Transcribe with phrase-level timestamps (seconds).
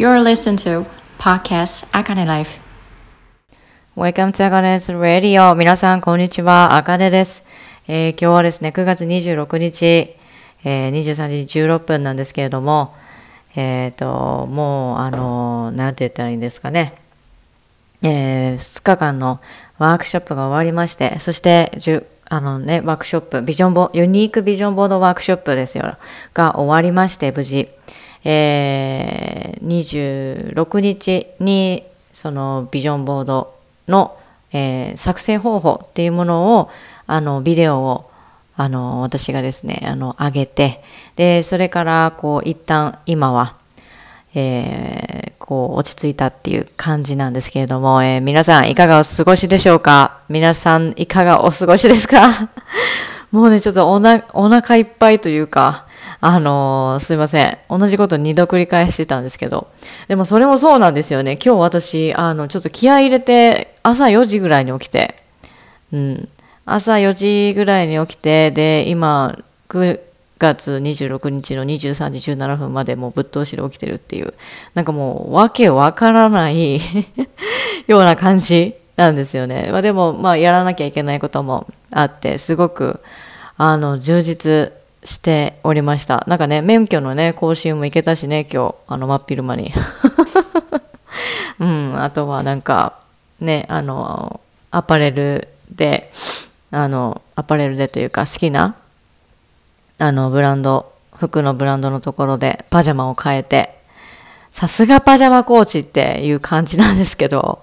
[0.00, 0.86] You're listening to
[1.18, 2.58] Podcast Akane Life.
[3.94, 5.54] Welcome to Akane's Radio.
[5.54, 6.74] 皆さん、こんにちは。
[6.74, 7.44] あかねです、
[7.86, 9.84] えー、今日はですね、9月26日、
[10.64, 12.94] えー、23時16分なんですけれども、
[13.54, 16.94] えっ、ー、と、もう、あの、なんて言ったらいいんですかね。
[18.00, 19.38] えー、2日間の
[19.76, 21.70] ワークショップが終わりまして、そして、
[22.24, 25.98] あのね、ワークショップ、ビジョンボ、ユニークビジョンボードワークショップですよ、
[26.32, 27.68] が終わりまして、無事。
[28.24, 33.54] えー、26日にそのビジョンボード
[33.88, 34.16] の、
[34.52, 36.70] えー、作成方法っていうものを
[37.06, 38.10] あのビデオを
[38.56, 40.82] あの私がですねあの上げて
[41.16, 43.56] でそれからこう一旦今は、
[44.34, 50.20] えー、こう落ち着いたっていう感じなんですけれども、えー、皆さんいかがお過ごしでしょうか？
[50.28, 52.50] 皆さんいかがお過ごしですか？
[53.32, 55.86] もうねちょっとおなお腹いっぱいというか
[56.22, 57.58] あのー、すいません。
[57.70, 59.68] 同じこと2度繰り返してたんですけど。
[60.08, 61.38] でもそれもそうなんですよね。
[61.42, 65.22] 今日私、あの、ちょっと気合入れて、朝4時ぐらいに起きて、
[65.92, 66.28] うん。
[66.66, 69.38] 朝4時ぐらいに起きて、で、今、
[69.70, 69.98] 9
[70.38, 74.34] 月26日の23時17分までもうぶっ通しで起きてるっていう、
[74.74, 76.82] なんかもう、わけわからない
[77.88, 79.70] ような感じなんですよね。
[79.72, 83.00] まあでも、まあ、やらなきゃいけないこともあって、すごく、
[83.56, 84.72] あの、充実
[85.04, 86.24] しておりました。
[86.26, 89.72] なんかね、免許のね、更新も行けたしね、今日、あの、真っ昼間に。
[91.58, 92.98] うん、あとはなんか、
[93.40, 94.40] ね、あの、
[94.70, 96.10] アパレルで、
[96.70, 98.76] あの、アパレルでというか、好きな、
[99.98, 103.78] あの、ブランド、服のブランドのところでパジャマを変えて、
[104.50, 107.60] さすがパジャマコーチっていう感じなんですけど、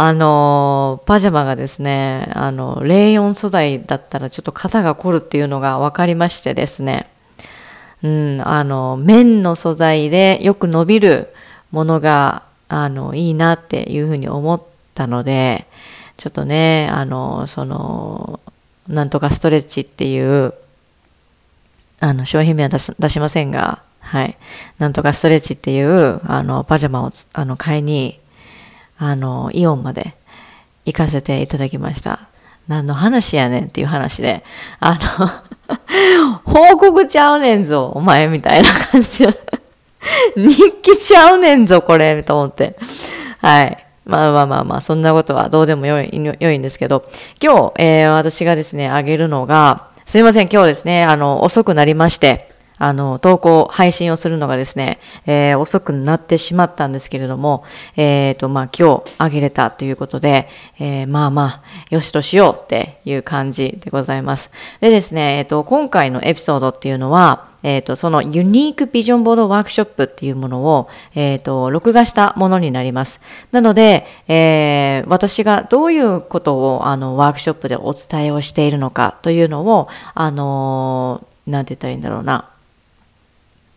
[0.00, 7.10] あの、パジャマがですね、あの、レイヨン素材だったらちょっと肩が凝るっていうのが分かりましてですね、
[8.04, 11.34] うん、あの、綿の素材でよく伸びる
[11.72, 14.62] ものが、あの、いいなっていうふうに思っ
[14.94, 15.66] たので、
[16.16, 18.38] ちょっとね、あの、その、
[18.86, 20.54] なんとかストレッチっていう、
[21.98, 24.38] あの、商品名は出し出しませんが、はい。
[24.78, 28.20] なんとかストレッチっていう、あの、パジャマを、あの、買いに
[28.98, 30.14] あの、イオンまで
[30.84, 32.28] 行かせていただきました。
[32.66, 34.44] 何の話やねんっていう話で、
[34.80, 39.26] あの 報告ちゃうねんぞ、お前みたいな感じ。
[40.36, 42.76] 日記ちゃうねんぞ、これ、と思って。
[43.40, 43.84] はい。
[44.04, 46.10] まあまあまあまあ、そんなことはどうでもよい
[46.40, 47.04] 良いんですけど、
[47.42, 57.64] 今日、えー、私がですね、あげるのが、すいません、今日ですね、あの、遅くなりまして、あの、投稿、配信をするのがですね、えー、遅くなってしまったんですけれども、
[57.96, 64.50] えっ、ー、と、まあ、今日あげれたということで、えー、まあまあ、よしとしようっていう感じでございます。
[64.80, 73.20] でですね、えっ、と、今回のエピソードっていうのは、えっ、と、そのユニークビジョンボードワークショップっていうものを、えっ、と、録画したものになります。
[73.50, 82.50] なので、え私がどういうことを、あの、ワークショップでお伝えをしているのかというのを、あのなんて言ったらいいんだろうな。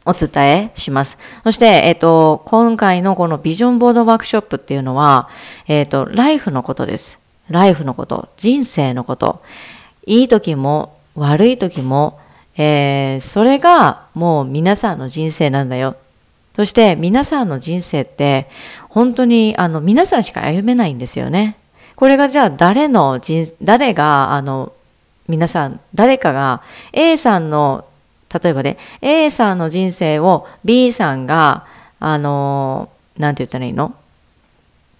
[0.05, 1.17] お伝えします。
[1.43, 5.29] そして、えっ、ー、と、今回のこのビジョンボードワークショップっていうのは、
[5.67, 7.19] えっ、ー、と、ライフのことです。
[7.49, 9.41] ライフのこと、人生のこと。
[10.05, 12.19] いい時も悪い時も、
[12.57, 15.95] えー、それがもう皆さんの人生なんだよ。
[16.55, 18.49] そして皆さんの人生って
[18.89, 21.57] 本当にあの皆さんしか歩めないんですよね。
[21.95, 24.73] これがじゃあ誰の人、誰があの
[25.27, 26.61] 皆さん、誰かが
[26.93, 27.85] A さんの
[28.33, 31.65] 例えばね、A さんの人生を B さんが、
[31.99, 33.93] あの、なんて言ったらいいの？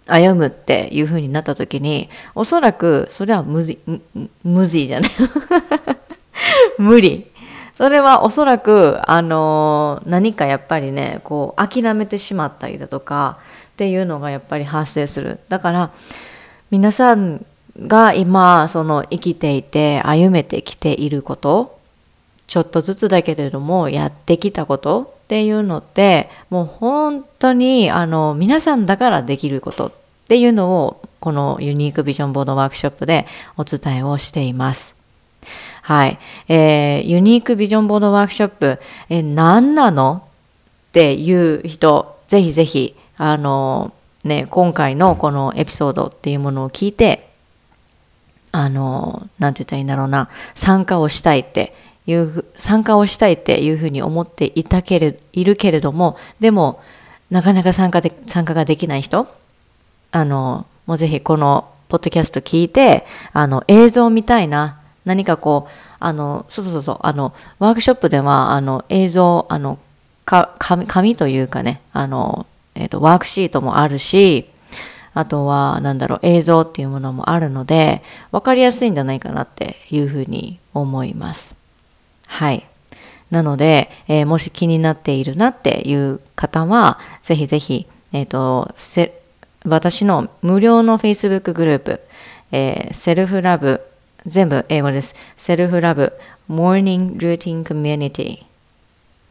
[0.07, 3.79] 歩むっていう風になった時に、おそらくそれは無理、
[4.43, 5.11] 無理じゃない？
[6.77, 7.27] 無理。
[7.77, 13.39] それはおそらく、あの、何かやっぱりね、こう、諦めてしまったりだとか
[13.73, 15.39] っていうのがやっぱり発生する。
[15.49, 15.91] だから、
[16.69, 17.45] 皆さん
[17.87, 21.79] が今、その生きていて歩めてきていること
[22.51, 29.93] ちょっとずつだけれどもやってきたことっていうのってもう本当にあの皆さんだからできることっ
[30.27, 34.97] ていうのをこのユニークビジョンボードワークショップでお伝えをしています。
[35.81, 36.19] はい。
[36.49, 40.21] えー、ユニークビジョンボードワークショップ、えー、何なの
[40.89, 43.93] っていう人、ぜひぜひ、あの、
[44.25, 47.29] ね、今回のこのエピソードっていうものを聞いて、
[48.51, 51.73] あの、なんて言ったらいいんだろうな、参加をしたいって
[52.11, 56.81] いう参加をしたいっていうふうに思っていたけれいるけれどもでも
[57.29, 59.27] なかなか参加で参加ができない人
[60.11, 69.79] あのもうぜひこのポッドキャスト聞いてあの映像見たいな何かこうあのそうそうそうあのワークショップではあの映像あの
[70.25, 74.49] か紙紙というかねあの、ええっ、と、ワークシートもあるし、
[75.13, 81.53] あとは、なんだろう、映像っていうものもあるので、わかりやすいんじゃないかなっていうふうに思います。
[82.31, 82.65] はい。
[83.29, 88.73] なので、えー、もし気になっているなっていう方は、ぜひぜひ、えっ、ー、と、
[89.65, 92.01] 私の無料の Facebook グループ、
[92.53, 93.81] えー、 Self Love、
[94.25, 95.13] 全部英語です。
[95.35, 98.43] Self Love、Morning Routine Community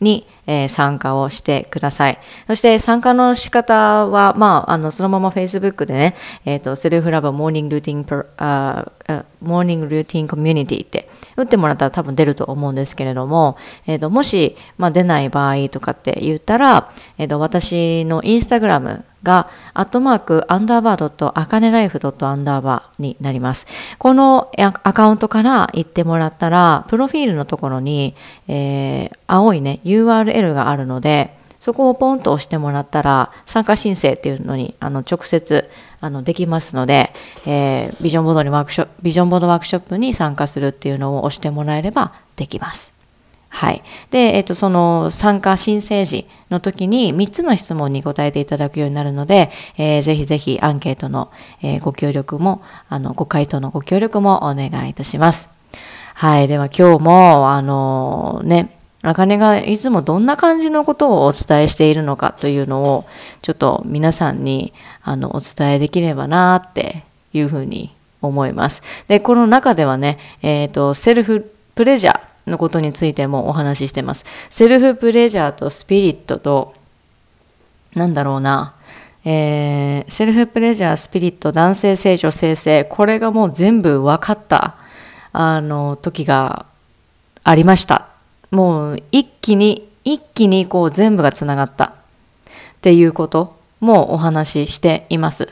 [0.00, 2.18] に、えー、参加をしてください。
[2.48, 8.92] そして参加の仕方は、まあ、あの、そのまま Facebook でね、えっ、ー、と、 self love モーニングルーティン、あ
[9.40, 13.56] モーニングルーティンコミュニティって打ってもらったら多分出ると思うんですけれども、
[13.86, 23.66] え、ー、と、もし、まあ、出ない場合とかって言ったら、えっ、と、私のインスタグラムが、アットマーク、アンダーバードット、アカネライフドットアンダーバーになります。
[23.98, 28.14] このアカウントから行ってもらったら、プロフィールのところに、
[28.48, 35.68] えー、青いね、URL があるので、そこをポンと押してもらったら、参加申請っていうのに、あの、直接、
[36.00, 37.12] あの、できますので、
[37.46, 42.92] えー、ビジョンボードにワークショップ、ビジョンボードワークショップに参加するっていうのを押してもらえればできます。
[43.50, 43.82] はい。
[44.10, 51.30] で、えっ、と、その参加申請時の時に3つの質問に答えていただくようになるので、えー、ぜひぜひアンケートの、
[51.60, 55.48] えー、ご協力も、あの、ご回答のご協力もお願いいたします。
[56.14, 56.48] はい。
[56.48, 63.06] では今日も、あのね、あかねがいつもどんな感じのことをお伝えしているのかというのを、
[63.42, 68.82] ちょっと皆さんに、あの、お伝えできればなっていうふうに思います。
[69.08, 74.24] で、この中ではね、えっ、ー、と、セルフプレジャー、のことについてもお話ししてます。
[74.50, 76.74] セルフプレジャーとスピリットと、
[77.94, 78.74] なんだろうな、
[79.24, 84.76] えー、セルフプレジャー、スピリット、男性性、女性性、これがもう全部分かった、
[85.32, 86.66] あの、時が
[87.44, 88.09] ありました。
[88.50, 91.92] もう一気に、一気にこう全部がつながったっ
[92.80, 95.48] ていうこともお話ししています。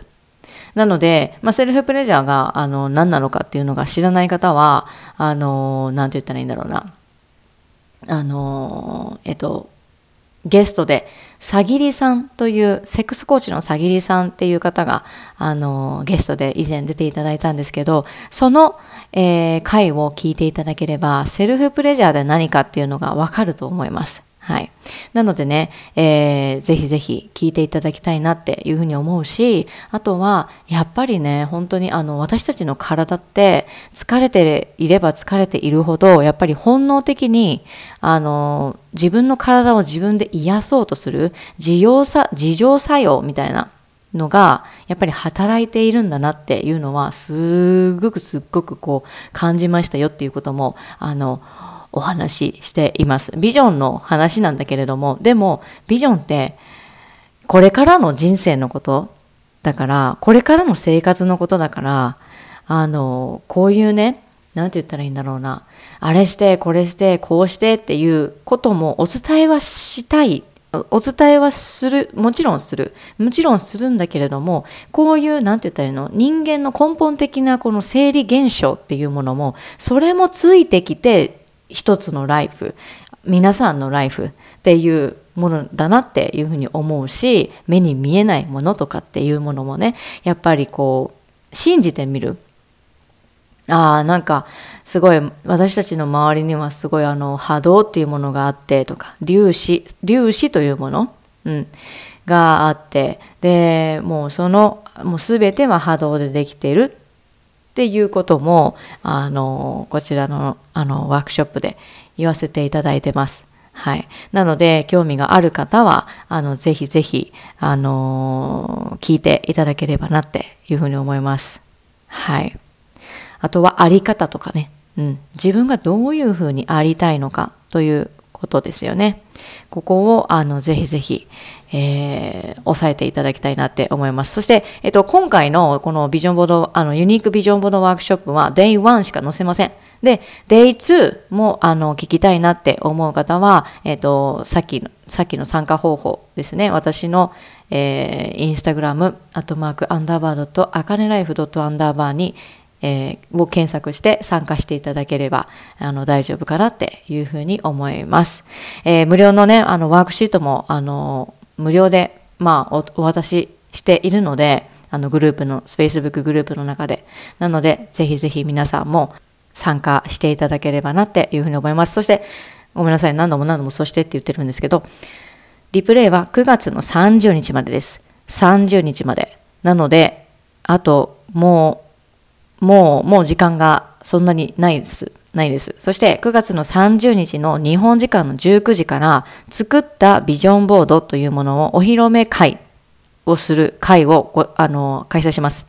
[0.74, 4.86] なので、まあ、セルフプレジャーがあの何なのかっていうのが知らない方は、
[5.16, 6.92] あの、なんて言ったらいいんだろうな。
[8.06, 9.68] あの、えっと、
[10.44, 11.08] ゲストで、
[11.40, 15.05] さぎりさんという、セックスコーチのさぎりさんっていう方が、
[15.37, 18.79] あの、ゲストで以前出ていただいたんですけど、その、
[19.12, 24.27] えー、回を聞いていただければ、セルフプレジャーで何かっていうのがわかると思います。
[24.48, 24.72] はい。
[25.12, 37.62] なのでね、えー、ぜひぜひ聞いていただきたいなっていうふうに思うし、あとは、やっぱりね、本当にあの、私たちの体って疲れていれば疲れているほど、やっぱり本能的に、
[38.00, 43.68] あの、自分の体を自分で癒そうとする、自用さ、自浄作用みたいな
[44.14, 51.42] のが、やっぱり働いているんだなっていうのは、すっごくすっごくこう、感じましたよっていうことも、あの、
[51.93, 53.32] お話ししています。
[53.37, 56.56] ビジョンの話なんだけれども、でもビジョンって
[57.46, 59.14] これからの人生のこと
[59.62, 62.17] だから、これからの生活のことだから、
[62.67, 64.23] あの、こういうね、
[64.55, 65.64] なんて言ったらいいんだろうな。
[66.00, 70.44] あれして、これして、こうしてっていうこともお伝えはしたい。
[70.91, 72.11] お伝えはする。
[72.14, 72.94] もちろんする。
[73.17, 76.11] もちろんするんだけれども、こういう、なんて言ったらいいの？
[76.12, 81.38] 人間の根本的なこの生理現象っていうものも、それもついてきて
[81.69, 82.75] 一つのライフ
[83.25, 84.31] 皆さんのライフっ
[84.62, 89.94] ていうものだなっていうふうに思うし目に見えないものとかっていうものもね
[90.25, 91.13] やっぱりこ
[91.53, 92.37] う信じてみる。
[93.70, 94.46] ああなんか
[94.82, 101.67] すごい私たちの周りにはすごいあの波動っていうものがあってとか粒子粒子というもの、うん、
[102.25, 106.96] があってでもうそのもう全ては波動でできている
[107.70, 111.77] っていうことも、あの、こちらの、あの、ワークショップで
[112.17, 113.44] 言わせていただいてます。
[113.72, 114.08] はい。
[114.32, 121.63] なので、興味がある方は、あの、ぜひぜひ、あの聞いていただければなっていうふうに思います。
[122.08, 122.58] はい。
[123.41, 124.70] あとは、あり方とかね。
[124.96, 125.19] うん。
[125.34, 129.22] 自分がどういうふうにありたいのかということですよね。
[129.70, 131.26] ここを、あの、ぜひぜひ、
[131.72, 134.32] えー、押さえていただきたいなって思います。
[134.32, 139.72] そして、えっと、今回のこのビジョンボード、あの、ユニークビジョンボードワークショップは Day1 しか載せません。
[140.02, 146.70] で、Day2 も、あの、聞きたいなって思う方は、えっと、さっきの、さっきの参加方法ですね。
[146.70, 147.32] 私の、
[147.70, 152.34] えー、インスタグラム、アットマーク、アンダーバードと、アカネライフドットアンダーバーに、
[152.81, 158.44] えー、を検索して参加していただければ、あの、大丈夫かなっていうふうに思います。
[158.85, 167.05] えー、無料のね、あの、ワークシートも、あの、無料で、まあお、お渡ししているので、あのグループの、Facebook グループの中で。
[167.39, 169.15] なので、ぜひぜひ皆さんも
[169.53, 171.93] 参加していただければなっていうふうに思います。
[171.93, 172.23] そして、
[172.75, 174.85] ごめんなさい、何度も何度もそしてって言ってるんですけど、
[175.73, 178.03] リプレイは9月の30日までです。
[178.29, 179.37] 30日まで。
[179.63, 180.27] なので、
[180.63, 181.87] あと、もう、
[182.60, 185.12] もう、もう時間がそんなにないです。
[185.34, 185.74] ないです。
[185.79, 192.58] そして9月の30日の日本時間の19時から作ったビジョンボードというものをお披露目会
[193.27, 195.67] をする会をあの開催します。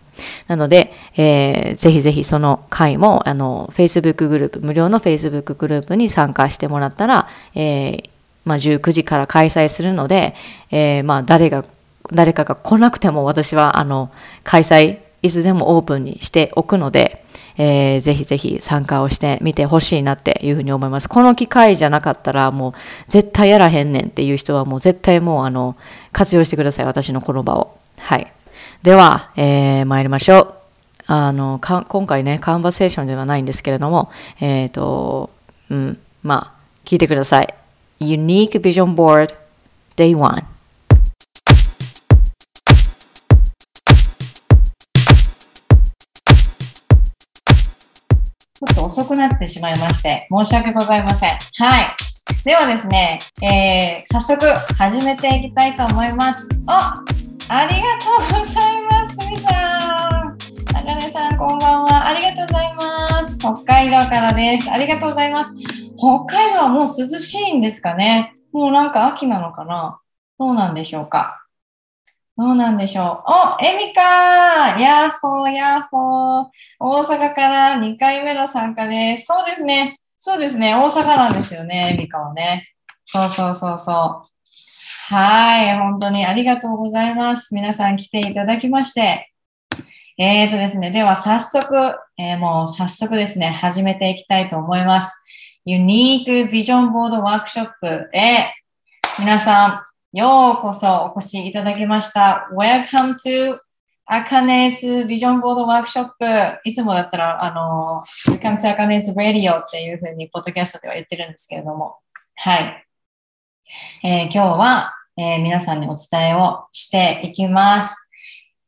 [0.48, 8.10] なので、えー、ぜひぜひその会もあの Facebook グループ、無料の Facebook グループに参加してもらったら、えー
[8.46, 10.36] まあ、19時から開催するので、
[10.72, 11.66] えー、まあ誰が
[12.12, 14.10] 誰かが来なくても私はあの
[14.44, 17.26] 開催いつでもオープンにしておくので、
[17.58, 21.10] えー、ぜひぜひ参加をしてみてほしいなっていうふうに思います。
[21.10, 22.74] この機会じゃなかったらもう
[23.12, 25.76] 絶対やらへんねんっていう人はもう絶対もうあの
[26.12, 26.86] 活用してください。
[26.86, 27.78] 私のこの場を。
[28.00, 28.32] はい。
[28.82, 30.54] では、えー、参りましょう。
[31.08, 35.32] あの、今回ね、カンバセーションではないんですけれども、えっ、ー、と、
[35.70, 37.54] うん、まあ、聞いてください。
[38.00, 39.34] Unique Vision Board
[39.98, 40.59] Day 1
[48.60, 51.38] ちょっと遅くなってしまいまして、申し訳ございません。
[51.60, 51.88] はい。
[52.44, 56.48] ではですね、えー、早速始めていきたいと思います。
[56.68, 59.54] おありがとうございます、みさん。
[59.56, 62.08] あかねさん、こんばんは。
[62.08, 63.38] ありがとうございます。
[63.38, 64.70] 北海道からです。
[64.70, 65.52] ありがとうございます。
[66.00, 70.00] 北海道はもう涼しいんですかねもうなんか秋なのかな
[70.40, 71.39] どうなんでしょうか
[72.40, 73.32] どうなんでしょう。
[73.62, 76.48] お、エミカーヤッホー、ヤッホー。
[76.80, 79.26] 大阪から2回目の参加です。
[79.26, 80.00] そうですね。
[80.18, 80.74] そうですね。
[80.74, 82.70] 大阪なんですよね、エミカはね。
[83.06, 85.14] そうそうそうそう。
[85.14, 85.78] はい。
[85.80, 87.54] 本当にありがとうございます。
[87.54, 89.34] 皆さん来ていただきまして。
[90.18, 90.92] えーとですね。
[90.92, 91.76] では早速、
[92.18, 95.14] えー、もう早速ですね、始めていきたいと思います。
[95.66, 98.54] ユニークビジョンボードワークショップへ
[99.20, 102.50] 皆さんようこそお越しいただきました。
[102.52, 103.60] Welcome to
[104.08, 106.60] アカネスビジョンボードワークショップ。
[106.64, 111.98] いつもだったら、あの、Welcome to アカネス Radio っていうふうに、ポッドキャストでは言ってるんですけれども。
[112.34, 112.88] はい。
[114.04, 117.96] えー、今日は、えー、皆さんにお伝えをしていきます。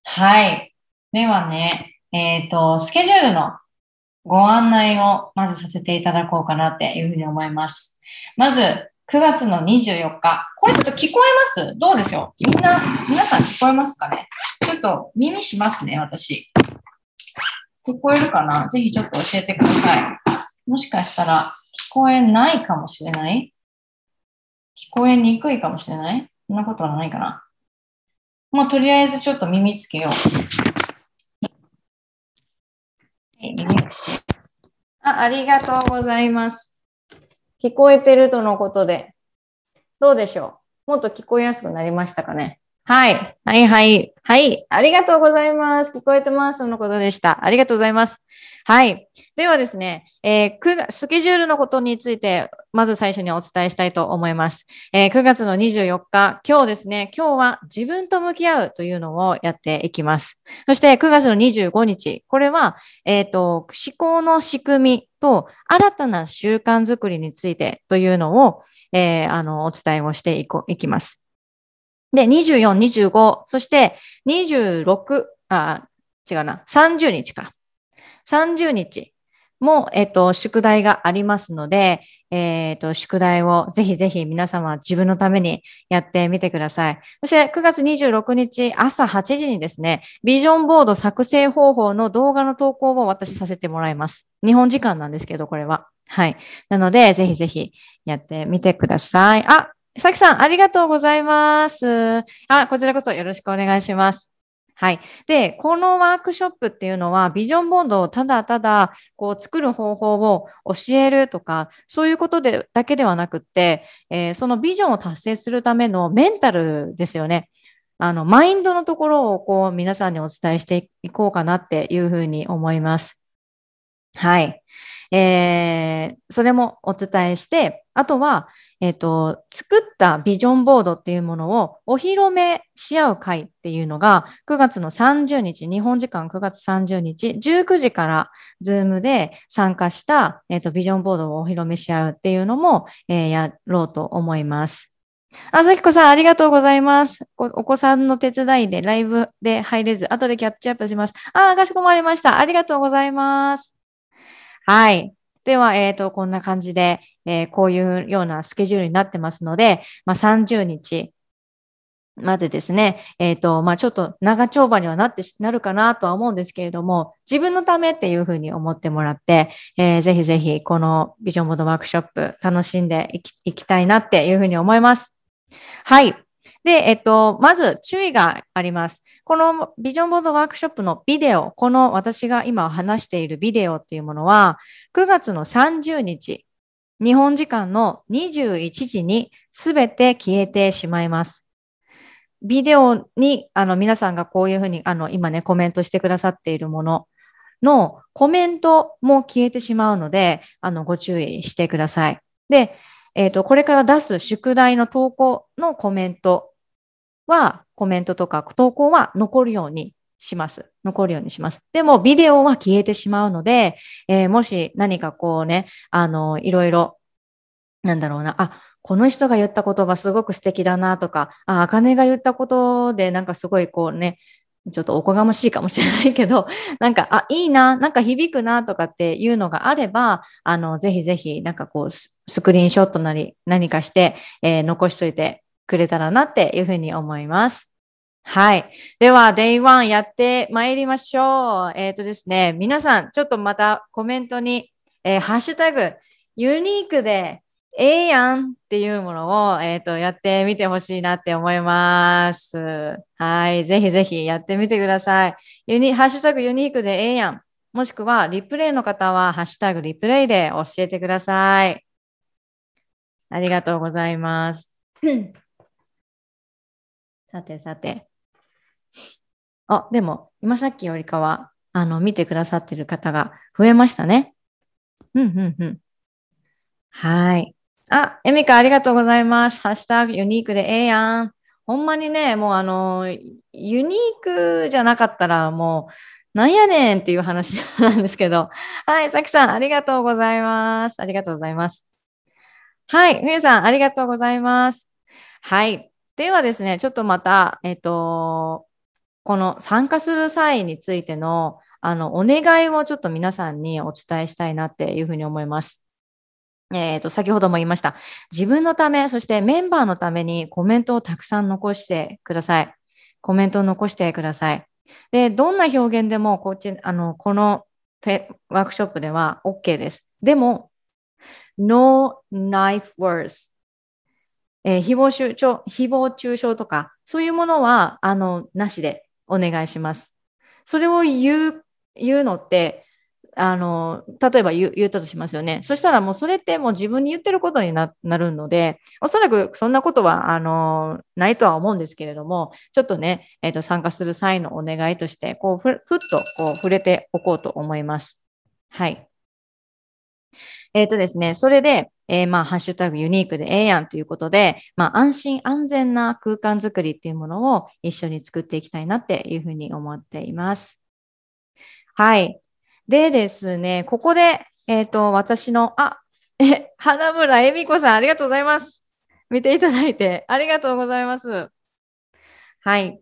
[0.03, 0.75] はい。
[1.11, 3.57] ではね、えっ、ー、と、スケジュールの
[4.25, 7.97] ご案内をまずさせていただこうかなっていうふうに思います。
[8.37, 10.47] まず、9月の24日。
[10.55, 11.77] これちょっと聞こえます？
[11.77, 12.49] どうでしょう？
[12.49, 14.29] みんな、皆さん聞こえますかね？
[14.61, 16.49] ちょっと耳しますね、私。
[17.85, 18.69] 聞こえるかな？
[18.69, 20.17] ぜひちょっと教えてください。
[20.65, 21.57] もしかしたら
[21.89, 23.53] 聞こえないかもしれない？
[24.77, 26.31] 聞こえにくいかもしれない？
[26.47, 27.43] そんなことはないかな？
[28.53, 30.13] まあ、とりあえずちょっと耳つけよう。
[33.41, 33.65] 耳
[35.01, 36.80] あ、ありがとうございます。
[37.61, 39.13] 聞こえてるとのことで、
[39.99, 40.91] どうでしょう？
[40.91, 42.60] もっと聞こえやすくなりましたかね？
[42.93, 43.37] はい。
[43.45, 44.13] はいはい。
[44.21, 44.65] はい。
[44.67, 45.93] ありがとうございます。
[45.93, 46.57] 聞こえてます。
[46.57, 47.45] そのことでした。
[47.45, 48.21] ありがとうございます。
[48.65, 49.07] はい。
[49.37, 54.65] ではですね、えー、スケジュールのことについて、まず最初にお伝えしたいと思います。
[54.91, 60.41] えー、9月の24日、今日ですね、今日は自分と向き合うというのをやっていきます。
[60.65, 63.67] そして9月の25日、これは、えっ、ー、と、思
[63.97, 71.20] 考の仕組みと新たな習慣づくりについてというのを、えー、あの、お伝えをしていこいきます。
[72.13, 75.87] で、24、25、そして26、あ、
[76.29, 77.53] 違うな、30日か。
[78.25, 79.13] 30日
[79.59, 82.01] も、えっと、宿題がありますので、
[82.31, 86.99] えっと、宿題をぜひぜひ皆様自分のためにやってみてください。
[87.21, 94.27] そして9月26日朝8時にですね、ビジョンボード作成方法の動画の投稿を私させてもらいます。
[94.43, 95.87] 日本時間なんですけど、これは。
[96.07, 96.35] はい。
[96.69, 97.71] なので、ぜひぜひ
[98.05, 99.45] やってみてください。
[99.47, 102.19] あ、さきさん、ありがとうございます。
[102.47, 104.31] あ、こちらこそよろしくお願いします。
[104.73, 104.99] はい。
[105.27, 117.49] で、このワークショップっていうのは、ビジョンボードをただただこう作る方法を教えるとか、そういうことでだけではなくって、えー、そのビジョンを達成するためのメンタルですよね。
[117.99, 123.20] あの、マインドのところをこう皆さんにお伝えしていこうかなっていうふうに思います。
[124.15, 124.61] はい。
[125.13, 128.47] えー、それもお伝えして、あとは、
[128.79, 144.95] えっ、ー、と、作ったビジョンボードっていうものをお披露目し合う会っていうのが9月の30日、日本時間9月30日、19時からズームで参加した、えっ、ー、とビジョンボードをお披露目し合うっていうのも、えー、やろうと思います。
[145.51, 147.25] あさきこさん、ありがとうございます。
[147.37, 151.13] お子さんの手伝いでライブで入れず、後でキャッチアップします。
[151.33, 152.39] あ、かしこまりました。
[152.39, 153.80] ありがとうございます。
[154.65, 155.13] はい。
[155.43, 161.13] では、えっ、ー、と、こんな感じで、えー、こういうようなスケジュールになってますので、まあ、30日
[162.15, 175.15] までですね、えっ、ー、と、まあ、ちょっと長丁場にはなって、なるかなとは思うんですけれども、自分のためっていうふうに思ってもらって、えー、ぜひぜひこのビジョンボードワークショップ楽しんでいきいきたいなっていうふうに思います。
[175.83, 176.15] はい。
[176.63, 179.01] で、えっと、まず注意があります。
[179.23, 184.59] このビジョンボードワークショップのビデオ、この私が今話しているビデオっていうものは、
[184.93, 186.45] 9月の30日、
[187.03, 191.45] 日本時間の21時にすべて消えてしまいます。
[192.43, 197.07] ビデオにあの皆さんがこういうふうにあの今ねコメントしてくださっているもの
[197.61, 202.19] のコメントも消えてしまうのであのご注意してください。
[202.49, 202.75] で、
[203.15, 206.50] えっ、ー、と、これから出す宿題の投稿のコメント
[207.27, 210.71] は、コメントとか投稿は残るようにします。
[210.83, 211.61] 残るようにします。
[211.73, 216.97] でも、ビデオは消えてしまうので、えー、もし何かこうね、あの、いろいろ、
[217.83, 224.19] なんだろうな、あ、この人が言った言葉すごく素敵だなとか、あ、あかねが言ったことでなんかすごいこうね、
[224.71, 226.47] ちょっとおこがましいかもしれないけど、
[226.79, 237.71] なんか、あ、いいな、なんか響くなとかっていうのがあれば、あの、ぜひぜひ、なんかこう、スクリーンショットなり何かして、えー、残しといてくれたらなっていうふうに思います。
[238.23, 238.69] はい。
[238.99, 241.73] では、Day1 やって参りましょう。
[241.75, 244.71] えっ、ー、とですね、皆さん、ちょっとまたコメントに、
[245.05, 245.93] えー、ハッシュタグ、
[246.35, 247.41] ユニークで
[247.77, 252.97] ええやんっていうものを、えっ、と、やってみてほしいなって思います。
[253.15, 253.65] はい。
[253.65, 255.35] ぜひぜひやってみてください。
[255.67, 257.41] ユニ、ハッシュタグユニークでええやん。
[257.73, 261.85] もしくは、リプレイの方は、ハッシュタグリプレイで教えてください。
[263.29, 264.69] ありがとうございます。
[267.31, 268.07] さてさて。
[269.67, 274.35] あ、でも、今さっきよりかは、あの、見てくださってる方が増えましたね。
[275.15, 275.79] うん、うん、うん。
[276.89, 277.55] はい。
[277.89, 279.61] あ、エミカありがとうございます。
[279.61, 281.31] ハッシュタグユニークでええやん。
[281.65, 283.07] ほんまにね、もうあの、
[283.53, 284.23] ユニー
[284.65, 285.87] クじゃなかったらも
[286.33, 288.49] う、なんやねんっていう話 なんですけど。
[288.85, 291.01] はい、さきさん、ありがとうございます。
[291.01, 291.87] ありがとうございます。
[292.87, 294.89] はい、ふゆさん、ありがとうございます。
[295.41, 295.90] はい。
[296.21, 298.67] ではですね、ちょっとまた、えっと、
[299.23, 305.83] この参加する際についての、あの、お願いをちょっと皆さんにお伝えしたいなっていうふうに思います。
[306.71, 307.95] えっ、ー、と、先ほども言いました。
[308.31, 312.75] 自分のため、そしてメンバーのためにコメントをたくさん残してください。
[313.21, 314.63] コメントを残してください。
[315.09, 317.65] で、どんな表現でも、こっち、あの、この
[318.49, 320.05] ワークショップでは OK です。
[320.21, 320.69] でも、
[321.57, 323.51] no knife words。
[324.63, 330.13] えー、誹謗中傷、誹謗中傷とか、そういうものは、あの、なしでお願いします。
[330.63, 332.85] それを言う、言うのって、
[333.35, 335.61] あの、例えば言言ったとしますよね。
[335.63, 348.19] そしたらもうそれってもう自分に言ってることになるので、おそらくそんなことは、あの、ないとは思うんですけれども、ちょっとね、え、ー、と、参加する際のお願いとして、こうふ、ふっとこう触れておこうと思います。
[348.69, 349.07] はい。
[350.73, 360.77] えっ、ー、とですね、それで、えー、まあ、ハッシュタグユニークでええやんということで、まあ、安心安全な空間づくりっていうものを一緒に作っていきたいなっていうふうに思っています。
[361.95, 362.41] はい。
[362.89, 366.01] でですね、ここで、えっ、ー、と、私の、あ、
[366.39, 368.81] え、花村恵美子さん、ありがとうございます。
[369.29, 371.49] 見ていただいて、ありがとうございます。
[372.59, 373.01] はい。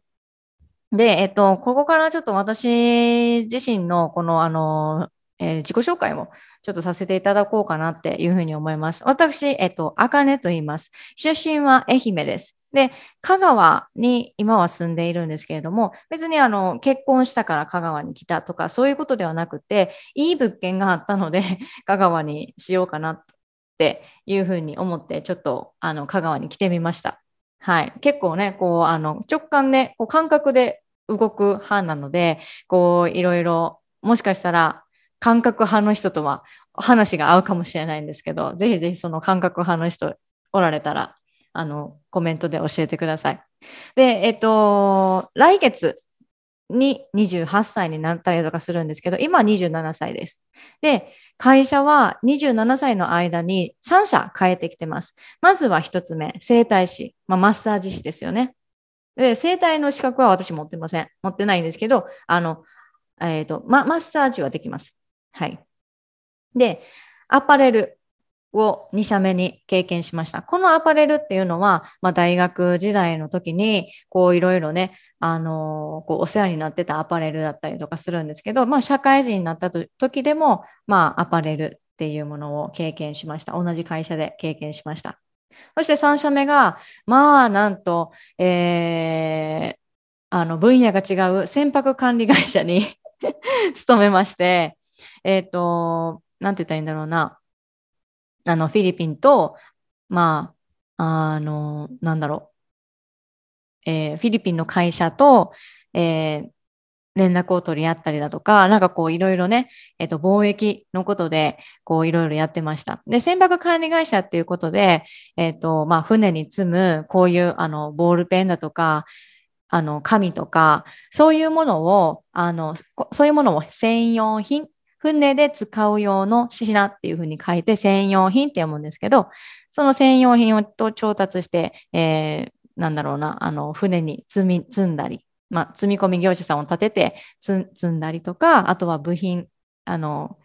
[0.92, 6.30] で、えっ、と、ここからちょっと私自身の、この、あの、えー、自己紹介も
[6.62, 9.04] ちょっとさせていただこうかなっていうふうに思います。
[9.06, 10.92] 私、えっと、あかねと言います。
[11.16, 12.60] 出身は愛媛です。
[12.72, 21.42] で、香川に今は住んでいるんですけれども、別にあの結婚したから香川に来たとかそういうことではなくて、いい物件があったので
[21.86, 23.26] 香川にしようかなっ
[23.78, 27.22] ていうふうに思って、ちょっとあの香川に来てみました。
[27.60, 27.94] はい。
[28.02, 34.84] 結構ね、こう、あの直感で、こう感覚で動く派なので、こう、いろいろ、もしかしたら
[35.20, 40.16] 感覚派の人とは話が合うかもしれないんですけど、ぜひぜひその感覚派の人
[40.54, 41.16] おられたら、
[41.54, 43.44] あの、コメントで教えてください。
[43.96, 46.02] で、えっと、来月
[46.70, 50.44] に28歳になったりとかするんですけど、今27歳です。
[50.82, 55.16] で、会社は27歳の間に3社変えてきてます。
[55.42, 58.56] まずは1つ目、整体師、まあ、マッサージ師ですよね。
[59.16, 61.10] で、整体の資格は私持ってません。
[61.24, 62.64] 持ってないんですけど、あの、
[63.20, 64.96] えっ、ー、と、ま、マッサージはできます。
[65.32, 65.60] はい。
[66.56, 66.82] で、
[67.28, 68.00] アパレル。
[68.54, 70.42] を2社目に経験しました。
[70.42, 83.54] このアパレルっていうのは、まあ、大学時代の時に、こういろいろね、あのー、こうお世話になってたアパレルだったりとかするんですけど、まあ、社会人になった時でも、まあ、アパレルっていうものを経験しました。
[83.54, 85.20] 同じ会社で経験しました。
[85.78, 89.78] そして3社目が、まあ、なんと、えー、
[90.30, 92.86] あの、分野が違う船舶管理会社に
[93.76, 94.78] 勤めまして、
[95.24, 97.40] えっ、ー、と、なんて言ったらいいんだろうな。
[98.48, 99.58] あの、フィリピンと、
[100.10, 100.56] ま
[100.98, 102.52] あ、あの、なんだろ
[103.86, 103.90] う。
[103.90, 105.54] えー、フィリピンの会社と、
[105.94, 106.50] えー、
[107.16, 113.04] 連絡を取り合ったりだとか、なんかこういろいろね、えっ、と、貿易のことで、こういろいろやってました。
[113.08, 115.04] で、船舶管理会社っていうことで、
[115.38, 119.06] えっ、と、まあ、船に積む、こういう、あの、ボールペンだとか、
[119.70, 122.76] あの、紙とか、そういうものを、あの、
[123.12, 124.68] そういうものを専用品、
[125.00, 129.30] 船で使う用の品っていうふうに書いて専用品って読むんですけど、
[129.72, 139.48] その専用品を調達して、えー、なんだろうな、あの、船に積み、積んだり、まあ、積み込み業者さんを立てて積んだりとか、あとは部品、
[139.86, 140.38] あの、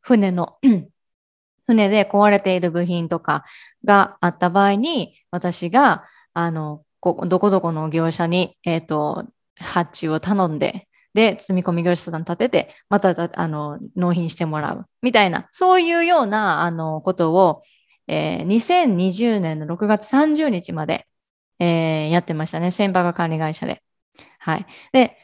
[0.00, 0.58] 船の
[1.66, 3.44] 船で壊れている部品とか
[3.84, 9.26] があった場合に、私が、あの、こどこどこの業者に、えっ、ー、と、
[9.58, 10.85] 発注を頼んで、
[11.16, 14.86] で、積み込み業者さん立てて、また、あの、納品してもらう。
[15.00, 17.62] みたいな、そういうような、あの、ことを、
[18.06, 21.06] えー、2020年の6月30日まで、
[21.58, 22.70] えー、やってましたね。
[22.70, 23.82] 船舶管理会社で。
[24.38, 24.66] はい。
[24.92, 25.16] で、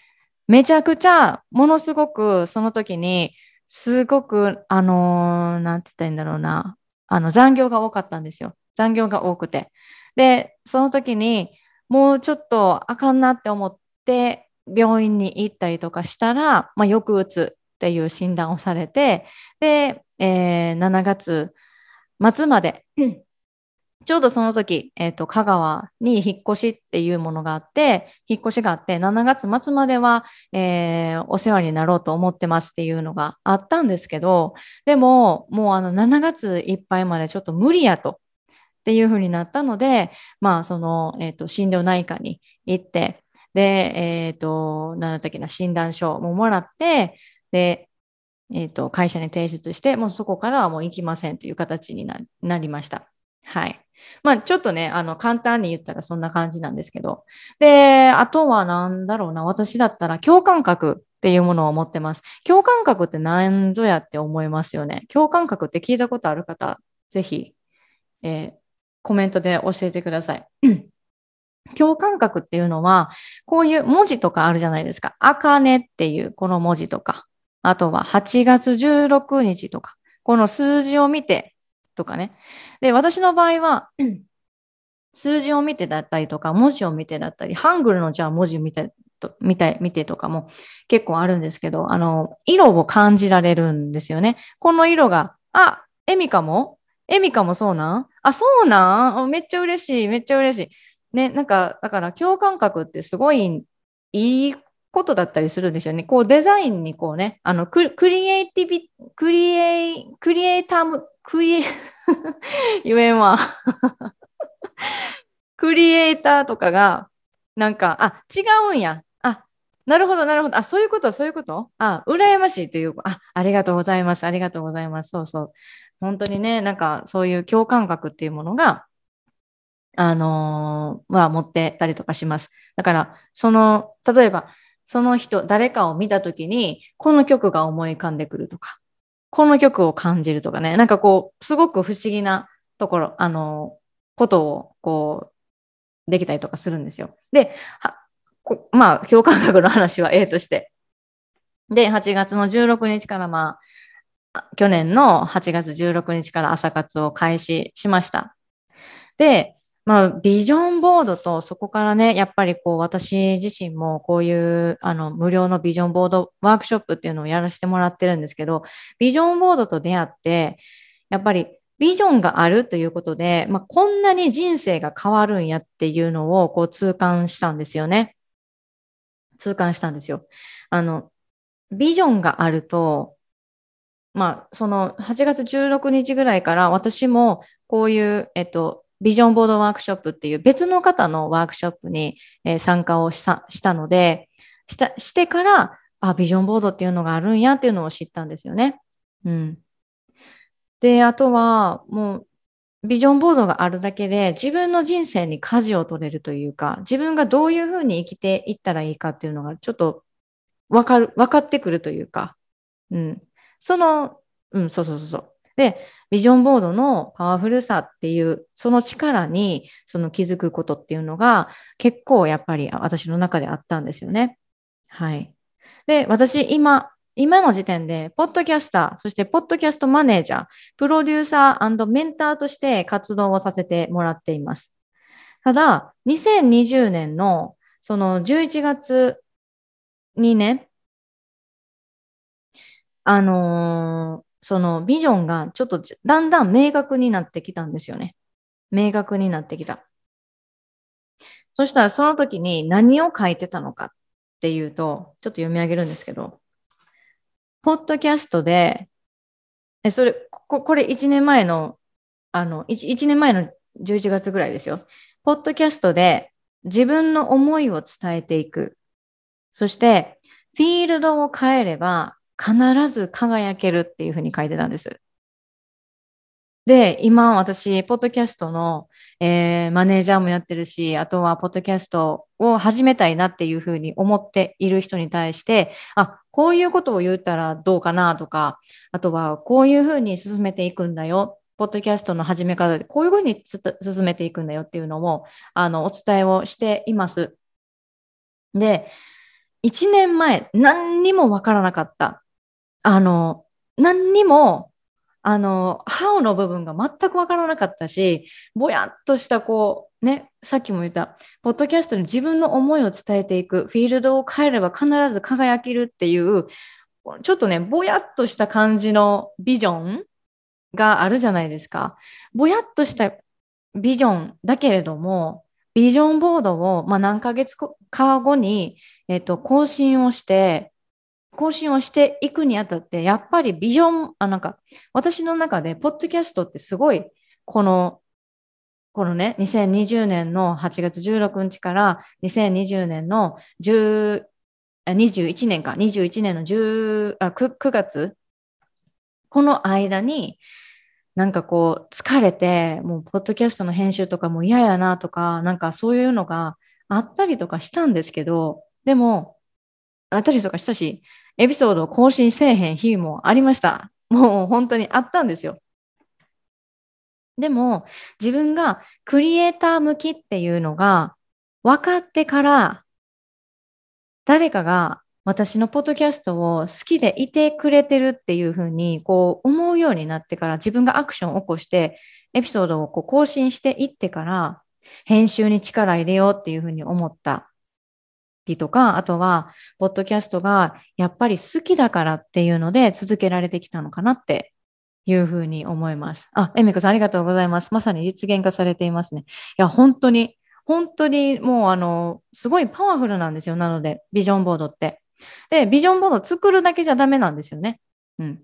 [0.48, 3.34] めちゃくちゃ、ものすごく、その時に、
[3.68, 8.56] すごく、あのー、て言ったらいいんだろうな、あの、残業が多かったんですよ。
[8.76, 9.70] 残業が多くて。
[10.16, 11.50] で、その時に、
[11.90, 19.26] もうちょっとあかんなって思って、病院に行ったりとかしたら、まあ、抑うつっていう診断をされて、
[19.60, 21.52] で、えー、7月
[22.34, 22.84] 末まで、
[24.04, 38.18] ちょうどその時、えっ、ー、と、香川に引っ越しっていうものがあって、引っ越しがあって、7月末までは、えー、お世話になろうと思ってますっていうのがあったんですけど、でも、もうあの、7月いっぱいまでちょっと無理やと。
[38.82, 43.21] っていうふうになったので、まあ、その、えっ、ー、と、心療内科に行って、
[43.54, 43.60] で、
[43.94, 47.18] えっ、ー、と、何だったっけな、診断書ももらって、
[47.50, 47.88] で、
[48.52, 52.06] えっ、ー、と、会社に提出して、もうそこからはもう行きませんという形に
[52.42, 53.10] なりました。
[53.44, 53.80] はい。
[54.22, 57.24] まあ、ちょっとね、あの、簡単に言ったらそんな感じなんですけど。
[57.58, 62.22] で、あとは何だろうな、私だったら共感覚っていうものを持ってます。
[62.44, 65.02] 共感覚って何ぞやって思いますよね。
[65.08, 67.54] 共感覚って聞いたことある方、ぜひ、
[68.22, 68.52] えー、
[69.02, 70.48] コメントで教えてください。
[71.76, 73.10] 共感覚っていうのは、
[73.46, 75.16] こういう文字とかあるじゃないですか。
[75.18, 77.26] あかねっていうこの文字とか、
[77.62, 81.54] あとは8月16日とか、この数字を見て
[81.94, 82.32] とかね。
[82.80, 83.90] で、私の場合は、
[85.14, 90.48] 数字を見てだったりとか、文字を見てだったり、ハングルのじゃあ文字を見てと見た見てとかも
[90.88, 94.36] 結構あるんですけど、あの、色を感じられるんですよね。
[94.58, 96.78] この色が、あ、エミカも？
[97.08, 98.06] エミカもそうなん？
[98.22, 99.30] あ、そうなん？
[99.30, 100.70] めっちゃ嬉しい、めっちゃ嬉しい。
[101.12, 103.64] ね、なんか、だから共感覚ってすごい
[104.12, 104.54] いい
[104.90, 106.04] ことだったりするんですよね。
[106.04, 111.62] こうデザインにこうね、あのクリエイティビ、クリエイ、クリエイターム、クリエ、
[112.84, 113.36] 言えんわ。
[115.56, 117.08] クリエイターとかが、
[117.56, 119.02] なんか、あ、違うんや。
[119.22, 119.44] あ、
[119.86, 120.56] なるほど、なるほど。
[120.56, 121.70] あ、そういうこと、そういうこと？
[121.78, 124.24] あ、羨ましいという、あ、ありがとうございます。
[124.24, 125.10] ありがとうございます。
[125.10, 125.52] そうそう。
[126.00, 128.86] 本当にね、なんかそういう共感覚っていうものが、
[129.96, 132.50] あのー、は持ってたりとかします。
[132.76, 134.48] だから、その、例えば、
[134.84, 138.78] その人、誰かを見たときに、この曲が思い浮かんでくるとか、
[139.30, 143.78] この曲を感じるとかね、なんかこう、すごく不思議なところ、あの、
[144.16, 145.32] ことを、こ
[146.08, 147.16] う、できたりとかするんですよ。
[147.32, 147.54] で、
[148.72, 150.72] まあ、共感覚の話は A として。
[151.70, 153.58] で、8月の16日からま
[154.34, 158.36] あ、去年の8月16日から朝活を開始しました。
[159.16, 168.62] で、まあ、ビジョンボードとそこからね、やっぱりこう私自身もこういうあの無料のビジョンボードワークショップっていうのをやらせてもらってるんですけど、
[168.98, 170.56] ビジョンボードと出会って、
[171.10, 171.46] やっぱり
[171.78, 178.16] ビジョンがあるということで、まあ、こんなに人生が変わるんやっていうのをこう痛感したんですよね。
[179.38, 180.26] 痛感したんですよ。
[180.70, 181.10] あの、
[181.72, 183.16] ビジョンがあると、
[184.14, 194.30] まあ、その8月16日ぐらいから私もこういう、えっと、ビジョンボードワークショップっていう別の方のワークショップに、え、参加をしたしたので
[194.68, 198.80] したしてからあビジョンボードっていうのがあるんやっていうのを知ったんですよね。
[199.24, 199.58] うん、
[200.80, 202.26] であとはもう
[202.84, 210.04] ビジョンボードがあるだけで自分の人生に舵を取れるというか自分がどういうふうに生きていったらいいかっていうのがちょっと
[210.68, 212.36] 分かる分かってくるというか、
[212.90, 213.22] うん、
[213.60, 214.20] その、
[214.52, 215.31] うん、そうそうそうそう。
[215.56, 215.78] で、
[216.10, 224.38] ビジョンボードのパワフルさっていう、その力にその気づくことっていうのが結構やっぱり私の中であったんですよね。
[224.88, 225.34] はい。
[225.86, 234.72] で、私今、今の時点で、ポッドキャスター、そしてポッドキャストマネージャー、プロデューサーメンターとして活動をさせてもらっています。
[235.44, 239.22] ただ、2020年のその11月
[240.16, 240.70] にね、
[243.04, 248.16] あのー、そのビジョンがちょっとだんだん明確になってきたんですよね。
[248.70, 249.86] 明確になってきた。
[251.54, 253.88] そしたらその時に何を書いてたのかっ
[254.40, 256.40] ていうと、ちょっと読み上げるんですけど、
[257.62, 258.88] ポッドキャストで、
[259.84, 261.78] え、それ、ここれ1年前の、
[262.32, 263.50] あの1、1年前の
[263.80, 264.86] 11月ぐらいですよ。
[265.22, 266.32] ポッドキャストで
[266.64, 268.76] 自分の思いを伝えていく。
[269.52, 270.20] そして、
[270.56, 275.00] フィールドを変えれば必ず輝けるっていうふうに書いてたんです。
[276.64, 288.60] で、今私、ポッドキャストの、えー、マネージャーもやってるし、あとは、ポッドキャストを始めたいなっていうふうに思っている人に対して、あ、こういうことを言ったらどうかなとか、
[288.92, 291.40] あとは、こういうふうに進めていくんだよ。
[291.56, 297.36] ポッドキャストの始め方で、こういうふうに進めていくんだよっていうのも、あの、お伝えをしています。
[298.54, 298.86] で、
[299.64, 302.21] 1年前、何にもわからなかった。
[302.82, 304.72] あの、何にも、
[305.22, 316.46] あの、ハウの部分が全くわからなかったし、ぼやっとしたこう、ね、さっきも言った、ポッドキャストに自分の思いを伝えていく、フィールドを変えれば必ず輝けるっていう、
[317.22, 320.04] ちょっとね、ぼやっとした感じのビジョン
[320.74, 321.96] があるじゃないですか。
[322.34, 323.12] ぼやっとした
[323.74, 327.56] ビジョンだけれども、ビジョンボードを、まあ、何ヶ月
[327.90, 328.76] か後に、
[329.08, 330.71] えっと、更新をして、
[331.36, 334.58] 更新をしていくにあたって、やっぱりビジョン、あ、なんか、
[334.92, 337.04] 私の中で、ポッドキャストってすごい、
[337.44, 338.00] この、
[338.92, 344.24] このね、2020年の8月16日から2020年の10
[344.86, 348.16] 21年か、21年の10あ 9, 9月、
[349.28, 350.38] この間に、
[351.14, 356.56] なんかこう、疲れて、もう、ポッドキャストの編集とかも嫌やなとか、なんかそういうのが
[356.88, 359.36] あったりとかしたんですけど、でも、
[360.10, 361.02] あったりとかしたし、
[361.38, 363.90] エピソードを更新せえへん日もありました。
[364.10, 365.58] もう本当にあったんですよ。
[367.38, 367.86] でも
[368.20, 371.16] 自分がクリエイター向きっていうのが
[371.62, 372.84] 分かってから
[374.24, 381.98] 誰かが私のポッドキャストを好きでいてくれてるっていうふうにこう思うようになってから自分がアクションを起こして
[382.34, 384.62] エピソードをこう更新していってから
[385.04, 387.51] 編集に力入れようっていうふうに思った
[388.46, 394.52] りとか、あとは、ポッドキャストがやっぱり好きだからっていうので続けられてきたのかなって
[395.06, 396.30] いうふうに思います。
[396.34, 397.68] あ、エミコさんありがとうございます。
[397.72, 399.22] まさに実現化されていますね。
[399.22, 399.24] い
[399.58, 403.56] や、本当に、本当にもうあの、すごいパワフルなんですよ。
[403.56, 405.00] なので、ビジョンボードって。
[405.50, 407.80] で、ビジョンボード作るだけじゃダメなんですよね。
[408.18, 408.42] うん。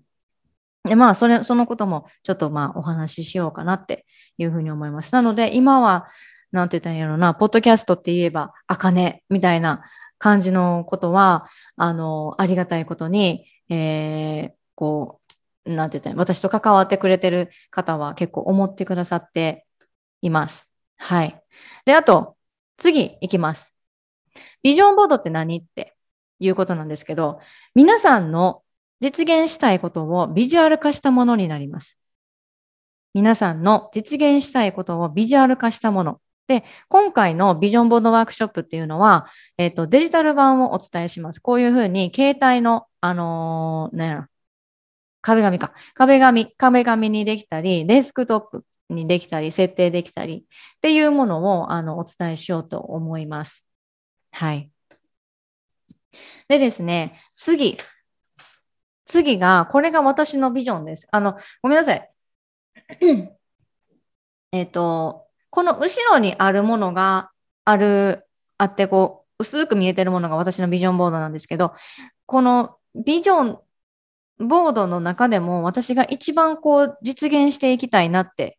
[0.83, 4.05] で、まあ、それ、そのこともちょっとまあお話ししようかなって
[4.37, 5.13] いうふうに思います。
[5.13, 6.07] なので、今は、
[6.51, 9.83] なんて言ったんやろな、ポッドキャストって言えば、あかね、みたいな
[10.17, 15.21] 感じのことは、あの、ありがたいことに、えー、こ
[15.65, 19.67] う、なんて言ったん私と関わってくれてる方は結構思ってくださって
[20.21, 20.67] います。
[20.97, 21.41] はい。
[21.85, 22.37] で、あと、
[22.77, 23.75] 次行きます。
[24.63, 25.95] ビジョンボードって何って
[26.39, 27.39] いうことなんですけど、
[27.75, 28.63] 皆さんの
[29.01, 31.97] 実現したいことをビジュアル化したものになります。
[33.13, 36.21] 皆さんの実現したいことをビジュアル化したもの。
[36.49, 39.27] で、今回のビジョンボードワークショップっていうのは、
[39.59, 41.39] えっ、ー、と、デジタル版をお伝えします。
[41.39, 44.25] こういうふうに、携帯の、あのー、ね、
[45.21, 45.73] 壁紙か。
[45.93, 50.45] 壁紙、壁紙にできたり、デスクトップにできたり、設定できたり
[50.77, 53.63] っていうものを、あの、お伝えしようと思います。
[54.31, 54.71] はい。
[56.47, 57.77] でですね、次。
[59.05, 61.07] 次が、これが私のビジョンです。
[61.11, 62.11] あの、ごめんなさい。
[64.51, 67.31] えっと、この後ろにあるものが
[67.65, 68.25] ある、
[68.57, 71.73] あって、こう、薄く見えてるものが私のビジョンボードなんですけど、
[72.25, 73.59] このビジョン
[74.39, 78.57] ボードの中でも私が一番こう実現していきたいなって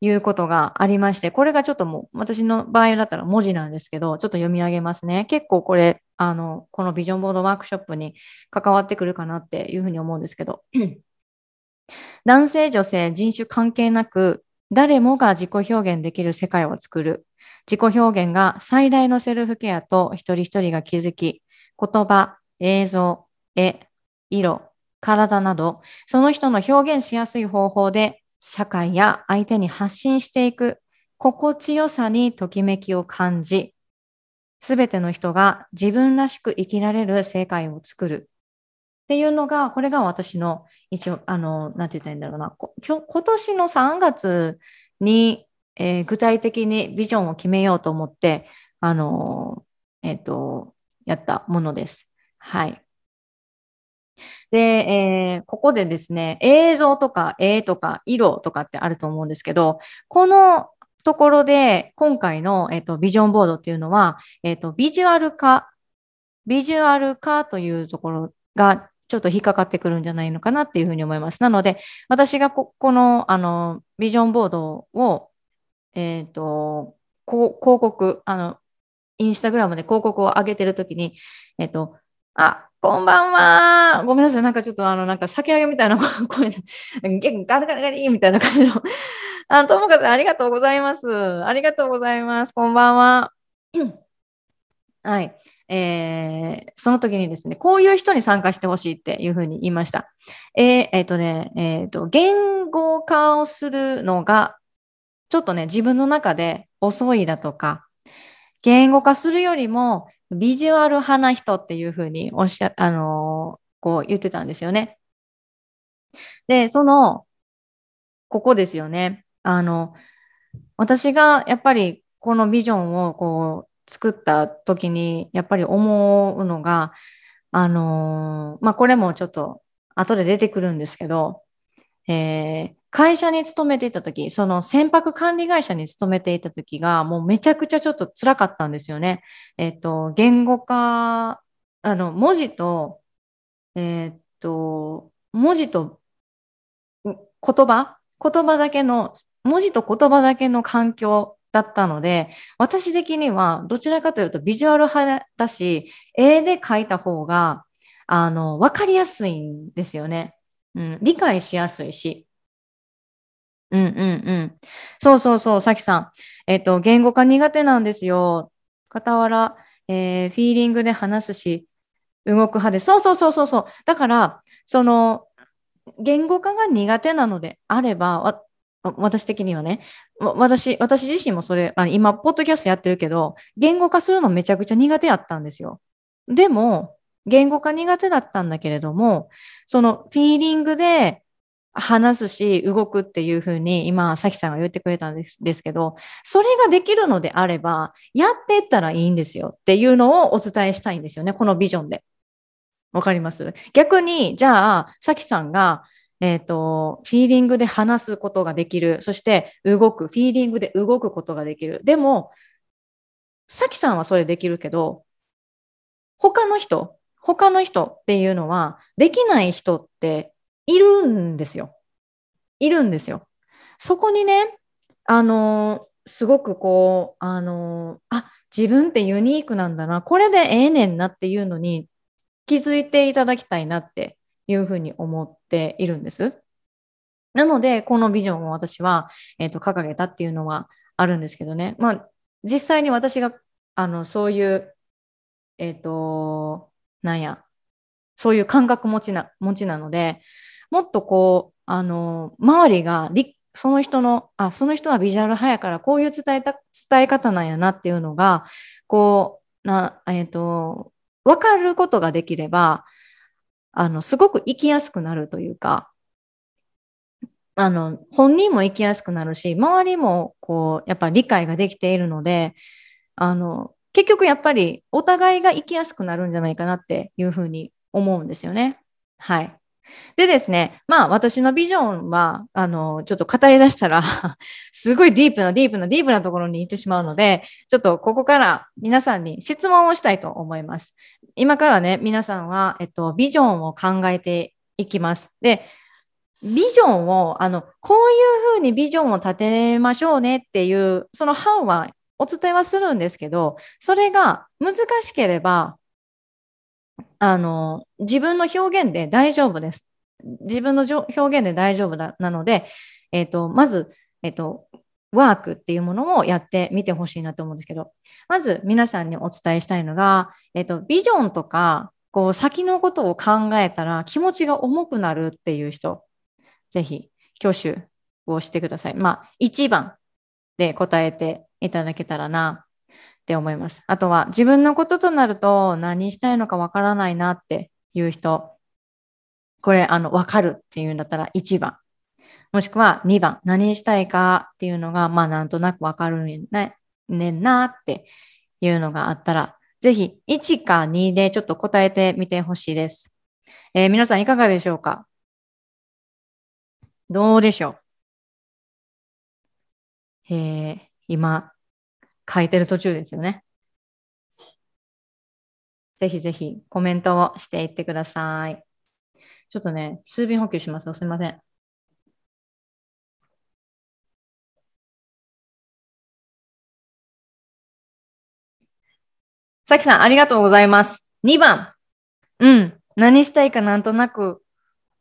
[0.00, 5.26] いうことがありまして、これがちょっともう私の場合だったら文字なんですけど、ちょっと読み上げますね。
[5.26, 8.14] 結構これ、あの、このビジョンボードワークショップに
[8.50, 10.62] 関わってくるかなっていうふうに思うんですけど、
[12.24, 17.26] 男性、女性、人種関係なく、誰もが自己表現できる世界を作る。
[17.70, 21.42] 自己表現が最大のセルフケアと一人一人が気づき、
[21.78, 23.80] 言葉、映像、絵、
[24.30, 24.62] 色、
[25.00, 30.78] 体など、その人の表現しやすい方法で社会や相手に発信していく
[31.18, 33.74] 心地よさにときめきを感じ、
[34.60, 38.30] すべての人が自分らしく生きられる世界を作る。
[39.04, 42.54] っていうのが、これが私の一応、あの、なんて言ったらいいんだろうな。
[42.58, 44.58] 今年の3月
[45.00, 48.46] に、えー、具体的にビジョンを決めようと思って、
[48.80, 49.64] あの、
[50.02, 50.74] えっ、ー、と、
[51.06, 52.12] やったものです。
[52.38, 52.82] はい。
[54.50, 59.78] で、えー、ここでですね、映像とか絵とか色とかってあると思うんですけど、
[60.08, 60.68] この
[61.04, 65.70] ところで今回の、えーと、ビジョンボードっていうのは、えーと、ビジュアル化、
[66.46, 71.42] ビジュアル化というところがちょっと引っかかってくるんじゃないのかなっていうふうに思います。
[71.42, 75.28] なので、私がここのあのビジョンボードを、
[75.94, 76.96] えっ、ー、と、
[77.26, 78.58] 広告、あの、
[79.18, 81.18] インスタグラムで広告を上げてるときに、
[81.58, 81.98] えっ、ー、と、
[82.34, 84.02] あ、こんばんは。
[84.06, 84.42] ごめんなさい。
[84.42, 86.50] なんかちょっとあの、なんか先上げみたいな 声、
[87.02, 88.82] ガリガリガリみたいな感じの。
[89.48, 91.44] あ、ともかさん、ありがとうございます。
[91.44, 92.54] ありがとうございます。
[92.54, 93.32] こんばんは。
[95.02, 95.36] はい。
[95.74, 100.12] えー、その時にですね、こういう人に参加してほしいっていうふうに言いました。
[100.54, 104.58] えー、えー、とね、えっ、ー、と、言語化をするのが、
[105.30, 107.86] ちょっとね、自分の中で遅いだとか、
[108.60, 114.98] 言語化するよりもビジュアル派な人っていうふうにおっしゃ、あの、こう言ってたんですよね。
[116.48, 117.24] で、その、
[118.28, 119.24] ここですよね。
[119.42, 119.94] あの、
[120.76, 126.92] 私がやっぱりこのビジョンをこう作った時にやっぱり思うのが、
[127.50, 129.62] あのー、まあ、これもちょっと
[129.94, 131.42] 後で出てくるんですけど、
[132.08, 139.22] えー、会社に勤めていた時、その船舶管理会社に勤めていた時が、もうめちゃくちゃちょっと辛かったんですよね。
[139.58, 141.42] えっ、と、言語化、
[141.82, 143.02] あの、文字と、
[143.74, 146.00] えっ、と、文字と
[147.04, 147.14] 言
[147.66, 147.98] 葉？
[148.22, 157.64] 言葉だけの、文字と言葉だけの環境だったので、私的にはどちらかというとビジュアル派だし、絵で描いた方が、
[158.06, 160.34] あの、わかりやすいんですよね。
[160.74, 162.26] うん、理解しやすいし。
[163.70, 164.60] うんうんうん。
[165.00, 166.10] そうそうそう、さきさん。
[166.46, 168.52] えっと、言語化苦手なんですよ。
[168.90, 169.56] 傍ら、
[169.88, 171.66] えー、フィーリングで話すし、
[172.26, 172.80] 動く派で。
[172.80, 173.64] そうそうそうそうそう。
[173.86, 175.26] だから、その、
[175.98, 178.44] 言語化が苦手なのであれば、
[178.82, 179.80] 私的にはね、
[180.18, 185.80] 私、私自身もそれ、あの今、ポッドキャストやってるけど、言語化するのめちゃくちゃ苦手やったんですよ。
[186.26, 189.28] でも、言語化苦手だったんだけれども、
[189.66, 191.22] そのフィーリングで
[191.72, 202.02] 話すし、動くっていうふうに今、さきさんが言ってくれたんですですけど、それができるのであれば、やっていったらいいんですよっていうのをお伝えしたいんですよね、このビジョンで。
[202.92, 203.54] わかります？
[203.72, 205.84] 逆に、じゃあ、さきさんが、
[206.22, 209.02] えっ、ー、と、フィーリングで話すことができる。
[209.02, 210.06] そして動く。
[210.06, 211.80] フィーリングで動くことができる。
[211.82, 212.30] でも、
[213.48, 215.04] さきさんはそれできるけど、
[216.18, 220.32] 他の人、他の人っていうのは、できない人って
[220.66, 221.76] いるんですよ。
[222.60, 223.28] いるんですよ。
[223.78, 224.58] そこにね、
[225.06, 231.88] あのすごくこう、あのあ、自分ってユニークなんだな、これでええねんなっていうのに
[232.46, 234.16] 気づいていただきたいなって
[234.52, 236.34] いうふうに思っているんです。
[237.34, 241.76] なので、このビジョンを私は、えーと、掲げたっていうのはあるんですけどね。
[241.78, 242.08] まあ、
[242.44, 243.32] 実際に私が、
[243.74, 244.74] あの、そういう、
[245.58, 246.70] えっ、ー、と、
[247.02, 247.44] なんや、
[248.16, 250.20] そういう感覚持ちな、持ちなので、
[250.70, 253.10] もっとこう、あの、周りが
[253.54, 258.46] その人の、あ、その人はビジュアル派やから、こういう伝えた、伝え方なんやなっていうのが、
[258.86, 260.92] こう、な、えっ、ー、と、
[261.24, 262.84] わかることができれば、
[263.72, 265.90] あの、すごく生きやすくなるというか、
[267.54, 272.54] あの、本人も生きやすくなるし、周りも、こう、やっぱ理解ができているので、
[273.16, 278.80] あの、結局やっぱりお互いが生きやすくなるんじゃないかなっていうふうに思うんですよね。
[279.18, 279.58] はい。
[280.16, 284.02] でですね、まあ私のビジョンは、あの、ちょっと語り出したら
[284.72, 290.94] すごいディープなディープなディープなところに行ってしまうので、ちょっとここから皆さんに質問をしたいと思います。
[291.36, 295.30] 今からね、皆さんは、えっと、ビジョンを考えていきます。
[295.40, 295.64] で、
[296.42, 305.76] ビジョンを、あの、こういうふうにビジョンを立てましょうねっていう、その範はお伝えはするんですけど、それが難しければ、
[307.24, 309.86] あの、自分の表現で大丈夫です。
[310.40, 312.66] 自分の表現で大丈夫だなので、
[313.12, 313.92] えっ、ー、と、まず、
[314.24, 314.66] えっ、ー、と、
[315.12, 317.92] ワークっていうものをやってみてほしいなと思うんですけど、
[318.28, 326.02] まず皆さんにお伝えしたいのが、えっ、ー、と、ビジョンとか、こう先のことを考えたら気持ちが重くなるっていう人、
[326.70, 327.08] ぜひ
[327.40, 327.86] 挙手
[328.26, 328.96] をしてください。
[328.96, 329.94] まあ、1番
[330.58, 332.66] で答えていただけたらな
[333.22, 333.82] って思います。
[333.86, 338.50] あとは自分のこととなると何したいのかわからないなっていう人、
[339.60, 341.76] これ、あの、わかるっていうんだったら1番。
[342.52, 346.76] もしくは2番、何したいかっていうのが、まあなんとなくわかるね
[347.08, 348.06] ねんなって
[348.60, 353.14] いうのがあったら、ぜひ1か2でちょっと答えてみてほしいです。
[353.74, 355.06] えー、皆さんいかがでしょうか？
[357.08, 357.76] どうでしょ
[360.30, 360.34] う？
[360.34, 361.52] えー、今、
[362.32, 363.44] 書いてる途中ですよね。
[365.98, 368.64] ぜひぜひコメントをしていってください。
[369.50, 370.92] ちょっとね、水分補給します。
[370.94, 371.42] すみません。
[379.64, 381.08] さきさん、ありがとうございます。
[381.22, 381.72] 2番。
[382.40, 382.80] うん。
[382.96, 384.42] 何したいかなんとなく。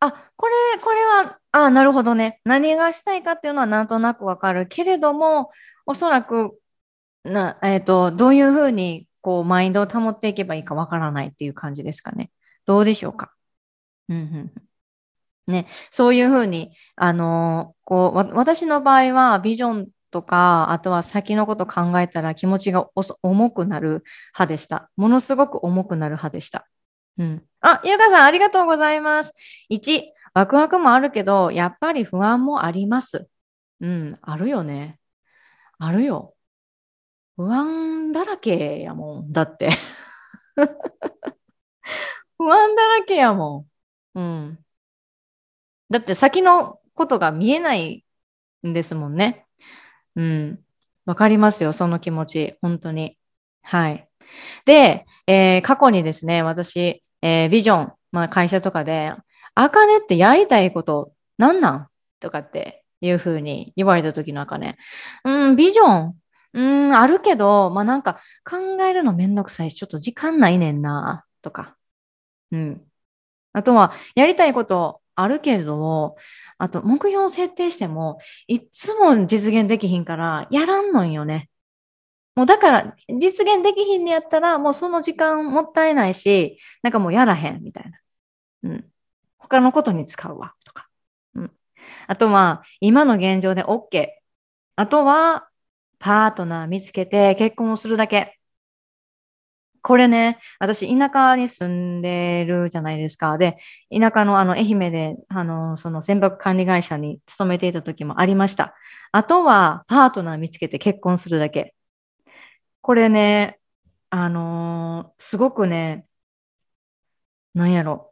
[0.01, 2.41] あ、これ、これは、あ、なるほどね。
[2.45, 5.51] 何がしたいかっていうのはなんとなくわかるけれども、
[5.87, 6.59] おそらく、
[7.23, 12.31] な、えっ、ー、と、どういうふうに、こう、マインドを保っていけばいいかわからないっていう感じですかね。
[12.65, 13.33] どうでしょうか。
[14.09, 14.71] うんうん
[15.47, 22.89] ね、そういうふうに、あの、こう、私の場合は、ビジョンとか、あとは先のこと考えたら気持ちが
[23.23, 24.03] 重くなる
[24.33, 24.91] 派でした。
[24.97, 26.67] ものすごく重くなる派でした。
[27.17, 27.43] うん。
[27.61, 29.33] あ、ゆうかさん、ありがとうございます。
[29.69, 33.27] 1、ワクワクもあるけど、やっぱり不安もあります。
[33.81, 34.99] うん、あるよね。
[35.79, 36.35] あるよ。
[37.41, 39.31] 不安だらけやもん。
[39.31, 39.69] だって
[42.37, 43.65] 不安だらけやも
[44.13, 44.19] ん。
[44.19, 44.65] うん。
[45.89, 48.05] だって先のことが見えない
[48.67, 49.47] んですもんね。
[50.15, 50.63] うん。
[51.05, 52.57] わかりますよ、その気持ち。
[52.61, 53.17] 本当に。
[53.63, 54.07] はい。
[54.65, 59.15] で、えー、過去にですね、私、えー、ビジョン、まあ、会社とかで、
[59.55, 61.87] あかねってやりたいこと何なん？
[62.19, 64.77] とかっていうふうに言われた時のあかね。
[65.25, 66.20] うん、ビジョン、
[66.53, 71.77] うん、あるけど、まあなんか考えるのめんどくさいし、ちょっと時間ないねんな、とか。
[72.51, 72.91] うん。
[73.53, 76.17] あとは、やりたいことあるけれども、
[76.57, 81.49] あと、目標を設定しても、いつも実現できひんから、やらんのんよね。
[82.35, 87.99] もうだから、実現できひんにやったら、もうその時間もったいないし、なんかもうやらへん、みたいな。
[88.63, 88.91] うん。
[89.39, 90.89] 他のことに使うわ、とか。
[91.35, 91.51] うん。
[92.07, 94.09] あとは、今の現状で OK。
[94.75, 95.49] あとは、
[96.01, 98.37] パートナー見つけて結婚をするだけ。
[99.83, 103.37] これね、私、田舎に住んでるじゃないですか。
[103.39, 103.57] で、
[103.91, 108.75] 田舎のあの愛媛で、あの、その船舶管理会社に勤めていた時もありました。
[109.11, 111.73] あとは、パートナー見つけて結婚するだけ。
[112.81, 113.59] これね、
[114.09, 116.05] あのー、すごくね、
[117.53, 118.11] なんやろ。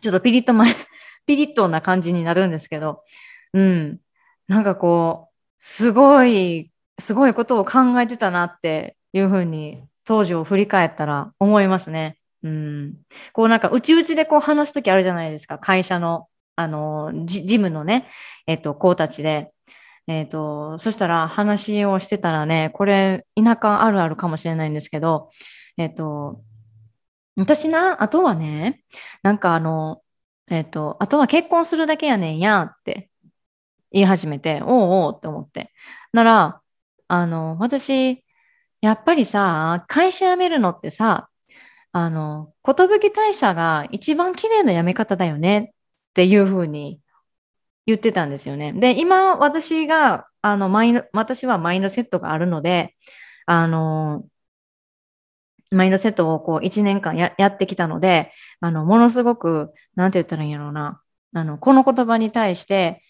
[0.00, 0.70] ちょっとピリッと前、
[1.26, 3.04] ピリッとな感じになるんですけど、
[3.54, 4.00] うん。
[4.48, 5.23] なんかこう、
[5.66, 12.18] すごい、すごいことを考えてたなっていうふうに当時を振り返ったら思いますね。
[12.42, 12.96] うん。
[13.32, 15.58] こうなんか、うちうちでこう話すときあるじゃないですか。
[15.58, 18.10] 会社の、あの、ジジムのね、
[18.46, 19.52] えっと、子たちで。
[20.06, 25.30] えっと、そしたら話をしてたらね、これ、田舎あるあるかもしれないんですけど、
[25.78, 26.42] えっと、
[27.36, 28.84] 私な、あとはね、
[29.22, 30.02] なんかあの、
[30.50, 33.08] えっと、あとは結婚するだけやねんやって
[33.94, 35.72] 言い始めて、おうおうって思って。
[36.12, 36.62] なら、
[37.08, 38.24] あの、私、
[38.80, 41.30] やっぱりさ、会社辞めるのってさ、
[41.92, 42.72] あの、寿
[43.10, 45.58] 退社が一番綺麗な辞め方だよね
[46.10, 47.00] っていうふうに
[47.86, 48.72] 言ってたんですよね。
[48.72, 52.96] で、今私が、あの、マイン私はマインドセットがあるので、
[53.46, 54.26] あの、
[55.70, 61.00] マインドセットをこう1年間ややってきたので、あの、ものすごく、なんて言ったらいいんやろうな、
[61.32, 63.03] あの、この言葉に対して、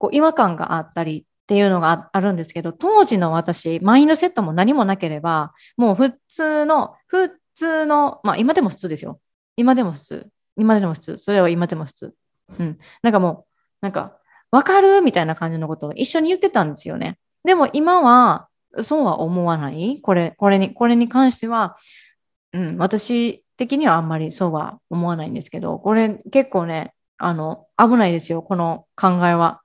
[0.00, 9.20] こう違和感があったりっていうのがあるんですけど、当時の私、マインドセットも何もなければ、もう普通の、普通の、まあ今でも普通ですよ。
[9.56, 10.26] 今でも普通。
[10.56, 11.18] 今でも普通。
[11.18, 12.14] それは今でも普通。
[12.58, 12.78] うん。
[13.02, 14.16] なんかもう、なんか、
[14.50, 17.18] わかるみたいな感じのことを一緒に言ってたんですよね。
[17.44, 18.48] でも今は、
[18.82, 21.76] そうは思わないこれ、これに、これに関しては、
[22.54, 29.60] うん、私的にはあんまりそうは思わないんですけど、これ結構ね、あの、危ないですよ、この考えは。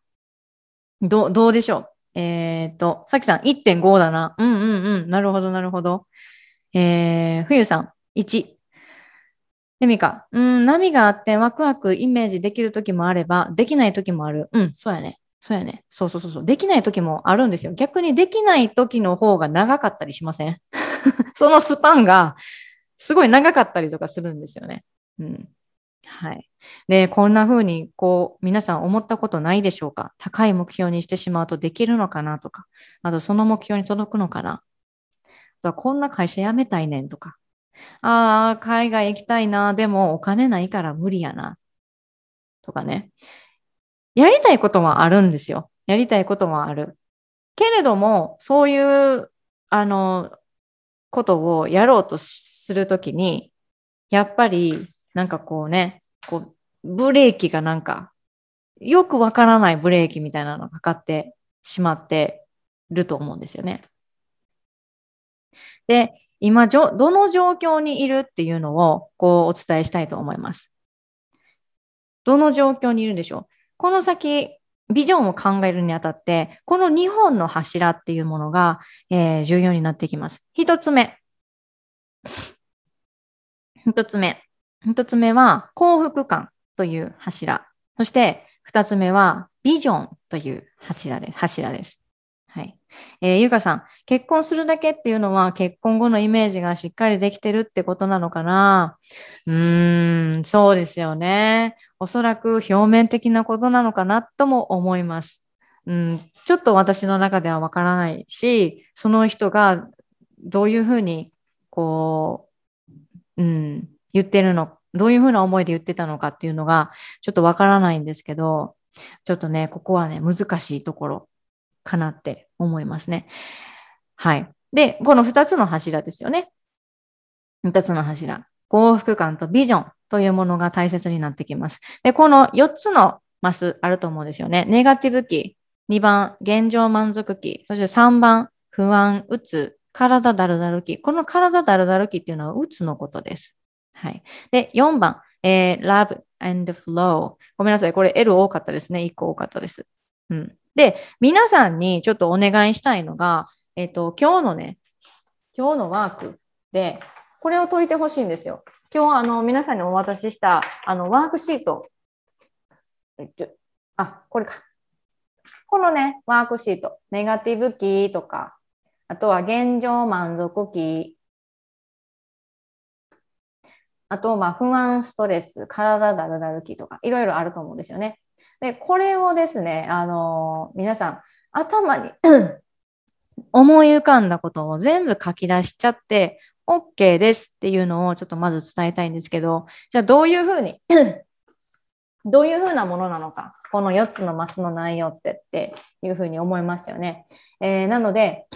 [1.02, 1.78] どどうでしょ
[2.16, 2.20] う？
[2.20, 4.36] えっ、と、さきさん1.5だな。
[4.38, 5.10] うんうんうん。
[5.10, 6.08] なるほど、なるほど。
[6.74, 8.46] えー、冬さん1。
[9.82, 14.50] でみか、うん、波があってワクワクイメージできる時もあれば、できない時もある。
[14.54, 15.20] うん、そうやね。
[15.42, 15.84] そうやね。
[15.90, 16.46] そうそうそうそう。
[16.46, 17.74] できない時もあるんですよ。
[17.74, 20.58] 逆にできない時の方が長かったりしません？
[21.36, 22.38] そのスパンが
[22.98, 24.86] すごい長かったりとかするんですよね。
[25.20, 25.50] うん。
[26.06, 26.50] はい。
[26.88, 30.14] で、こんな風に、こう、皆さん思ったことないでしょうか？
[30.18, 32.66] 高い目標にしてしまうとできるのかなとか、
[33.02, 34.52] あとその目標に届くのかな？
[34.52, 34.64] あ
[35.62, 37.36] とはこんな会社辞めたいねんとか、
[38.02, 41.58] ああ、海外行きたいな、でもお金ないから無理やな、
[42.62, 43.12] とかね。
[44.16, 45.70] やりたいことはあるんですよ。
[45.88, 46.98] やりたいこともある。
[47.56, 49.32] けれども、そういう、
[49.70, 50.32] あの、
[51.10, 53.52] ことをやろうとするときに、
[54.10, 58.12] やっぱり、なんかこうね、こう、ブレーキがなんか、
[58.80, 62.46] よくわからないブレーキみたいなのがかかってしまって
[62.92, 63.82] ると思うんですよね。
[65.88, 70.74] で、今どの状況にいるっていうのをこうお伝えしたいと思います。
[72.26, 73.48] どの状況にいるんでしょう？
[73.78, 74.50] この先、
[74.94, 80.46] ビジョンを考えるにあたって、この2本の柱っていうものが、えー、重要になってきます。
[80.54, 81.18] 一つ目。
[83.86, 84.44] 一つ目。
[84.86, 87.66] 一つ目は幸福感という柱。
[87.98, 92.00] そして二つ目はビジョンという柱で柱です。
[92.48, 92.78] はい。
[93.20, 98.98] えー、ゆかさん、結婚するだけっていうのは結婚後のイメージがしっかりできてるってことなのかな？
[99.46, 101.76] うーん、そうですよね。
[102.00, 105.44] おそらく表面的なことなのかなとも思います。
[105.86, 109.88] うん、ちょっと私の中ではわからないし、その人が
[110.40, 111.32] どういうふうに、
[111.70, 112.50] こ
[113.38, 116.92] う、うん、言ってるの、どういうふうな思いで言ってたのかっていうのが、
[117.22, 118.76] ちょっとわからないんですけど、
[119.26, 121.30] ちょっとね、ここはね、難しいところ
[121.84, 123.28] かなって思いますね。
[124.16, 124.50] はい。
[124.72, 126.50] で、この2つの柱ですよね。
[127.66, 128.48] 2つの柱。
[128.70, 131.82] 幸福感とビジョンというものが大切になってきます。
[132.02, 134.64] で、この4つのマスあると思うんですよね。
[134.70, 135.58] ネガティブ期、
[135.90, 141.02] 2番、現状満足期、そして3番、不安、うつ、体だるだる期。
[141.02, 143.58] この体だるだる期っていうのはうつのことです。
[143.96, 144.24] はい。
[144.52, 147.36] で、4番、えー、love and flow。
[147.58, 147.94] ごめんなさい。
[147.94, 149.00] これ L 多かったですね。
[149.02, 149.88] 1個多かったです。
[150.30, 150.56] うん。
[150.76, 154.78] で、皆さんにちょっとお願いしたいのが、えっ、ー、と、今日のね、
[155.58, 156.40] 今日のワーク
[156.72, 157.00] で、
[157.40, 158.64] これを解いてほしいんですよ。
[158.94, 161.88] 今日、あの、皆さんにお渡しした、あの、ワークシート。
[163.98, 164.64] あ、これか。
[165.68, 167.00] このね、ワークシート。
[167.12, 168.58] ネガティブキーとか、
[169.08, 171.15] あとは現状満足期。
[174.16, 178.18] あと、まあ、不安、ストレス、体だるだる期とか、いろいろあると思うんですよね。
[178.62, 182.12] で、これをですね、あの皆さん、頭に
[183.52, 190.82] 思い浮かんだことを全部書き出しちゃって、OK ですっていうのをちょっとまず伝えたいんですけど、じゃあどういうふうに
[192.24, 197.26] どういうふうなものなのか、この4つのマスの内容ってっていうふうに思いますよね。
[197.60, 198.48] えー、なので、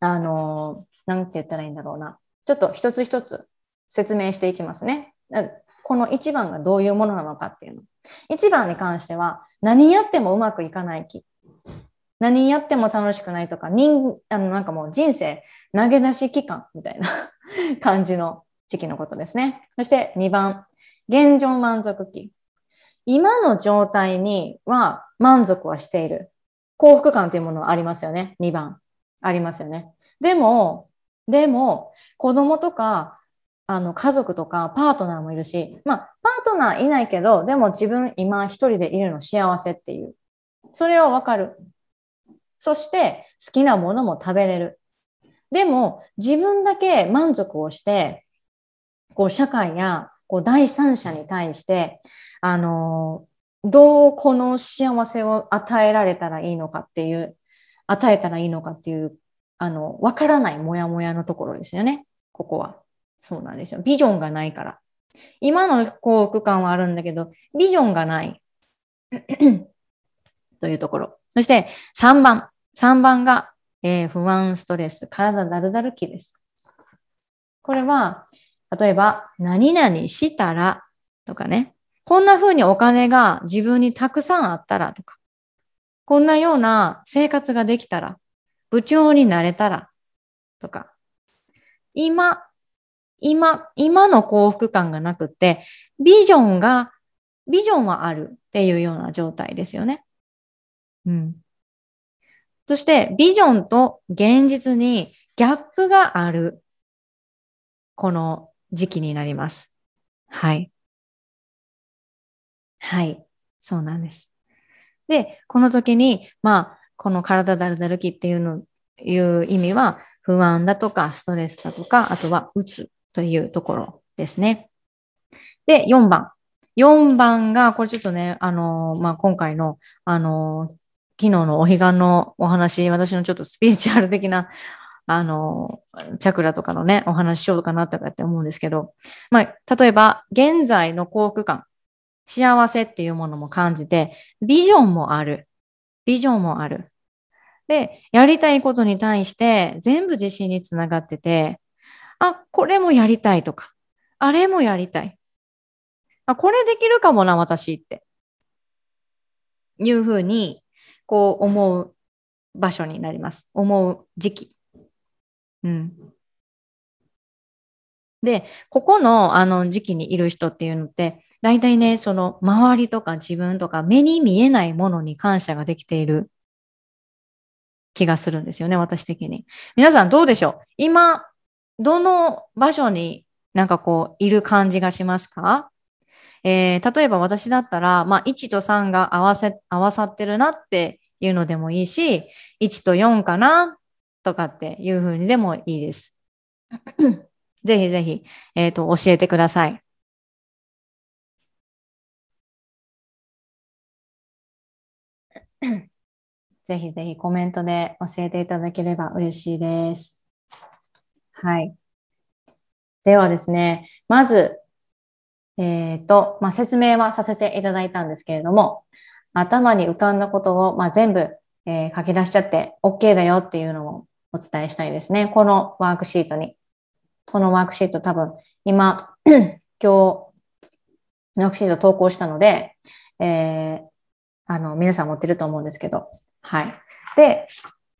[0.00, 2.18] あのー、なんて言ったらいいんだろうな。
[2.46, 3.46] ちょっと一つ一つ
[3.88, 5.14] 説明していきますね。
[5.82, 7.82] この1番がどういうものなのかっていうの。
[8.30, 11.24] 1番に関しては、何やってもうまくいかない気。
[12.18, 15.44] 何やっても楽しくないとか、人あのなんかもう人生
[15.76, 17.08] 投げ出し期間みたいな
[17.80, 19.68] 感じの時期のことですね。
[19.76, 20.66] そして2番、
[21.08, 22.32] 現状満足期。
[23.04, 26.32] 今の状態には満足はしている。
[26.78, 28.36] 幸福感というものはありますよね。
[28.40, 28.80] 2番。
[29.20, 29.92] ありますよね。
[30.20, 30.88] でも、
[31.28, 33.20] でも、子供とか
[33.68, 40.14] あの家族とかパートナーもいるし、まあ、パートナーいないけど、でも自分今一人でいるの幸せっていう。
[40.72, 41.56] それはわかる。
[42.58, 44.80] そして好きなものも食べれる。
[45.50, 48.26] でも自分だけ満足をして、
[49.14, 52.00] こう社会やこう第三者に対して、
[52.40, 53.26] あの
[53.64, 57.36] どうこの幸せを与えられたらいいのかっていう、
[57.88, 59.16] 与えたらいいのかっていう、
[59.58, 62.06] あの、わからないモヤモヤのところですよね。
[62.32, 62.85] ここは。
[63.18, 63.82] そうなんですよ。
[63.82, 64.78] ビジョンがないから。
[65.40, 68.42] 今の幸福感はあるんだけど、ビジョンがない。
[70.60, 71.18] というところ。
[71.34, 72.48] そして3番。
[72.76, 73.52] 3番が、
[73.82, 76.38] えー、不安、ストレス、体だるだる気です。
[77.62, 78.28] これは、
[78.78, 80.84] 例えば、何々したら
[81.24, 85.16] とかね、こんな風にお金が自分にたくさんあったらとか、
[86.04, 88.18] こんなような生活ができたら、
[88.70, 89.90] 部長になれたら
[90.60, 90.92] とか、
[91.94, 92.44] 今
[93.20, 95.64] 今、今の幸福感がなくて、
[95.98, 96.92] ビジョンが、
[97.48, 100.04] ビジョンはあるっていうような状態ですよね。
[101.06, 101.36] うん。
[102.66, 106.62] そして、ビジョンと現実にギャップがある、
[107.94, 109.72] この時期になります。
[110.28, 110.70] はい。
[112.78, 113.24] はい。
[113.60, 114.30] そうなんです。
[115.08, 118.62] で、この時に、まあ、この体だるだる気っていうの、
[118.98, 124.68] いう意味は、不安だとか、ストレスだとか、あとは、うつというところですね。
[125.66, 126.32] で、4番。
[126.76, 130.76] 4番が、これちょっとね、あの、まあ、今回の、あの、
[131.18, 134.50] 昨日のお彼岸のお話、私のちょっとスピリチュアル的な、
[135.06, 135.80] あの、
[136.20, 138.92] チャクラとかのね、お話しようかなとかって思うんですけど、
[139.30, 141.64] まあ、例えば、現在の幸福感、
[142.26, 144.12] 幸せっていうものも感じて、
[144.42, 145.48] ビジョンもある。
[146.04, 146.92] ビジョンもある。
[147.68, 151.60] で、やりたいことに対して全部自信につながってて、
[152.18, 153.72] あ、これもやりたいとか、
[154.18, 155.18] あれもやりたい。
[156.26, 158.02] あ、これできるかもな、私って。
[159.78, 160.62] いうふうに、
[161.04, 161.94] こう思う
[162.54, 163.48] 場所になります。
[163.52, 164.56] 思う時期。
[165.62, 165.92] うん。
[168.22, 176.30] で、ここのあの時期にいる人っていうのって、大体ね、その周りとか自分とか目に見えないものに感謝ができている
[177.94, 179.46] 気がするんですよね、私的に。
[179.76, 180.66] 皆さんどうでしょう？
[180.76, 181.24] 今、
[181.78, 185.70] どの場所になんかこういる感じがしますか？
[186.44, 192.24] えー、例えば私だったら、まあ、1と3が合わせ合わさってるなっていうのでもいいし、
[192.60, 193.78] 1と4かな
[194.22, 196.16] とかっていうふうにでもいいです。
[197.64, 198.24] ぜひぜひ、
[198.54, 199.82] えっ、ー、と、教えてください。
[206.68, 210.15] ぜひぜひコメントで教えていただければ嬉しいです。
[211.42, 211.74] はい。
[213.04, 214.58] ではですね、まず、
[215.58, 218.84] えっ、ー、と、まあ、説明はさせていただいたんですけれども、
[219.32, 225.28] 頭に浮かんだことを、まあ、全部、えー、書き出しちゃって OK だよっていうのをお伝えしたいですね。
[225.32, 226.56] このワークシートに。
[227.26, 228.32] このワークシート多分
[228.64, 229.88] 今、 今日、
[231.36, 232.76] ワークシート投稿したので、
[233.20, 233.86] えー、
[234.46, 236.08] あの、皆さん持ってると思うんですけど。
[236.42, 236.74] はい。
[237.16, 237.48] で、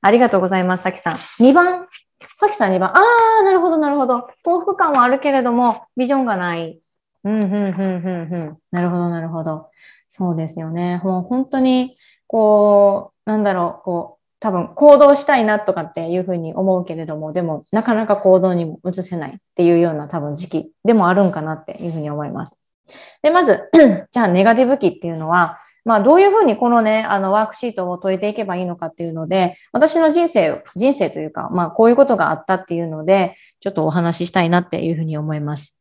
[0.01, 1.17] ありがとうございます、さきさん。
[1.17, 1.87] 2番。
[2.35, 2.91] さきさん2番。
[2.91, 3.01] あ
[3.41, 4.29] あ、なるほど、なるほど。
[4.43, 6.81] 幸福感はあるけれども、ビジョンがない。
[7.25, 8.59] うん、うん、うん、うん、うん。
[8.71, 9.71] なるほど、なるほど。
[10.09, 11.01] そうですよね。
[11.05, 11.97] もう本当に、
[12.27, 22.63] こう、なんだろう、こう、多分行動したいなとかっていうふうに思うけれども、でもなかなか行動にも移せないっていうような多分時期でもあるんかなっていうふうに思います。
[23.23, 23.69] で、まず、
[24.13, 35.81] じゃあネガティブ期っていうのは、まあどういうふうにこのね、あのワークシートを解いていけばいいのかっていうので、私の人生、人生というか、まあこういうことがあったっていうので、ちょっとお話ししたいなっていうふうに思います。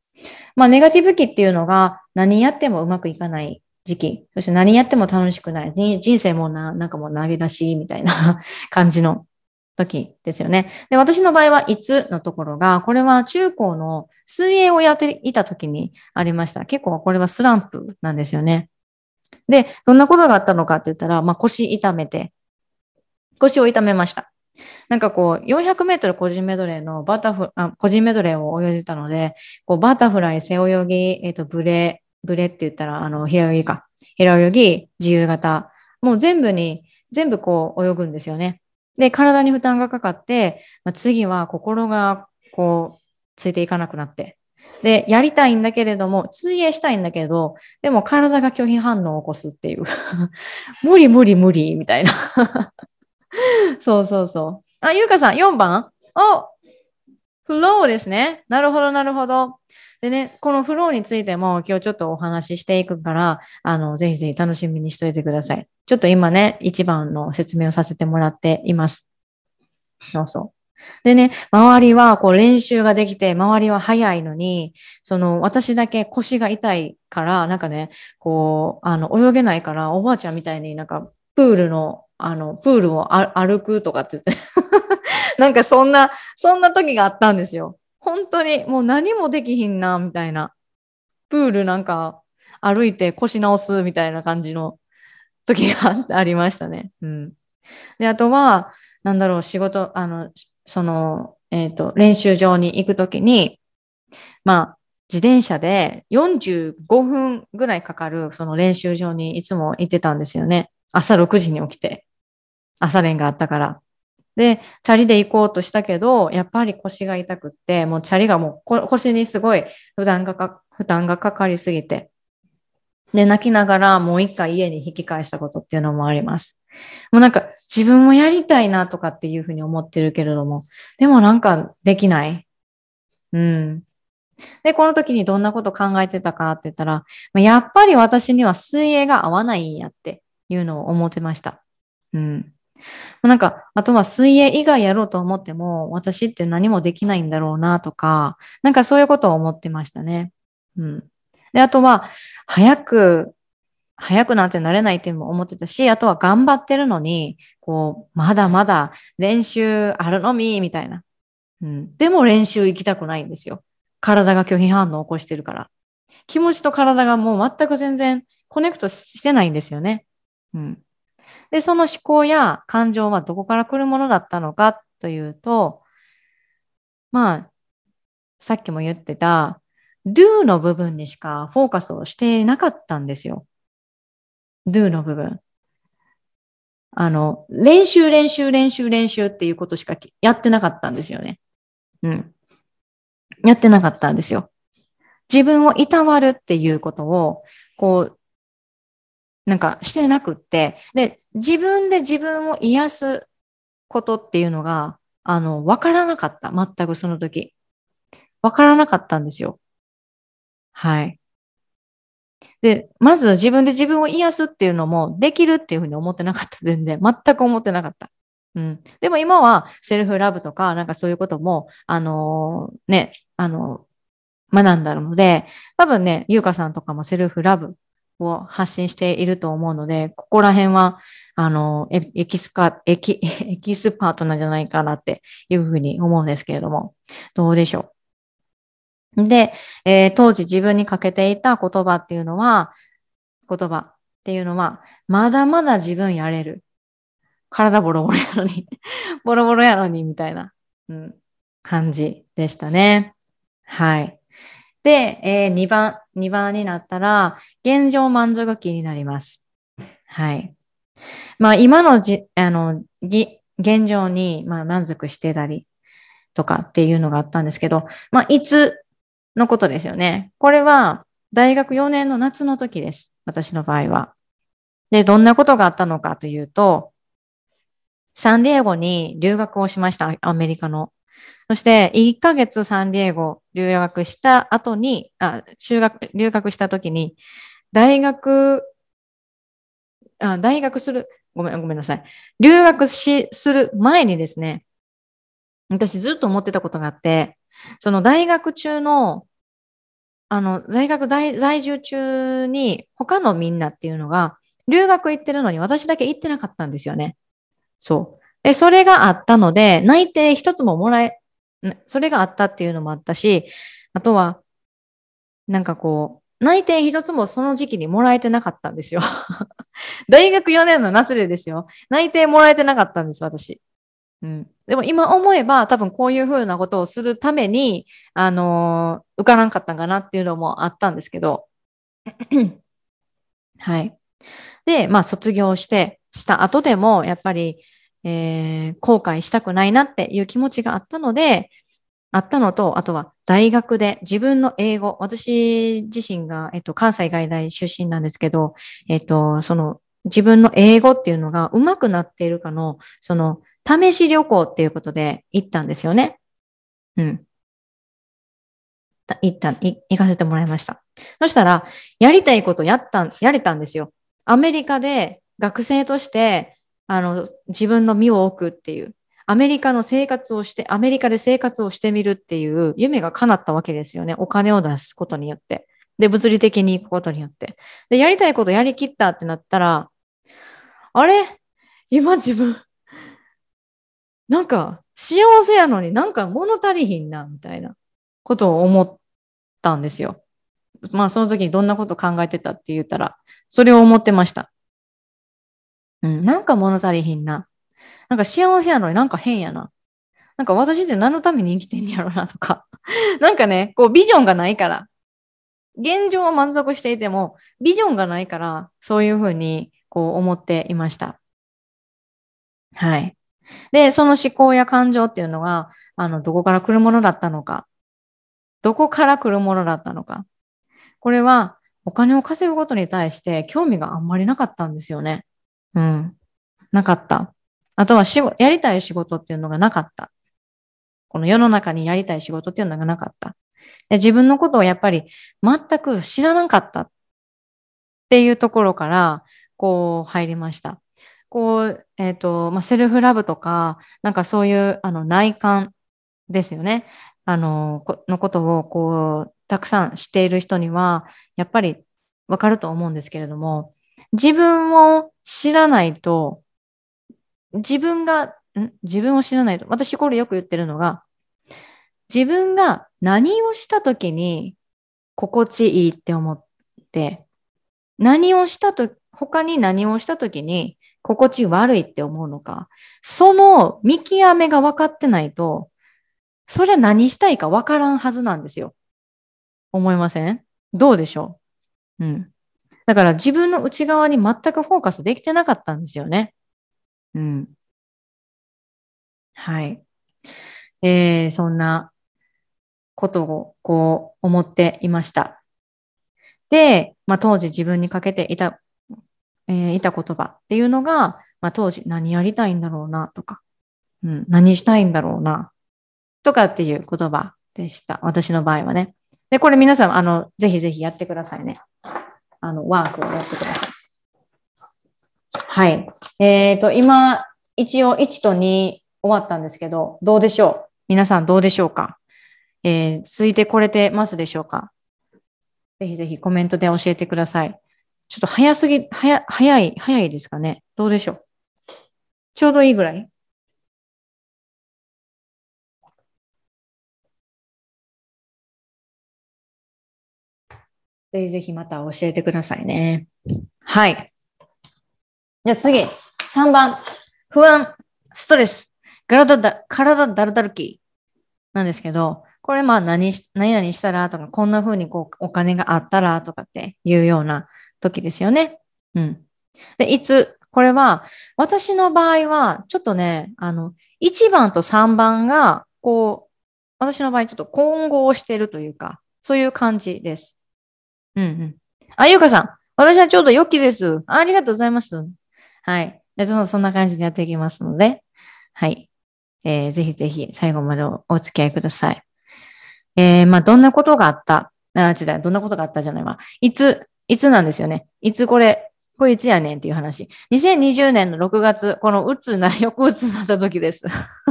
[0.55, 4.27] まあネガティブ期っていうのが何やってもうまくいかない時期。
[4.35, 5.73] そして何やっても楽しくない。
[5.75, 9.25] 人生もな、なんかもう投げ出しみたいな 感じの
[9.75, 10.69] 時ですよね。
[10.91, 16.65] で、私の場合はいつのところが、これは中高の水泳をやっていた時にありました。
[16.65, 18.69] 結構これはスランプなんですよね。
[19.47, 22.31] で、どんなことがあったのかって言ったら、まあ、腰痛めて、
[23.39, 24.31] 腰を痛めました。
[24.89, 29.35] なんかこう、400メートル個人メドレーのバタフあ、個人メドレーを泳いでたので、
[29.65, 33.85] こうバタフライ、背泳ぎ、えっ、ー、と、ブレ、ブレって言ったら、あの、平泳ぎか。
[34.15, 35.69] 平泳ぎ、自由形。
[36.01, 38.61] もう全部に、全部こう泳ぐんですよね。
[38.97, 43.01] で、体に負担がかかって、まあ、次は心がこう、
[43.35, 44.37] ついていかなくなって。
[44.83, 49.83] で、やりたいんだけれども、水泳したいんだけど、でも体が拒否反応を起こすっていう。
[50.83, 52.11] 無理無理無理みたいな
[53.79, 54.67] そうそうそう。
[54.81, 55.89] あ、ゆうかさん、4番？
[56.15, 56.49] お
[57.45, 58.43] フローですね。
[58.47, 59.57] なるほど、なるほど。
[60.01, 65.67] でね、このフローについても今日ちょっとお話ししていくから、あの、ぜひぜひ楽しみにしといてください。
[65.85, 69.07] ちょっと今ね、一番の説明をさせてもらっています。
[69.99, 70.64] そうそう。
[71.03, 74.73] でね、周りはこう練習ができて、周りは早いのに、
[75.03, 84.31] その私だけ腰が痛いから、なんかね、こう、あの、泳げないから、おばあちゃんみたいになんか、プールの、あの、プールを歩くとかって言って
[85.37, 87.77] なんかそんな、そんな時があったんですよ。
[87.99, 90.53] 本当にもう何もできひんな、みたいな。
[91.29, 92.21] プールなんか
[92.61, 94.79] 歩いて腰直すみたいな感じの
[95.45, 96.91] 時がありましたね。
[97.01, 97.33] うん。
[97.99, 98.73] で、あとは、
[99.03, 100.31] なんだろう、仕事、あの、
[100.65, 103.59] その、えっ、ー、と、練習場に行くときに、
[104.43, 104.77] まあ、
[105.11, 110.71] 自転車で45分ぐらいかかる、その練習場にいつも行ってたんですよね。
[110.91, 112.05] 朝6時に起きて。
[112.79, 113.81] 朝練があったから。
[114.35, 122.09] で、チャリで行こうとしたけど、やっぱり腰が痛くって、もうチャリがもう腰にすごい負担がか負担がかかりすぎて、
[123.13, 126.59] で、泣きながらもう一回家に引き返したことっていうのもあります。
[127.11, 127.45] もうなんか
[127.75, 130.63] 自分もやりたいなとかっていうふうに思ってるけれども、
[130.97, 132.47] でもなんかできない。
[133.33, 133.83] うん。
[134.63, 141.63] で、この時にどんなこと考えてたかって言ったら、やっぱり私には水泳が合わないんやっていうのを思ってました。
[142.13, 142.53] うん。
[143.23, 150.31] なんか、あとは水泳以外やろうと思っても、私って何もできないんだろうなとか、なんかそういうことを思ってましたね。
[150.77, 151.03] うん。
[151.53, 152.09] で、あとは、
[152.47, 153.34] 早く、
[153.97, 161.03] 早くなんてなれないっていうのも思ってたし、あとは頑張ってるのに、こう、まだまだ練習あるのみ、みたいな。
[161.61, 161.97] うん。
[161.97, 163.63] でも練習行きたくないんですよ。
[164.01, 165.69] 体が拒否反応を起こしてるから。
[166.27, 170.05] 気持ちと体がもう全く全然コネクトしてないんですよね。
[170.53, 170.81] うん。
[171.51, 175.83] で、その思考や感情はどこから来るものだったのかというと、
[177.11, 177.51] まあ、
[178.39, 179.61] さっきも言ってた、
[180.05, 183.47] do の部分にしかフォーカスをしていなかったんですよ。
[184.67, 185.39] Do の部分。
[186.91, 191.39] あの、練習、練習、練習、練習っていうことしかやってなかったんですよね。
[192.03, 192.35] うん。
[193.43, 194.51] やってなかったんですよ。
[195.31, 197.43] 自分をいたわるっていうことを、
[197.77, 198.19] こう、
[199.45, 203.27] なんかしてなくって、で、自分で自分を癒す
[203.87, 206.51] ことっていうのが、あの、わからなかった。
[206.51, 207.53] 全くその時。
[208.41, 209.59] わからなかったんですよ。
[210.73, 211.19] はい。
[212.61, 216.57] で、まず自分で自分を癒すっていうのもできるっていうふうに思ってなかった。
[216.63, 216.99] 全然。
[217.01, 218.09] 全く思ってなかった。
[218.55, 218.83] うん。
[219.01, 225.45] でも今はセルフラブとか、なんかそういうことも、あのー、ね、あのー、学んだので、
[225.77, 227.75] 多分ね、ゆうかさんとかもセルフラブ
[228.19, 230.99] を発信していると思うので、ここら辺は、
[231.35, 236.95] あの、エキスパ、エキ、 エキスパートなんじゃないかなっていうふうに思うんですけれども、
[237.33, 237.94] どうでしょう？
[239.15, 239.53] で、
[239.85, 242.73] えー、当時自分にかけていた言葉っていうのは、
[243.49, 246.63] 言葉っていうのは、まだまだ自分やれる。
[247.49, 248.67] 体ボロボロやのに
[249.23, 250.51] ボロボロやのに、みたいな、
[250.89, 251.15] うん、
[251.61, 253.15] 感じでしたね。
[253.63, 254.19] はい。
[254.83, 259.43] で、えー、2番、2番になったら、現状満足期になります。
[260.05, 260.53] はい。
[261.39, 265.65] まあ、今のじ、あの、ぎ、現状に、まあ、満足してたり
[266.33, 268.84] とかっていうのがあったんですけど、まあ、いつ
[269.35, 270.31] のことですよね。
[270.37, 273.13] これは、大学4年の夏の時です。
[273.25, 274.13] 私の場合は。
[274.91, 276.93] で、どんなことがあったのかというと、
[278.13, 280.15] サンディエゴに留学をしました。
[280.21, 280.93] アメリカの。
[281.49, 287.15] そして、1ヶ月サンディエゴ留学した後に、あ、修学、留学した時に、
[287.73, 288.63] 大学、
[290.19, 292.03] あ、大学する、ごめん、ごめんなさい。
[292.39, 294.65] 留学し、する前にですね、
[295.69, 297.37] 私ずっと思ってたことがあって、
[297.79, 299.27] その大学中の、
[300.29, 304.37] あの、大学在住中に他のみんなっていうのが、
[304.67, 307.15] 留学行ってるのに私だけ行ってなかったんですよね。
[307.79, 308.25] そう。
[308.43, 311.19] で、それがあったので、内定一つももらえ、
[311.87, 313.45] それがあったっていうのもあったし、
[313.93, 314.41] あとは、
[315.47, 319.01] なんかこう、内定一つもその時期にもらえてなかったんですよ。
[320.09, 321.67] 大学4年の夏でですよ。
[321.89, 323.61] 内定もらえてなかったんです、私。
[324.25, 324.47] うん。
[324.65, 331.45] でも今思えば多分こういうふうなことをするために、あのー、受からんかったんかなっていうのもあったんですけど。
[333.59, 333.95] はい。
[334.65, 337.63] で、まあ卒業して、した後でも、やっぱり、
[338.03, 341.49] えー、後悔したくないなっていう気持ちがあったので、
[342.11, 348.55] あったのと、あとは大学で自分の英語、私自身が、えっと、関西外大出身なんですけど、
[348.89, 356.19] えっと、その自分の英語っていうのが上手くなっているかの、その試し旅行っていうことで行ったんですよね。
[356.97, 357.25] うん。
[359.21, 360.83] 行った、行かせてもらいました。
[361.21, 361.67] そしたら、
[361.99, 363.91] やりたいことやった、やれたんですよ。
[364.25, 366.57] アメリカで学生として
[366.87, 368.93] あの、自分の身を置くっていう、
[369.25, 374.13] アメリカの生活をして、アメリカで生活をしてみるっていう夢が叶ったわけですよね。
[374.19, 375.67] お金を出すことによって。
[375.97, 377.57] で、物理的に行くことによって。
[377.89, 379.89] で、やりたいことやりきったってなったら、
[380.93, 381.25] あれ？
[381.89, 382.55] 今自分、
[384.27, 387.75] なんか幸せやのになんか物足りひんな、みたいな
[388.23, 388.97] ことを思っ
[389.61, 390.23] たんですよ。
[390.91, 393.17] まあその時にどんなこと考えてたって言ったら、
[393.49, 394.51] それを思ってました。
[396.01, 397.47] うん、なんか物足りひんな。
[398.09, 399.71] なんか幸せやのになんか変やな。
[400.37, 402.65] なんか私って何のために生きてんやろなとか。
[403.21, 404.87] なんかね、こうビジョンがないから。
[405.77, 411.19] 現状は満足していても、ビジョンがないから、そういうふうにこう思っていました。
[412.73, 413.14] はい。
[413.71, 417.67] で、その思考や感情っていうのが、あの、どこから来るものだったのか。
[418.61, 420.25] どこから来るものだったのか。
[420.99, 425.25] これは、お金を稼ぐことに対して興味があんまりなかったんですよね。
[425.75, 426.15] うん。
[426.71, 427.33] なかった。
[427.75, 430.11] あとは仕事、やりたい仕事っていうのがなかった。
[431.09, 433.35] この世の中にやりたい仕事っていうのがなかった。
[433.89, 435.03] で自分のことをやっぱり
[435.43, 436.91] 全く知らなかったっ
[438.09, 439.23] ていうところから、
[439.57, 440.81] こう入りました。
[441.29, 445.73] こう、えっ、と、まあ、セルフラブとか、なんかそういう、あの、内観
[446.29, 446.85] ですよね。
[447.25, 451.05] あの、このことを、こう、たくさん知っている人には、
[451.35, 451.77] やっぱり
[452.27, 453.73] わかると思うんですけれども、
[454.11, 456.43] 自分を知らないと、
[457.53, 458.71] 自分が、ん？
[458.83, 461.03] 自分を知らないと、私これよく言ってるのが、
[462.13, 464.55] 自分が何をしたときに
[465.15, 466.45] 心地いいって思っ
[466.91, 467.25] て、
[467.97, 470.77] 何をしたと、他に何をしたときに
[471.07, 472.67] 心地悪いって思うのか、
[473.03, 475.69] その見極めが分かってないと、
[476.47, 478.73] それは何したいか分からんはずなんですよ。
[479.71, 480.43] 思いません？
[480.73, 481.39] どうでしょ
[481.99, 482.05] う？
[482.05, 482.31] うん。
[482.87, 486.33] だから自分の内側に全くフォーカスできてなかったんですよね。
[487.13, 487.49] うん。
[489.35, 489.83] はい。
[490.81, 491.91] えー、そんな
[492.95, 495.43] ことをこう思っていました。
[496.49, 498.59] で、まあ、当時自分にかけていた、
[499.47, 503.41] えー、いた言葉っていうのが、まあ、当時何やりたいんだろうなとか、
[504.03, 505.51] うん、何したいんだろうな
[506.23, 507.99] とかっていう言葉でした。
[508.01, 508.95] 私の場合はね。
[509.29, 511.59] で、これ皆さん、あの、ぜひぜひやってくださいね。
[512.41, 513.69] あの、ワークをやってください。
[515.47, 515.89] はい。
[516.19, 517.23] えっ、ー、と、今、
[517.55, 520.69] 一応1と2終わったんですけど、どうでしょう？
[520.87, 521.97] 皆さんどうでしょうか？
[522.63, 524.71] えー、続いてこれてますでしょうか？
[525.79, 527.59] ぜひぜひコメントで教えてください。
[528.07, 530.63] ちょっと早すぎ、早、早い、早いですかね。
[530.75, 531.25] どうでしょう。
[532.35, 533.09] ちょうどいいぐらい。
[541.11, 543.07] ぜひぜひまた教えてくださいね。
[543.63, 544.11] はい。
[545.45, 545.79] じゃあ次、
[546.27, 546.77] 3番。
[547.29, 547.75] 不安、
[548.13, 548.71] ストレス、
[549.07, 550.81] 体だ、体だるだるき。
[551.53, 557.47] なんですけど、これまあ何し、何々したらとか、こんな風にこうお金があったらとかっていうような
[557.89, 558.59] 時ですよね。
[558.95, 559.21] うん。
[559.77, 561.03] で、いつ、これは、
[561.37, 566.31] 私の場合は、ちょっとね、あの、1番と3番が、こう、
[566.79, 570.37] 私の場合ちょっと混合してるというか、そういう感じです。
[571.15, 571.55] うんうん。
[571.95, 574.01] あ、ゆうかさん、私はちょうど良きです。
[574.07, 575.05] ありがとうございます。
[575.63, 576.01] はい。
[576.17, 578.03] でそそんな感じでやっていきますので、
[578.53, 578.89] はい。
[579.43, 582.03] えー、ぜひぜひ最後までお付き合いください。
[582.95, 584.51] えー、まあ、どんなことがあった？
[584.73, 586.17] あ、違う、どんなことがあったじゃないわ。
[586.41, 587.87] いつ、いつなんですよね。
[588.01, 590.07] いつこれ、こいつやねんっていう話。
[590.31, 593.85] 2020年の6月、このうつな、翌うつなった時です。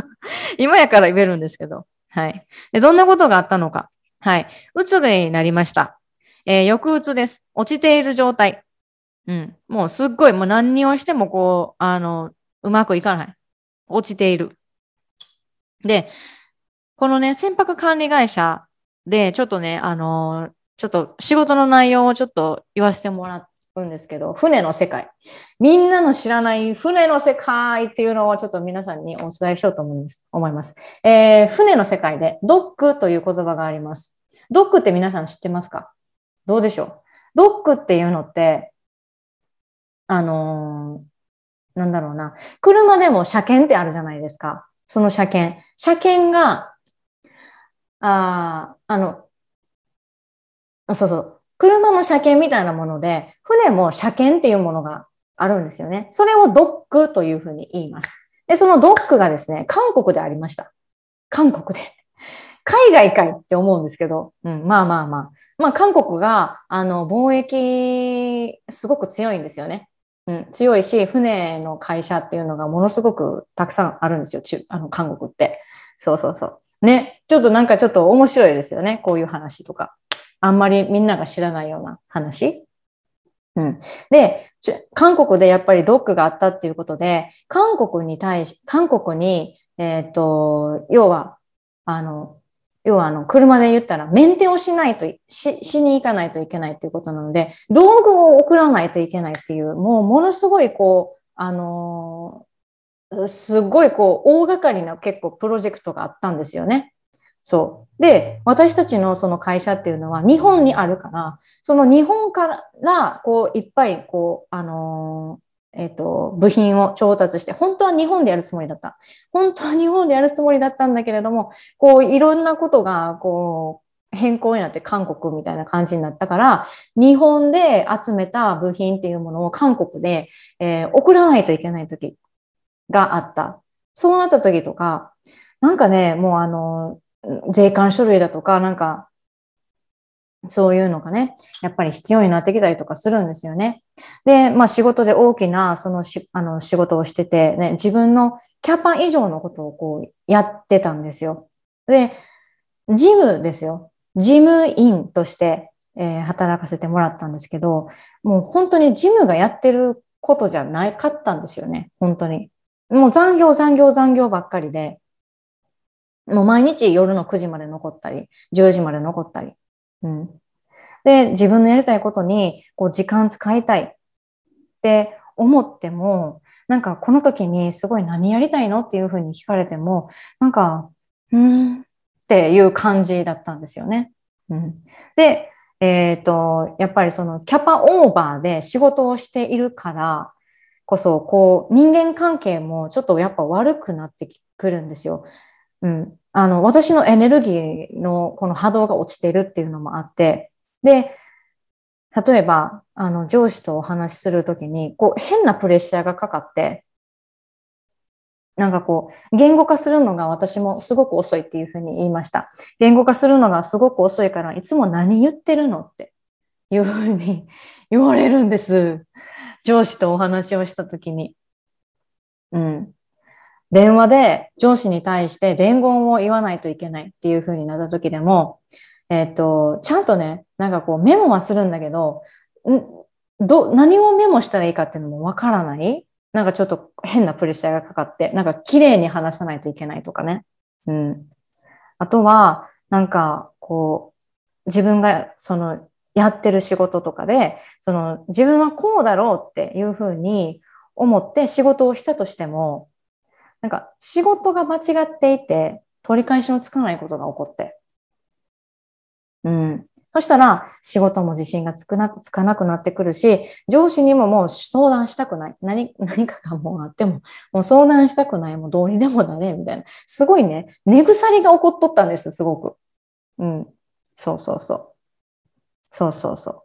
[0.58, 1.86] 今やから言えるんですけど。
[2.08, 2.46] はい。
[2.72, 3.90] で、どんなことがあったのか。
[4.20, 4.46] はい。
[4.74, 5.98] うつになりました。
[6.46, 7.42] えー、抑うつです。
[7.54, 8.64] 落ちている状態。
[9.26, 9.56] うん。
[9.68, 12.30] もうすっごい、もう何をしてもこう、あの、
[12.62, 13.34] うまくいかない。
[13.86, 14.58] 落ちている。
[15.84, 16.08] で、
[16.96, 18.66] このね、船舶管理会社
[19.06, 25.10] で、ちょっとね、あのー、ちょっと仕事の内容をちょっと言わせてもらうんですけど、船の世界。
[25.58, 30.74] みんなの知らない船の世界っていうのをちょっと皆さんにお伝えしようと思います。
[31.02, 34.18] えー、船の世界でドックという言葉があります。
[34.50, 35.92] ドックって皆さん知ってますか？
[36.46, 37.00] どうでしょう？
[37.34, 38.72] ドックっていうのって、
[40.06, 42.34] あのー、なんだろうな。
[42.60, 44.68] 車でも車検ってあるじゃないですか。
[44.86, 45.60] その車検。
[45.76, 46.74] 車検が
[48.00, 49.23] ああの、
[50.94, 51.40] そうそう。
[51.58, 56.08] 車の車検みたいなもので、船も車検っていうものがあるんですよね。
[56.10, 58.28] それをドックというふうに言います。
[58.46, 60.72] で、そのドックがですね、韓国でありました。
[61.28, 61.84] 韓国で。
[62.64, 65.30] 海外かいって思うんですけど、うん、まあまあまあ。
[65.58, 69.88] まあ韓国が、あの、貿易、すごく強いんですよね。
[70.26, 74.42] うん、強いし、船の会社っていうのがものすごくたくさんあるんですよ。
[74.42, 75.60] 中あの韓国って。
[75.98, 76.60] そうそうそう。
[76.80, 79.00] ね、ちょっとなんかちょっと面白いですよね。
[79.04, 79.94] こういう話とか。
[80.44, 82.66] あんまりみんなが知らないような話？
[83.56, 83.80] うん。
[84.10, 84.50] で、
[84.92, 91.38] 韓国でやっぱりドックがあったっていうことで、韓国に対し、韓国に、えっ、ー、と、要は、
[91.86, 92.40] あの、
[92.84, 102.46] 要はあの、車で言ったら、メンテをしないとし、しに行かないといけないっていうことなので、道具を送らないといけないっていう、もうものすごいこう、あの
[103.28, 106.93] すごいこう大掛かりな結構プロジェクトがあったんですよね。
[107.44, 108.02] そう。
[108.02, 112.48] で、私たちのその会社っていうのは日本にあるから、その日本か
[112.82, 118.96] らこういっぱいこう、あのー、えっ、ー、と、部品を調達して、本当は日本でやるつもりだった。
[119.32, 123.82] 本当は日本でやるつもりだったんだけれども、こういろんなことがこ
[124.12, 130.28] う変更になって韓国みたいな感じになったから、日本で集めた部品っていうものを韓国で、
[130.60, 132.16] えー、送らないといけないとき
[132.90, 133.60] があった。
[133.94, 135.12] そうなった時とか、
[135.60, 137.00] なんかね、もうあの、
[137.52, 139.08] 税関書類だとか、なんか、
[140.48, 143.82] そういうのがね、やっぱり必要になってきたりとかするんですよね。
[144.24, 151.48] で、まあ仕事で大きなそのしあの仕事をしてて、ね、自分のキャパ以上のことをこうやってたんですよ。
[151.86, 152.12] で、
[152.88, 153.90] 事務ですよ。
[154.16, 157.88] 事務員として、えー、働かせてもらったんですけど、
[158.22, 161.90] もう本当に事務がやってることじゃないかったんですよね。
[162.00, 162.50] 本当に。
[162.90, 164.98] もう残業残業残業ばっかりで、
[166.26, 169.52] もう毎日夜の9時まで残ったり、10時まで残ったり。
[170.02, 170.30] うん。
[171.04, 173.94] で、自分のやりたいことに、こう、時間使いたいっ
[174.82, 180.08] て思っても、なんかこの時にすごい何やりたいのっていうふうに聞かれても、
[180.40, 180.90] なんか、
[181.32, 181.84] うーんっ
[182.26, 184.12] ていう感じだったんですよね。
[184.48, 184.82] うん、
[185.16, 185.50] で、
[185.80, 190.32] えっ、ー、と、やっぱりそのキャパオーバーで仕事をしているから
[190.86, 195.24] こそ、こう、人間関係もちょっとやっぱ悪くなってくるんですよ。
[195.84, 196.18] うん。
[196.32, 200.50] あの、私のエネルギーのこの波動が落ちてるっていうのもあって、
[200.82, 201.14] で、
[202.26, 206.86] 例えば、あの、上司とお話しするときに、こう、変なプレッシャーがかかって、
[208.56, 212.50] なんかこう、言語化するのが私もすごく遅いっていうふうに言いました。
[212.78, 216.12] 言語化するのがすごく遅いから、いつも何言ってるのって
[216.70, 217.46] いうふうに
[217.90, 219.04] 言われるんです。
[219.64, 221.36] 上司とお話をしたときに。
[222.52, 222.93] うん。
[223.70, 228.60] 電話で上司に対して伝言を言わないといけないっていうふうになった時でも、
[229.10, 232.22] えっ、と、ちゃんとね、なんかこうメモはするんだけど、
[233.40, 240.44] ど何をメモしたらいいかっていうのもわからないなんかちょっと変なプレッシャーがかかって、なんか綺麗に話さないといけないとかね。
[240.86, 241.26] うん。
[241.98, 244.14] あとは、なんかこ
[244.66, 250.60] う、自分がそのやってる仕事とかで、その自分はこうだろうっていうふうに
[250.96, 252.88] 思って仕事をしたとしても、
[253.64, 257.78] なんか仕事が間違っていて取り返しのつかないことが起こって、
[259.42, 259.86] うん。
[260.12, 265.56] そしたら仕事も自信がつくなつかなくなってくるし、上司にももう相談したくない。
[265.62, 268.56] 何、何かがもうあっても、もう相談したくない。
[268.58, 269.84] もうどうにでもなれ、みたいな。
[270.06, 272.76] すごいね、根腐りが起こっとったんです、すごく。
[273.38, 273.66] うん。
[274.14, 274.92] そうそうそう。
[275.90, 276.62] そうそうそう。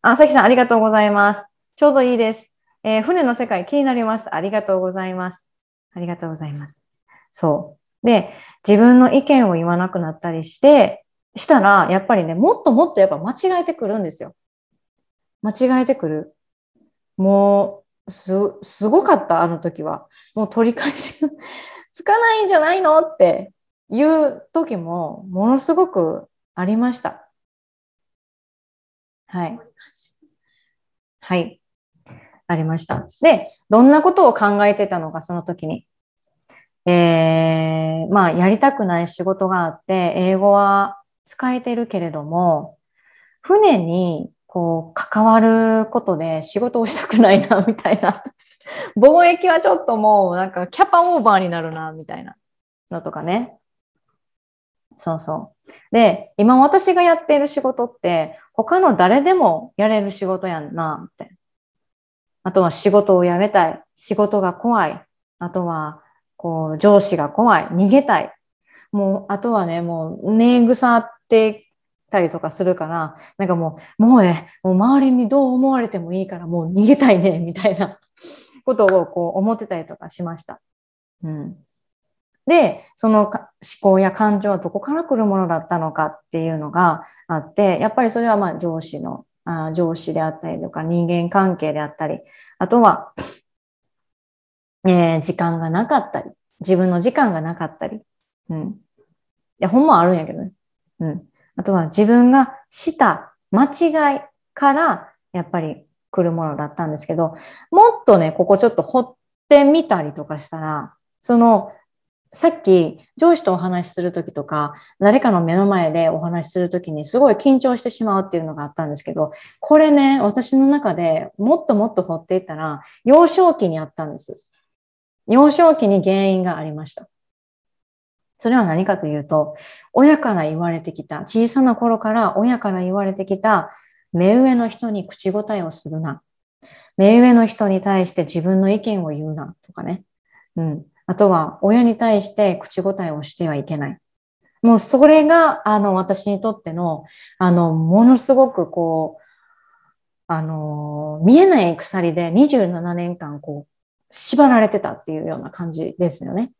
[0.00, 1.52] あ、さきさんありがとうございます。
[1.76, 2.54] ちょうどいいです。
[2.82, 4.34] えー、船の世界気になります。
[4.34, 5.50] ありがとうございます。
[5.98, 6.80] ありがとうございます。
[7.32, 8.06] そう。
[8.06, 8.30] で、
[8.66, 14.34] 自分の意見を言わなくなったりして、したら、やっぱりね、もっともっとやっぱ間違えてくるんですよ。
[15.42, 16.36] 間違えてくる。
[17.16, 18.32] もう、す、
[18.62, 20.06] すごかった、あの時は。
[20.36, 21.28] もう取り返しが
[21.92, 23.52] つかないんじゃないのって
[23.90, 27.28] いう時も、ものすごくありました。
[29.26, 29.58] はい。
[31.20, 31.60] はい。
[32.46, 33.08] ありました。
[33.20, 35.87] で、どんなことを考えてたのか、その時に。
[36.90, 42.78] えー、まあ、やりたくない仕事があって、英語は使えてるけれども、
[43.42, 48.24] 船にこう関わることで仕事をしたくないな、みたいな。
[48.96, 52.36] 貿易はちょっともうなんかキャパオーバーになるな、みたいな
[52.90, 53.58] のとかね。
[54.96, 55.70] そうそう。
[55.92, 61.36] で、今私がやっている仕事って他の誰でもやれる仕事やんな、って。
[62.44, 63.82] あとは仕事を辞めたい。
[63.94, 65.04] 仕事が怖い。
[65.38, 66.02] あとは、
[66.38, 67.64] こう、上司が怖い。
[67.66, 68.32] 逃げたい。
[68.92, 71.68] もう、あとはね、もう、寝腐って
[72.10, 77.98] たりとかするから、なんかもう、もうね、もう周りにどう思われてもいいから、もう逃げたいね、みたいな
[78.64, 80.60] ことをこう思ってたりとかしました。
[81.22, 81.56] うん。
[82.46, 83.32] で、その思
[83.82, 92.20] 考や感情はどこから来るものだったのかっていうのがあって、やっぱりそれはまあ上司の、あ上司であったりとか人間関係であったり、
[92.58, 93.12] あとは、
[94.88, 96.30] えー、時間がなかったり、
[96.60, 98.00] 自分の時間がなかったり、
[98.48, 98.68] うん。
[98.68, 98.72] い
[99.58, 100.52] や、ほんまあるんやけどね。
[101.00, 101.22] うん。
[101.56, 104.20] あとは自分がした間違い
[104.54, 107.34] からやっぱり来るものだったんですけど、
[107.70, 109.14] もっとね、ここちょっと掘っ
[109.50, 111.72] てみたりとかしたら、その、
[112.32, 124.40] さっき上司とお話しするときとか、誰かの目の前でお話しするときにすごい緊張してしまうっていうのがあったんですけど、これね、私の中でもっともっと掘っていったら、幼少期にあったんです。
[125.28, 127.08] 幼少期に原因がありました。
[128.38, 129.56] それは何かというと、
[129.92, 133.72] 親から言われてきた、小さな頃から親から言われてきた、
[134.12, 136.22] 目上の人に口答えをするな。
[136.96, 140.04] 目上の人に対して自分の意見を言うな、とかね。
[140.56, 140.86] うん。
[141.06, 143.98] あとは、親に対して口答えをしてはいけない。
[144.62, 147.04] もうそれが、あの、私にとっての、
[147.38, 149.22] あの、ものすごくこう、
[150.26, 153.77] あの、見えない鎖で27年間、こう、
[154.10, 156.52] 縛られてたっていうような感じですよね。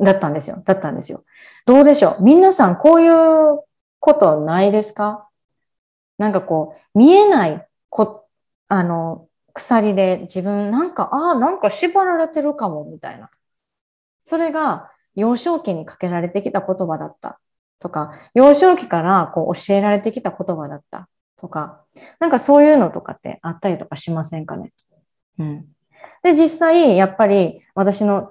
[0.00, 0.62] だったんですよ。
[0.64, 1.24] だったんですよ。
[1.64, 2.22] どうでしょう？
[2.22, 3.60] 皆さん、こういう
[4.00, 5.28] ことないですか？
[6.18, 8.26] なんかこう、見えないこ、
[8.66, 13.30] あの、鎖で自分なんか、ああ、なんか縛られてるかも、みたいな。
[14.24, 17.40] それが幼少期にかけられてきた言葉だった
[17.78, 21.08] とか、幼少期からこう教えられてきた言葉だった
[21.40, 21.84] とか、
[22.18, 24.72] なんかそういうのとかってあったりとかしませんかね？
[25.38, 25.68] うん。
[26.22, 28.30] で、実際、やっぱり私の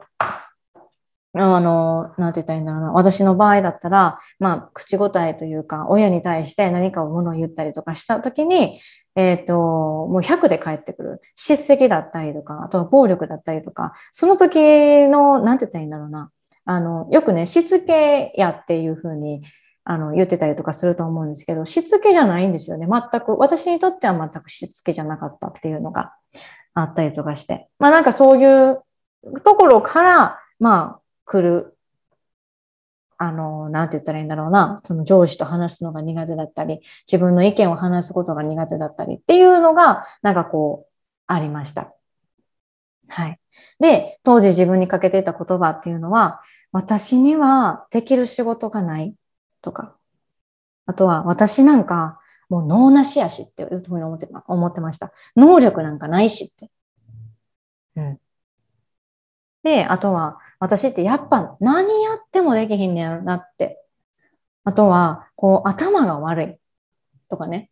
[1.39, 2.91] あの、なんて言ったらいいんだろうな。
[2.93, 8.79] 私の場合だったら、まあ、口答えというか、親に対して何かを物を言ったりとかしたときに、
[9.15, 11.21] えっ、ー、と、もう100で返ってくる。
[11.35, 16.31] 叱責だったりとか、あとは暴力だったりとか、その時の、なんて言ったらいいんだろうな。
[16.65, 19.41] あの、よくね、しつけやっていうふうに、
[19.83, 22.87] あの、言ってたりとかすると思うんですけど、しつけじゃないんですよね。
[22.89, 26.13] 全く、私にとっては全くしつけじゃなかったっていうのが
[26.79, 27.67] あったりとかして。
[27.79, 28.83] まあなんかそういう
[29.43, 31.77] ところから、まあ、来る、
[33.17, 40.93] あの、なんて言ったらいいんだろうな、その上司と話すのが苦手だったり、自分の意見を話すことが苦手だったりっていうのが、なんかこう、
[41.25, 41.93] ありました。
[43.09, 43.39] はい。
[43.79, 49.15] で、当時自分にかけてた言葉っていうのは、私にはできる仕事がない
[49.61, 49.95] とか、
[50.85, 52.19] あとは私なんか
[52.49, 55.11] もう脳なしやしっていうふうに思って思ってました。
[55.35, 56.71] 能力なんかないしって。
[57.95, 58.19] うん。
[59.63, 63.83] で、あとは私ってやっぱ何やってもできひんねやなって。
[64.63, 66.57] あとは、こう、頭が悪い。
[67.29, 67.71] とかね。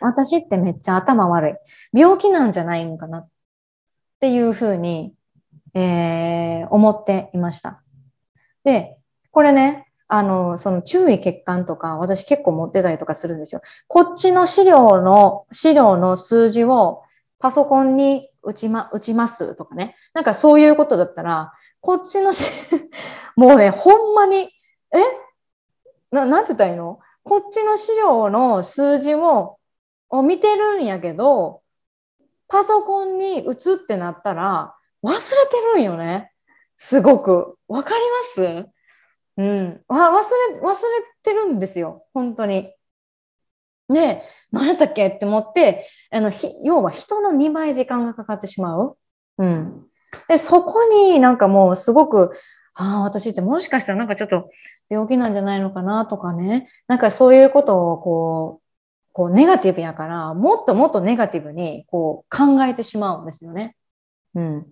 [0.00, 1.60] 私ってめっちゃ頭悪
[1.92, 1.98] い。
[1.98, 3.28] 病気なんじゃないのかなっ
[4.20, 5.14] ていうふうに、
[5.74, 7.82] えー、思っていました。
[8.64, 8.98] で、
[9.30, 13.60] これね、あの、その注意欠陥とか、私結構持ってたりとかするんですよ。
[13.88, 17.02] こっちの資料の、資料の数字を
[17.38, 19.96] パソコンに打ちま、打ちますとかね。
[20.14, 22.50] なんかそういうことだったら、こっちのし、
[23.36, 24.50] もうね、ほんまに、
[24.92, 24.98] え？
[26.10, 27.00] な、なんて言ったらいいの？
[27.24, 29.58] こっちの資料の数字を
[30.08, 31.62] を見てるんやけど、
[32.46, 36.30] パソコンに打つってなったら、忘れてるんよね。
[36.76, 37.56] すごく。
[37.66, 38.68] わかります？
[39.36, 39.84] うん。
[39.88, 40.76] わ、忘れ、忘れ
[41.22, 42.06] てるんですよ。
[42.14, 42.72] 本当に。
[43.88, 48.98] で、何やったっけって思って、あのひ、要は人の2倍時間がかかってしまう。
[49.38, 49.86] うん。
[50.28, 52.32] で、そこになんかもうすごく、
[52.74, 54.50] ああ、私ってもしかしたらなんかちょっと
[54.88, 56.68] 病気なんじゃないのかなとかね。
[56.88, 58.66] なんかそういうことをこう、
[59.12, 63.76] こうネガティブやから、もっともっとネガティブにこう考えてしまうんですよね。
[64.36, 64.66] うん。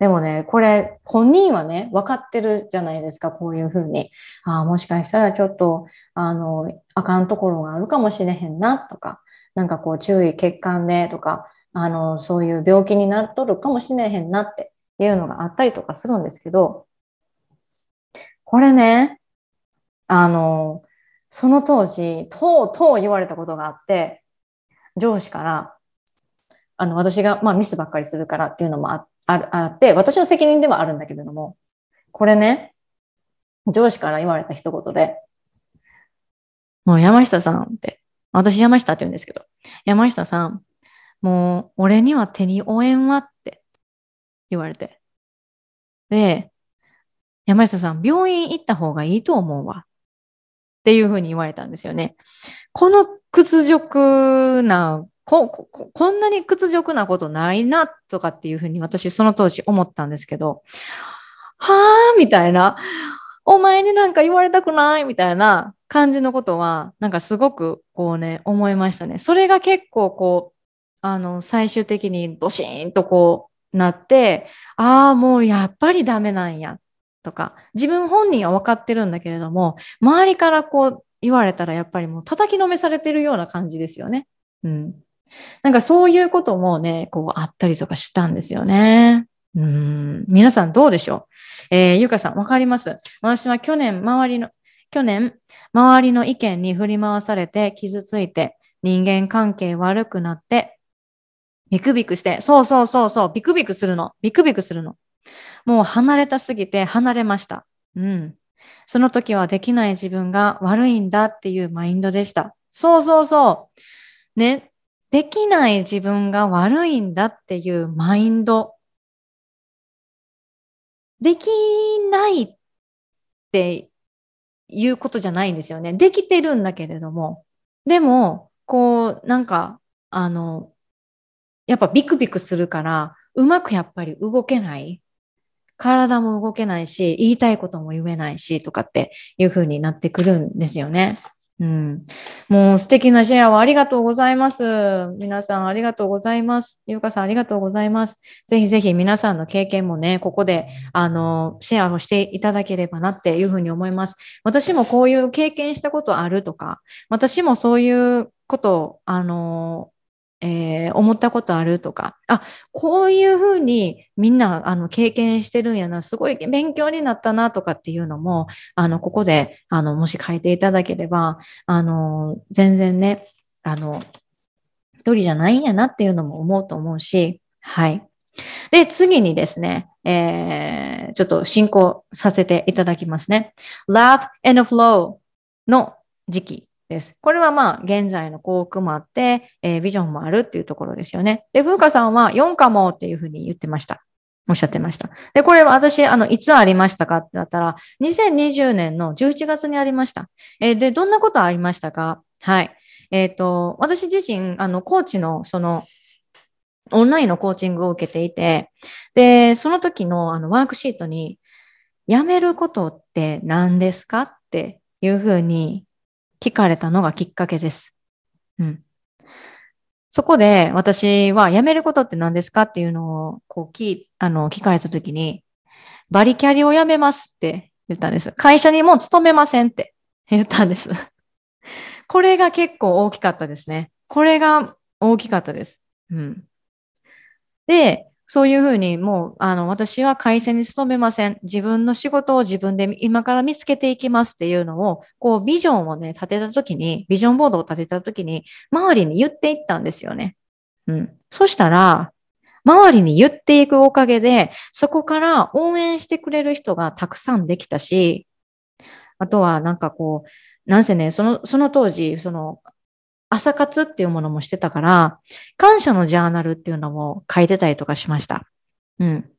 [0.00, 4.10] でもね、これ、本人はね、分かってるじゃないですか、こういうふうに。
[4.44, 9.20] ああ、もしかしたらちょっと、あの、あかんところがあるかもしれへんな、とか、
[9.54, 16.86] なんかこう、注意欠陥で、とか、あの、そういう病気になっとるかもしれへんなっていうのがあったりとかするんですけど、
[18.44, 19.20] これね、
[20.08, 20.82] あの、
[21.28, 24.24] その当時、とうとう言われたことがあって、
[24.96, 25.76] 上司から、
[26.78, 31.56] あの、私が、まあ、ミスばっかりするからっていうのもあっああって、私の責任ではあるんだけれども、
[32.12, 32.74] これね、
[33.66, 35.16] 上司から言われた一言で、
[36.84, 38.00] もう山下さんって、
[38.32, 39.44] 私山下って言うんですけど、
[39.84, 40.62] 山下さん、
[41.20, 43.62] もう俺には手に負えんわって
[44.50, 45.00] 言われて。
[46.08, 46.50] で、
[47.46, 49.86] 山下さん、病院行った方がいいと思うわ。
[50.80, 52.16] っていうふうに言われたんですよね。
[52.72, 60.62] この屈辱なこここんなに屈辱なことないなとかっていうふうに私その当時思ったんですけど、
[61.58, 62.76] はあみたいな、
[63.44, 69.18] お前になんか言われたくないみたいな感じのことは、なんかすごくこうね、思いましたね。
[69.18, 70.58] それが結構こう、
[71.02, 76.78] あの、最終的にドシーンとこうなって、ああ、もうやっぱりダメなんや。
[77.22, 84.26] とか、自分本人は分かってるんだけれども、周りからこう言われたらやっぱりもう叩きのめされてるような感じですよね。
[84.62, 84.94] うん。
[85.62, 89.26] なんかそういうこともね、こうあったりとかしたんですよね。
[89.56, 90.24] うん。
[90.28, 91.28] 皆さんどうでしょ
[91.70, 91.74] う？
[91.74, 92.98] えー、ゆかさん、わかります？
[93.20, 94.50] 私は去年、周りの、
[94.90, 95.34] 去年、
[95.72, 100.78] 周りの意見に振り回されて傷ついて、人間関係悪くなって、
[101.70, 104.12] ビクビクして、そうそうそうそう、ビクビクするの。
[104.22, 104.96] ビクビクするの。
[105.64, 107.66] もう離れたすぎて離れました。
[107.94, 108.34] うん。
[108.86, 112.56] その時はできない自分が悪いんだっていうマインドでした。
[112.70, 113.68] そうそうそ
[114.36, 114.40] う。
[114.40, 114.69] ね。
[115.10, 118.74] できない自分が悪いんだっていうマインド。
[121.20, 121.48] でき
[122.10, 122.56] ないっ
[123.52, 123.90] て
[124.68, 125.92] いうことじゃないんですよね。
[125.92, 127.44] できてるんだけれども。
[127.84, 129.80] でも、こう、なんか、
[130.10, 130.72] あの、
[131.66, 135.02] やっぱビクビクするから、うまくやっぱり動けない。
[135.76, 141.18] 体も動けないし、言いたいことも言えないし、とかっていう風になってくるんですよね。
[141.60, 142.06] うん。
[142.48, 144.64] もう素敵なシェアをありがとうございます。
[145.20, 146.80] 皆さんありがとうございます。
[146.86, 148.18] ゆうかさんありがとうございます。
[148.48, 154.16] ぜひぜひ皆さんの経験もね、ここで、あの、シェアをしていただければなっていうふうに思います。
[154.42, 156.80] 私もこういう経験したことあるとか、
[157.10, 159.89] 私もそういうことを、あの、
[160.40, 162.42] えー思ったことあるとか、あ、
[162.72, 173.24] こういうふうにみんなあの経験してるんやな、すごい勉強になったなとかっていうのも、あの、ここで、あの、もし書いていただければ、あの、全然ね、
[173.62, 174.00] あの、
[174.94, 178.06] 一人じゃないんやなっていうのも思うと思うし、はい。
[178.70, 183.52] で、次にですね、えーちょっと進行させていただきますね。
[183.88, 185.16] Love and Flow
[185.66, 185.94] の
[186.28, 187.16] 時期です。
[187.20, 191.44] これはまあ、現在の幸福もあって、えービジョンもあるっていうところですよね。
[191.52, 194.04] で、風花さんは4かもっていうふうに言ってました。
[194.48, 195.08] おっしゃってました。
[195.32, 200.28] で、これは私、あの、いつありましたかってなったら、2020年の11月にありました。
[200.60, 202.22] えーで、どんなことありましたか？
[202.42, 202.76] はい。
[203.12, 205.84] えっ、と、私自身、あの、コーチの、その、
[206.90, 208.72] オンラインのコーチングを受けていて、
[209.14, 211.38] で、その時のあのワークシートに、
[212.08, 214.22] 辞めることって何ですか？
[214.22, 215.84] っていうふうに
[216.40, 217.94] 聞かれたのがきっかけです。
[218.58, 218.82] うん。
[220.10, 225.44] そこで私は辞めることって何ですかっていうのをこう聞いあの聞かれた時に、
[226.10, 228.32] バリキャリを辞めますって言ったんです。
[228.32, 229.94] 会社にもう勤めませんって
[230.28, 230.90] 言ったんです。
[232.08, 233.92] これが結構大きかったですね。
[234.08, 235.80] これが大きかったです。
[236.10, 236.44] うん。
[237.68, 241.40] で、そういうふうにもう、あの、私は会社に勤めません。
[241.42, 250.36] 自分の仕事を自分で今から見つけていきますっていうのを、こう、ビジョンをね、立てたときに、ビジョンボードを立てたときに、周りに言っていったんですよね。
[250.86, 251.12] うん。
[251.28, 252.12] そしたら、
[252.64, 258.28] 周りに言っていくおかげで、そこから応援してくれる人がたくさんできたし、
[259.18, 262.60] あとはなんかこう、なんせね、その、その当時、その、
[263.30, 265.20] 朝活っていうものもしてたから、
[265.56, 268.46] 感謝のジャーナルっていうのも書いてたりとかしました。
[268.98, 269.30] うん。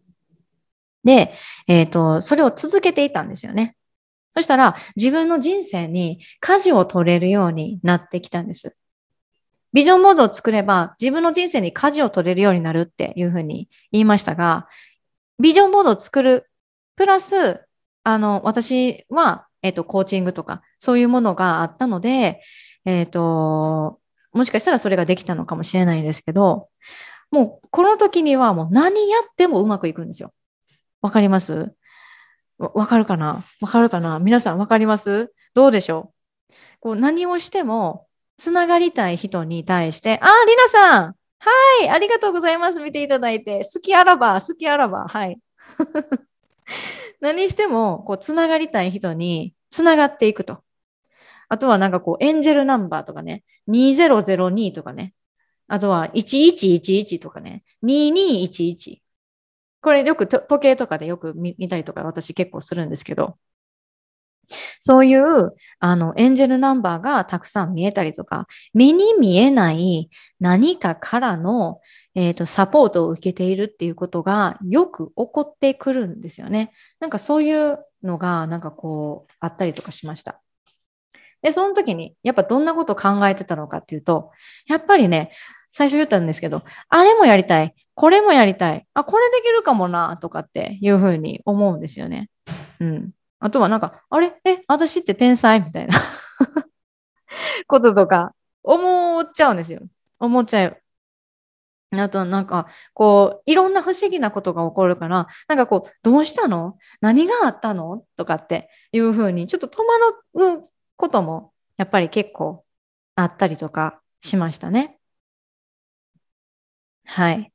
[1.04, 1.34] で、
[1.68, 3.76] えっ、と、それを続けていたんですよね。
[4.36, 8.76] そしたら、自分の人生に舵を取れるようになってきたんです。
[9.74, 14.68] ビジョンモードを作れば、自分の人生に舵を取れるようになるっていうふうに言いましたが、
[15.40, 16.50] ビジョンボードを作る、
[16.96, 17.62] プラス、
[18.04, 22.42] あの、私は、えっ、と、コーチングとか、そういうものがあったので、
[22.86, 24.00] えっ、と、
[24.34, 26.70] もしかしたらそれができたのかもしれないんですけど、
[27.32, 30.34] もうこの時にはもう何やってもうまくいくんですよ。
[31.02, 31.74] わかります？
[32.58, 33.44] わかるかな？
[33.62, 34.20] わかるかな？
[34.20, 35.34] 皆さんわかります？
[35.54, 36.14] どうでしょ
[36.50, 36.54] う？
[36.80, 41.04] こう何をしても、つながりたい人に対して、あ、りなさん！
[41.06, 41.16] は
[41.84, 41.90] い！
[41.90, 42.80] ありがとうございます！
[42.80, 43.64] 見ていただいて。
[43.74, 45.40] 好きあらば、好きあらば、はい。
[47.20, 50.64] 何しても、こう、つながりたい人につながっていくと。
[51.52, 55.14] あとはなんかこう、エンジェルナンバーとかね、2002とかね、
[55.68, 59.02] あとは1111とかね、2211。
[59.82, 63.38] これよく時計とかでよく見たりとか私結構するんですけど、
[64.82, 70.10] そういう、あの、エンジェルナンバーがたくさん見えたりとか、目に見えない
[70.40, 71.82] 何かからの、
[72.16, 76.72] えっ、と、サポートを受けているっていうことがよく起こってくるんですよね。
[77.02, 80.42] なんかそういうのが、なんかこう、あったりとかしました。
[81.42, 84.32] で、その時に、やっぱどんなことを考えてたのかっていうと、
[84.68, 85.32] やっぱりね、
[85.70, 92.30] 最初言ったんですけど、あれもやりたい、これもやりたい、あ、これできるかもな、とかっていうふうに思うんですよね。
[92.80, 93.12] うん。
[93.40, 94.34] あとはなんか、あれ？
[94.46, 95.62] え、私って天才？
[95.62, 95.98] みたいな
[97.68, 99.82] こととか、思っちゃうんですよ。
[100.20, 100.78] 思っちゃう。
[101.94, 106.78] あとはなんか、こう、いろんな不思議なことが起こるから、なんかこう、どうしたの？
[107.02, 108.06] 何があったの？
[108.16, 109.84] とかっていうふうに、ちょっと戸
[110.34, 110.70] 惑う
[111.02, 112.66] ことも、やっぱり結構
[113.16, 115.00] あったりとかしましたね。
[117.06, 117.52] はい。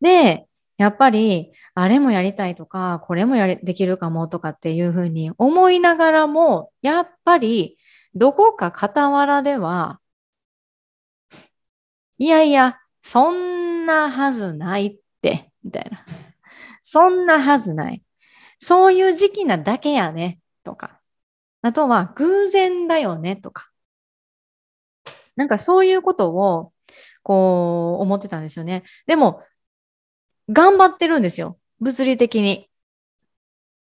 [0.00, 0.46] で、
[0.78, 7.78] やっぱり、あれもやりたいとか、これもやり、できるかもとかっていうふうに思いながらも、やっぱり、
[8.14, 10.00] どこか傍らでは、
[12.18, 16.04] いやいや、そんなはずないって、みたいな。
[16.82, 18.02] そんなはずない。
[18.58, 20.99] そういう時期なだけやね、とか。
[21.62, 23.70] あとは、偶然だよね、とか。
[25.36, 26.72] なんかそういうことを、
[27.22, 28.82] こう、思ってたんですよね。
[29.06, 29.42] でも、
[30.50, 31.58] 頑張ってるんですよ。
[31.80, 32.68] 物理的に。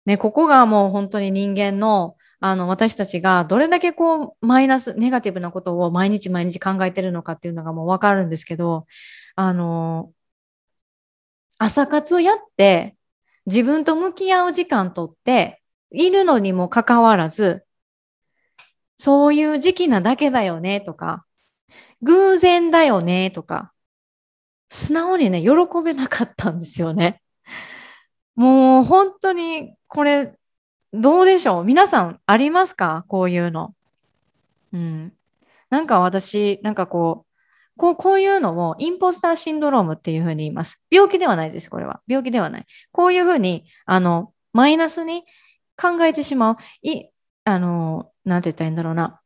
[0.06, 8.86] ね、ここがもう本当に人間の、あの、私たちがどれだけこう、マイナス、ネガティブなことを毎日毎日考えてるのかっていうのがもうわかるんですけど、
[9.36, 10.14] あの、
[11.58, 12.98] 朝活をやって、
[13.46, 15.63] 自分と向き合う時間とって、
[15.94, 17.64] いるのにもかかわらず、
[18.98, 21.26] そういう時期なだけだよねとか、
[22.02, 23.72] 偶然だよねとか、
[24.70, 25.50] 素直にね、喜
[25.84, 27.22] べなかったんですよね。
[28.36, 30.34] もう本当にこれ、
[30.92, 31.64] どうでしょう？
[31.64, 33.06] 皆さんありますか？
[33.08, 33.74] こういうの。
[34.74, 35.14] うん。
[35.70, 40.80] なんか私、なんかこう、こうこういうのをインポスターシンドロームっていうふうに言います。
[40.92, 42.02] 病気ではないです、これは。
[42.08, 42.66] 病気ではない。
[42.92, 45.26] こういうふうに、あの、マイナスに
[45.76, 46.58] 考えてしまう。
[46.82, 47.06] い、
[47.46, 49.20] あの、なんて言ったらいいんだろうな。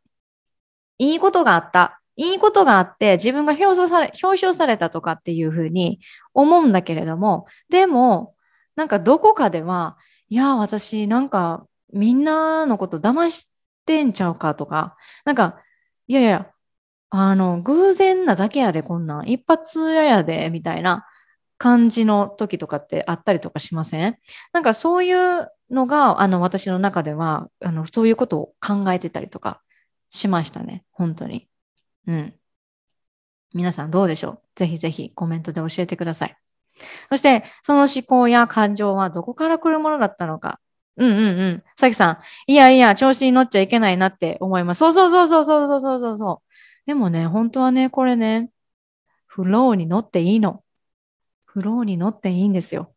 [0.98, 2.02] いいことがあった。
[2.16, 6.00] いいことがあって自分が表彰され、表彰されたとかっていうふうに
[6.34, 8.36] 思うんだけれども、でも、
[8.76, 9.98] なんかどこかでは、
[10.30, 13.52] いや、私なんかみんなのこと騙し
[13.86, 15.62] てんちゃうかとか、なんか、
[16.08, 16.48] いやいや、
[17.10, 19.30] あの、偶然なだけやで、こんなん。
[19.30, 21.06] 一発ややで、みたいな
[21.60, 24.18] 感じの時とかってあったりとかしません？
[24.54, 29.62] なんかそういうのが、あの、私の中では、あの、そういうことを考えてたりとか
[30.10, 30.86] しましたね。
[30.92, 31.48] 本当に。
[32.08, 32.34] うん。
[33.54, 34.40] 皆さんどうでしょう？
[34.56, 36.38] ぜひぜひコメントで教えてください。
[37.10, 40.60] そして、その思考や感情はどこから来るものだったのか。
[40.96, 41.64] うんうんうん。
[41.76, 42.12] さきさ
[42.48, 44.80] ん、いやいや、調子に乗っちゃいけないなって思います。
[44.80, 46.48] そうそうそうそうそうそうそうそう。
[46.86, 48.50] でもね、本当はね、これね、
[49.26, 50.64] フローに乗っていいの。
[51.46, 52.94] フローに乗っていいんですよ。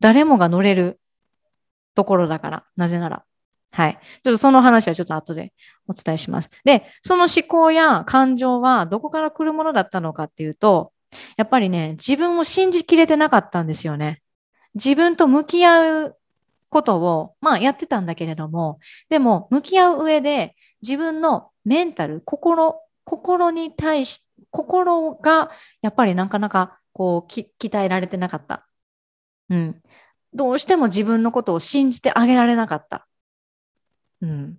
[0.00, 1.00] 誰もが乗れる
[1.94, 3.24] ところだから、なぜなら。
[3.70, 3.98] はい。
[4.22, 5.52] ちょっとその話はちょっと後で
[5.88, 6.50] お伝えします。
[6.64, 10.92] で、その思考や感情はどこから来るものだったのかっていうと、
[11.36, 14.22] やっぱりね、自分を信じきれてなかったんですよね。
[14.74, 16.16] 自分と向き合う
[16.68, 25.50] ことを、まあやってたんだけれども、でも向き合う上で自分のメンタル、心、心に対し、心が
[25.82, 28.66] やっぱりなかなかこう鍛えられてなかった。
[29.50, 29.82] うん。
[30.34, 33.06] どうしても自分のことを信じてあげられなかった。
[34.20, 34.58] うん。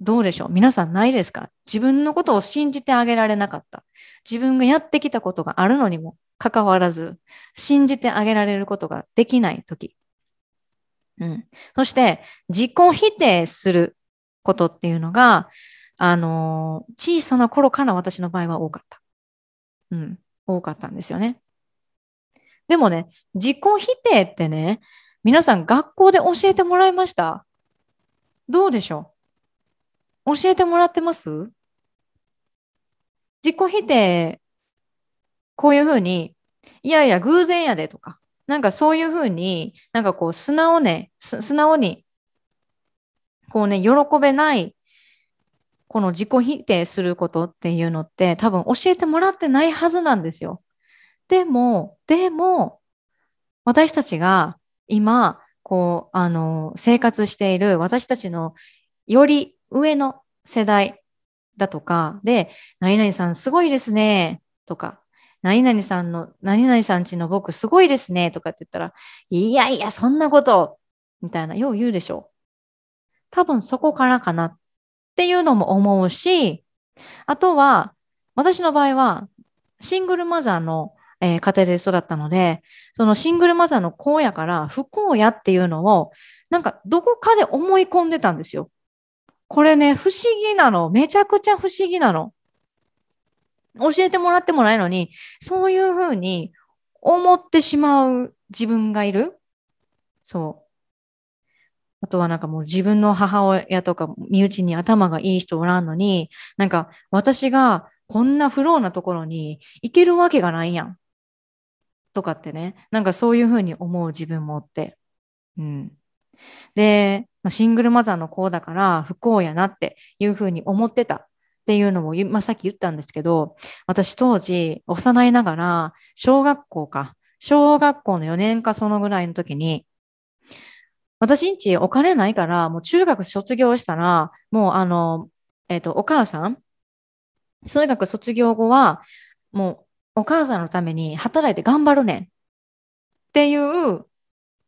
[0.00, 0.48] どうでしょう？
[0.50, 1.50] 皆さんないですか？
[1.66, 3.84] 自分のことを信じてあげられなかった。
[4.28, 7.18] 自分がやってきたことがあるのにもかかわらず、
[7.56, 9.96] 信じてあげられることができないとき。
[11.18, 11.44] うん。
[11.74, 13.96] そして、自己否定する
[14.44, 15.48] ことっていうのが、
[15.96, 19.00] あのー、小さな頃から私の場合は多かった。
[19.90, 20.18] うん。
[20.46, 21.40] 多かったんですよね。
[22.68, 24.80] でもね、自己否定ってね、
[25.24, 27.44] 皆さん学校で教えてもらいました？
[28.48, 29.12] どうでしょ
[30.26, 30.34] う？
[30.34, 31.50] 教えてもらってます？
[33.42, 34.40] 自己否定、
[35.56, 36.34] こういうふうに、
[36.82, 42.04] いやいや、偶然やでとか、なんかそういうふうに、なんかこう、素直ね、素直に、
[43.50, 43.90] こうね、喜
[44.20, 44.74] べない、
[45.88, 50.62] この自己否定することっていうのって、多分教えてもらってないはずなんですよ。
[51.28, 52.80] でも、でも、
[53.64, 54.58] 私たちが
[54.88, 58.54] 今、こう、あの、生活している私たちの
[59.06, 61.02] より上の世代
[61.58, 65.00] だとかで、何々さんすごいですね、とか、
[65.42, 68.94] 何々さんの、何々さんちの僕すごいですね、とかって言ったら、
[69.28, 70.78] いやいや、そんなこと、
[71.20, 72.30] みたいな、よう言うでしょ。
[73.30, 74.58] 多分そこからかなっ
[75.14, 76.64] ていうのも思うし、
[77.26, 77.94] あとは、
[78.34, 79.28] 私の場合は、
[79.80, 82.62] シングルマザーのえー、家庭で育ったので、
[82.96, 86.12] そのシングルマザーの荒野から不幸やっていうのを、
[86.50, 88.70] なんかどこかで思い込んでたんですよ。
[89.48, 90.90] これね、不思議なの。
[90.90, 92.34] めちゃくちゃ不思議なの。
[93.78, 96.52] 教えてもらってもないのに、そういうふうに
[97.00, 99.38] 思ってしまう自分がいる。
[100.22, 100.68] そう。
[102.00, 110.98] あとはなんかもう自分の母親とか身内に頭がいい人おらんのに、なんか私がこんな不老なところに行けるわけがないやん。
[112.18, 114.98] とかってね、なんかそういうふうに思う自分もって。
[115.56, 115.92] うん。
[116.74, 121.26] で、まあ、シングルマザーの子だから不幸やなっていうふうに思ってたっ
[121.66, 129.86] ていうのも、まあ、さっき言ったんですけど、私当時、幼いながら、小学校か、小学校の4年かそのぐらいの時に、
[131.20, 135.30] 私んちお金ないから、もう中学卒業したら、もうあの、
[135.68, 136.58] えっ、ー、と、お母さん、
[137.66, 139.02] 数学卒業後は、
[139.52, 139.87] もう
[140.18, 142.26] お母さんのために働いて頑張るねんっ
[143.32, 144.04] ていう、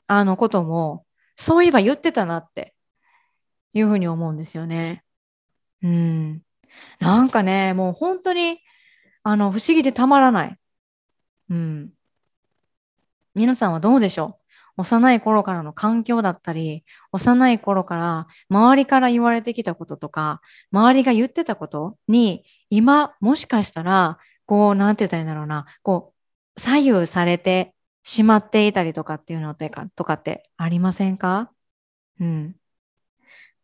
[0.06, 1.04] あのことも、
[1.34, 2.74] そういえば言ってたなって
[3.72, 5.02] いうふうに思うんですよね。
[5.82, 6.42] うん。
[7.00, 8.60] なんかね、もう本当に、
[9.24, 10.56] あの、不思議でたまらない。
[11.50, 11.90] うん。
[13.34, 14.36] 皆さんはどうでしょ
[14.76, 14.82] う？
[14.82, 20.40] 幼い頃からの環境だったり、幼い頃から周りから言われてきたこととか、
[20.70, 24.18] 周りが言ってたことに、今もしかしたら
[24.50, 26.12] こう、なんて言ったらいいんだろうな、こ
[26.56, 27.72] う、左右されて
[28.02, 31.52] しまっていたりとかっていうのってか、とかってありませんか？
[32.18, 32.56] うん。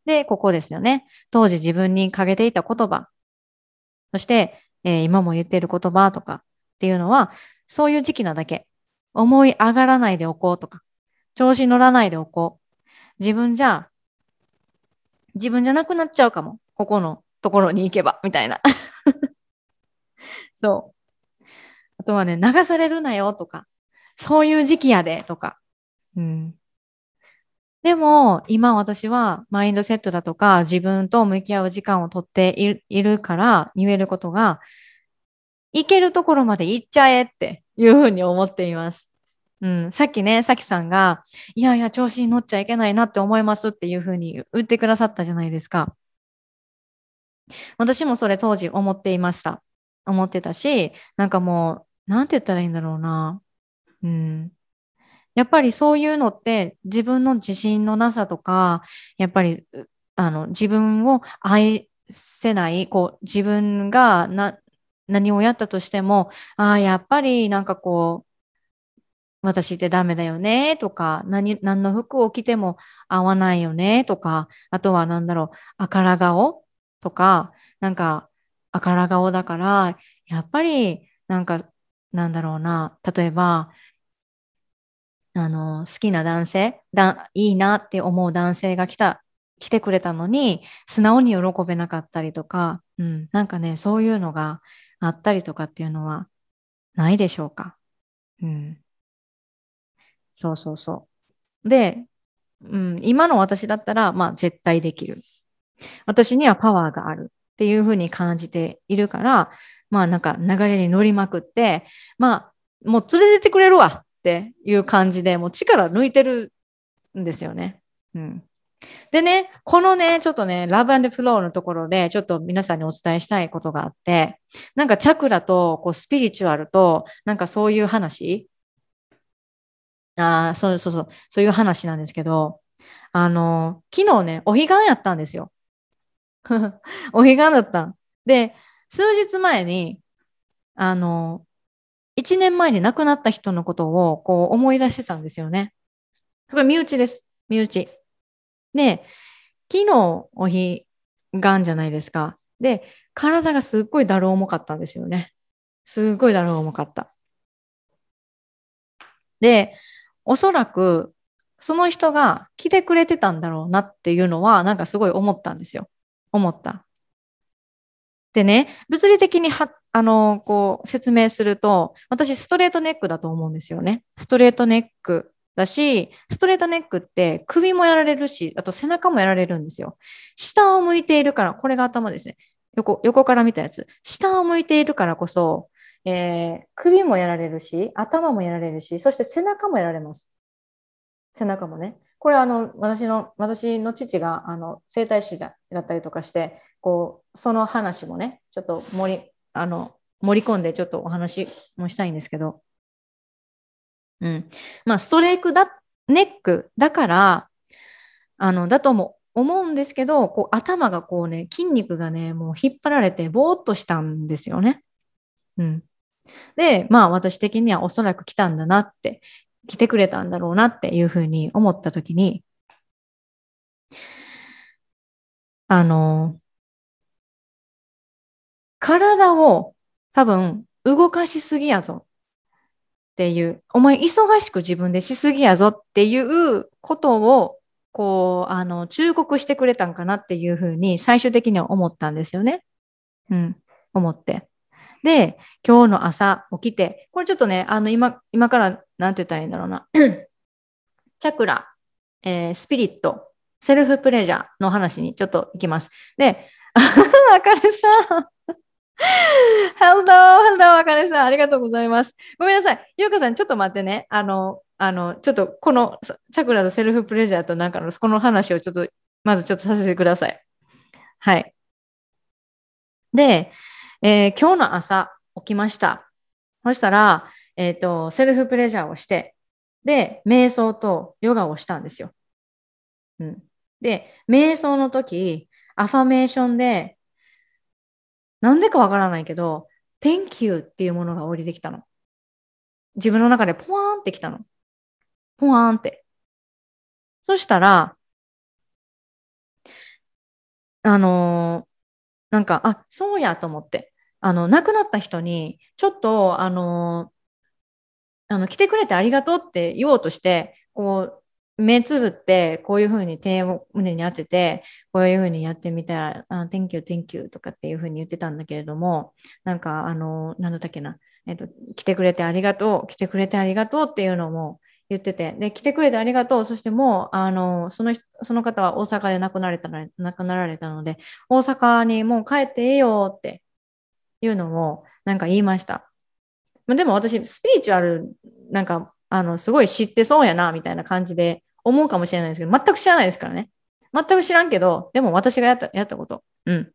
[0.04, 1.04] で、ここですよね。
[1.32, 3.08] 当時自分にかけていた言葉。
[4.12, 6.42] そして、えー、今も言っている言葉とかっ
[6.78, 7.32] ていうのは、
[7.66, 8.68] そういう時期なだけ。
[9.12, 10.84] 思い上がらないでおこうとか、
[11.34, 12.84] 調子乗らないでおこう。
[13.18, 13.88] 自分じゃ、
[15.34, 16.60] 自分じゃなくなっちゃうかも。
[16.76, 18.60] ここのところに行けば、みたいな。
[20.56, 20.92] そ
[21.40, 21.44] う。
[21.98, 23.66] あとはね、流されるなよとか、
[24.16, 25.58] そういう時期やでとか。
[26.16, 26.54] うん。
[27.82, 32.54] でも、今私はマインドセットだとか、自分と向き合う時間をとって
[32.88, 34.60] いるから言えることが、
[35.72, 39.10] 行けるところまで行っちゃえっていうふうに思っています。
[39.60, 41.24] うん、さっきね、さきさんが、
[41.54, 45.94] いやいや、調子に乗っちゃいけないなって思いますっていうふうに言ってくださったじゃないですか。
[47.78, 49.62] 私もそれ当時思っていました。
[50.06, 53.42] 思ってたし、なんかもう、なんて言ったらいいんだろうな。
[54.02, 54.52] うん。
[55.34, 58.82] やっぱりそういうのって自分の自信のなさとか、
[59.18, 59.66] やっぱり、
[60.16, 64.58] あの、自分を愛せない、こう、自分がな、
[65.08, 68.32] 何をやったとしても、ああ、やっぱりなんかこう、
[69.42, 72.78] 私ってダメだよねとか、何、何の服を着ても
[73.08, 76.64] 合わないよねとか、あとは何だろう、あから顔
[77.00, 78.28] とか、なんか、
[78.76, 81.70] あから顔だから、やっぱり、なんか、
[82.12, 83.72] なんだろうな、例えば、
[85.34, 89.22] あの、好きな男性、だ、いいなって思う男性が来た、
[89.58, 94.62] 来てくれたのに、素直に喜べなかったりとか、うん、なんかね、そういうのが
[95.00, 96.28] あったりとかっていうのは
[96.94, 97.78] ないでしょうか。
[98.42, 98.84] うん。
[100.32, 101.08] そうそうそ
[101.64, 101.68] う。
[101.68, 102.06] で、
[102.62, 105.22] うん、今の私だったら、まあ絶対できる。
[106.06, 109.50] 私にはパワーがあるっていうふうに感じているから、
[109.88, 111.86] まあなんか流れに乗りまくって、
[112.18, 112.52] まあ
[112.84, 116.52] もう連れてってくれるわっていう感じで、もう力抜いてる
[117.18, 117.80] んですよね。
[118.14, 118.42] うん。
[119.10, 124.38] でね、このね、ちょっとね、ラブフローのところで、ちょっと皆さんにお伝えしたいことがあって、
[124.74, 128.48] なんかチャクラとこうスピリチュアルと、なんかそういう話、
[130.16, 132.60] ああ、そうそうそう、そういう話なんですけど、
[133.12, 135.50] あの、昨日ね、お彼岸やったんですよ。
[137.12, 137.96] お彼岸だった。
[138.24, 138.54] で、
[138.88, 140.00] 数日前に、
[140.74, 141.46] あの、
[142.16, 145.74] 一年前に亡くなった人のことをこう思い出してたんですよね。
[146.50, 147.24] これ身内です。
[147.48, 147.88] 身内。
[148.74, 149.04] で、
[149.72, 150.86] 昨日お日
[151.34, 152.38] がんじゃないですか。
[152.60, 155.34] で、体がすっごいだる重かったんですよね。
[155.84, 157.12] すっごいだる重かった。
[159.40, 159.74] で、
[160.24, 161.14] おそらく
[161.58, 165.88] その人が来てくれてたんだろうなっていうのは、なんかすごい思ったんですよ。
[166.32, 166.84] 思った。
[168.32, 174.04] でね、物理的には、あの、こう、説明すると、私、ストレートネックだと思うんですよね。
[174.18, 179.96] ストレートネックだし、ストレートネックって首もやられるし、あと背中もやられるんですよ。
[180.36, 182.36] 下を向いているから、これが頭ですね。
[182.76, 183.86] 横、横から見たやつ。
[184.02, 185.70] 下を向いているからこそ、
[186.04, 190.30] えー、首もやられるし、頭もやられるし、そして背中もやられます。
[191.32, 191.96] 背中もね。
[192.18, 202.62] これあの、私の、私の父が、あの、整体師だだったりとかして、こう、その話もね、ちょっと盛り、あの、盛り込んでちょっとお話もしたいんですけど、
[204.20, 204.50] うん。
[204.84, 207.48] まあ、ストレークだ、ネックだから、
[208.38, 214.82] あの、だとも思うんですけど、こう、頭がこうね、筋肉がね、もう引っ張られて、ぼーっとしたんですよね。
[215.58, 215.84] うん。
[216.56, 219.20] で、まあ、私的にはおそらく来たんだなって
[219.66, 222.42] 来てくれたんだろうなっていうふうに思ったときに、
[225.68, 226.40] あの、
[228.78, 229.74] 体を
[230.12, 237.58] 多分動かしすぎやぞっていう、お前忙しく自分でしすぎやぞっていうことを、
[237.92, 242.64] こう、あの、忠告してくれたんかなっていうふうに最終的には思ったんですよね。
[243.30, 243.56] うん、
[243.94, 244.48] 思って。
[245.02, 249.88] で、今日の朝起きて、これちょっとね、あの、今、今からなんて言ったらいいんだろうな。
[251.20, 251.72] チャクラ、
[252.22, 253.25] えー、スピリット、
[253.60, 255.90] セルフプレジャーの話にちょっと行きます。
[256.16, 258.26] で、 あかねさん。
[259.78, 261.26] Hello, hello, あかねさん。
[261.26, 262.14] ありがとうございます。
[262.38, 262.94] ごめんなさい。
[262.96, 264.06] ゆうかさん、ちょっと待ってね。
[264.10, 265.98] あの、あの、ちょっとこの
[266.32, 268.86] チャクラとセルフプレジャーとなんかの、この話をちょっと、
[269.24, 270.42] まずちょっとさせてください。
[271.18, 271.54] はい。
[273.12, 273.52] で、
[274.02, 276.10] えー、今日の朝起きました。
[276.64, 279.34] そしたら、えっ、ー、と、セルフプレジャーをして、
[279.84, 282.12] で、瞑想とヨガをしたんですよ。
[283.18, 283.50] うん。
[283.80, 286.98] で、瞑想の時、アファメーションで、
[288.40, 289.68] なんでかわからないけど、
[290.00, 291.84] Thank you っていうものが降りてきたの。
[292.96, 294.40] 自分の中でポワーンってきたの。
[295.38, 296.06] ポワーンって。
[297.28, 297.96] そしたら、
[300.82, 301.76] あのー
[302.30, 303.94] なんか、あ、そうやと思って。
[304.20, 311.22] あの、亡くなった人に、ちょっと、あのーあの、来てくれてありがとうって言おうとして、こう、
[311.58, 314.62] 目つぶって、こういうふうに手を胸に当てて、
[314.92, 319.14] こういうふうにやってみたら、あ、Thank you, thank you とかっていうふうに言ってたんだけれども、
[319.44, 324.60] なんか、あのーなんだったっけな、えっと、来てくれてありがとう、来てくれてありがとうっていうのも
[324.90, 333.42] 言ってて、で、来てくれてありがとう、そしてもう、あの、その、その方は大阪で亡くなれたの、亡くなられたので、大阪にもう帰ってええよって
[334.20, 335.90] いうのも、なんか言いました。
[336.68, 338.12] でも私、スピリチュアル、
[338.50, 343.50] なんか、あの、すごい知ってそうやな、みたいな感じで思うかもしれないですけど、全く知らないですからね。
[343.92, 346.72] 全く知らんけど、でも私がやった、やったこと、うん。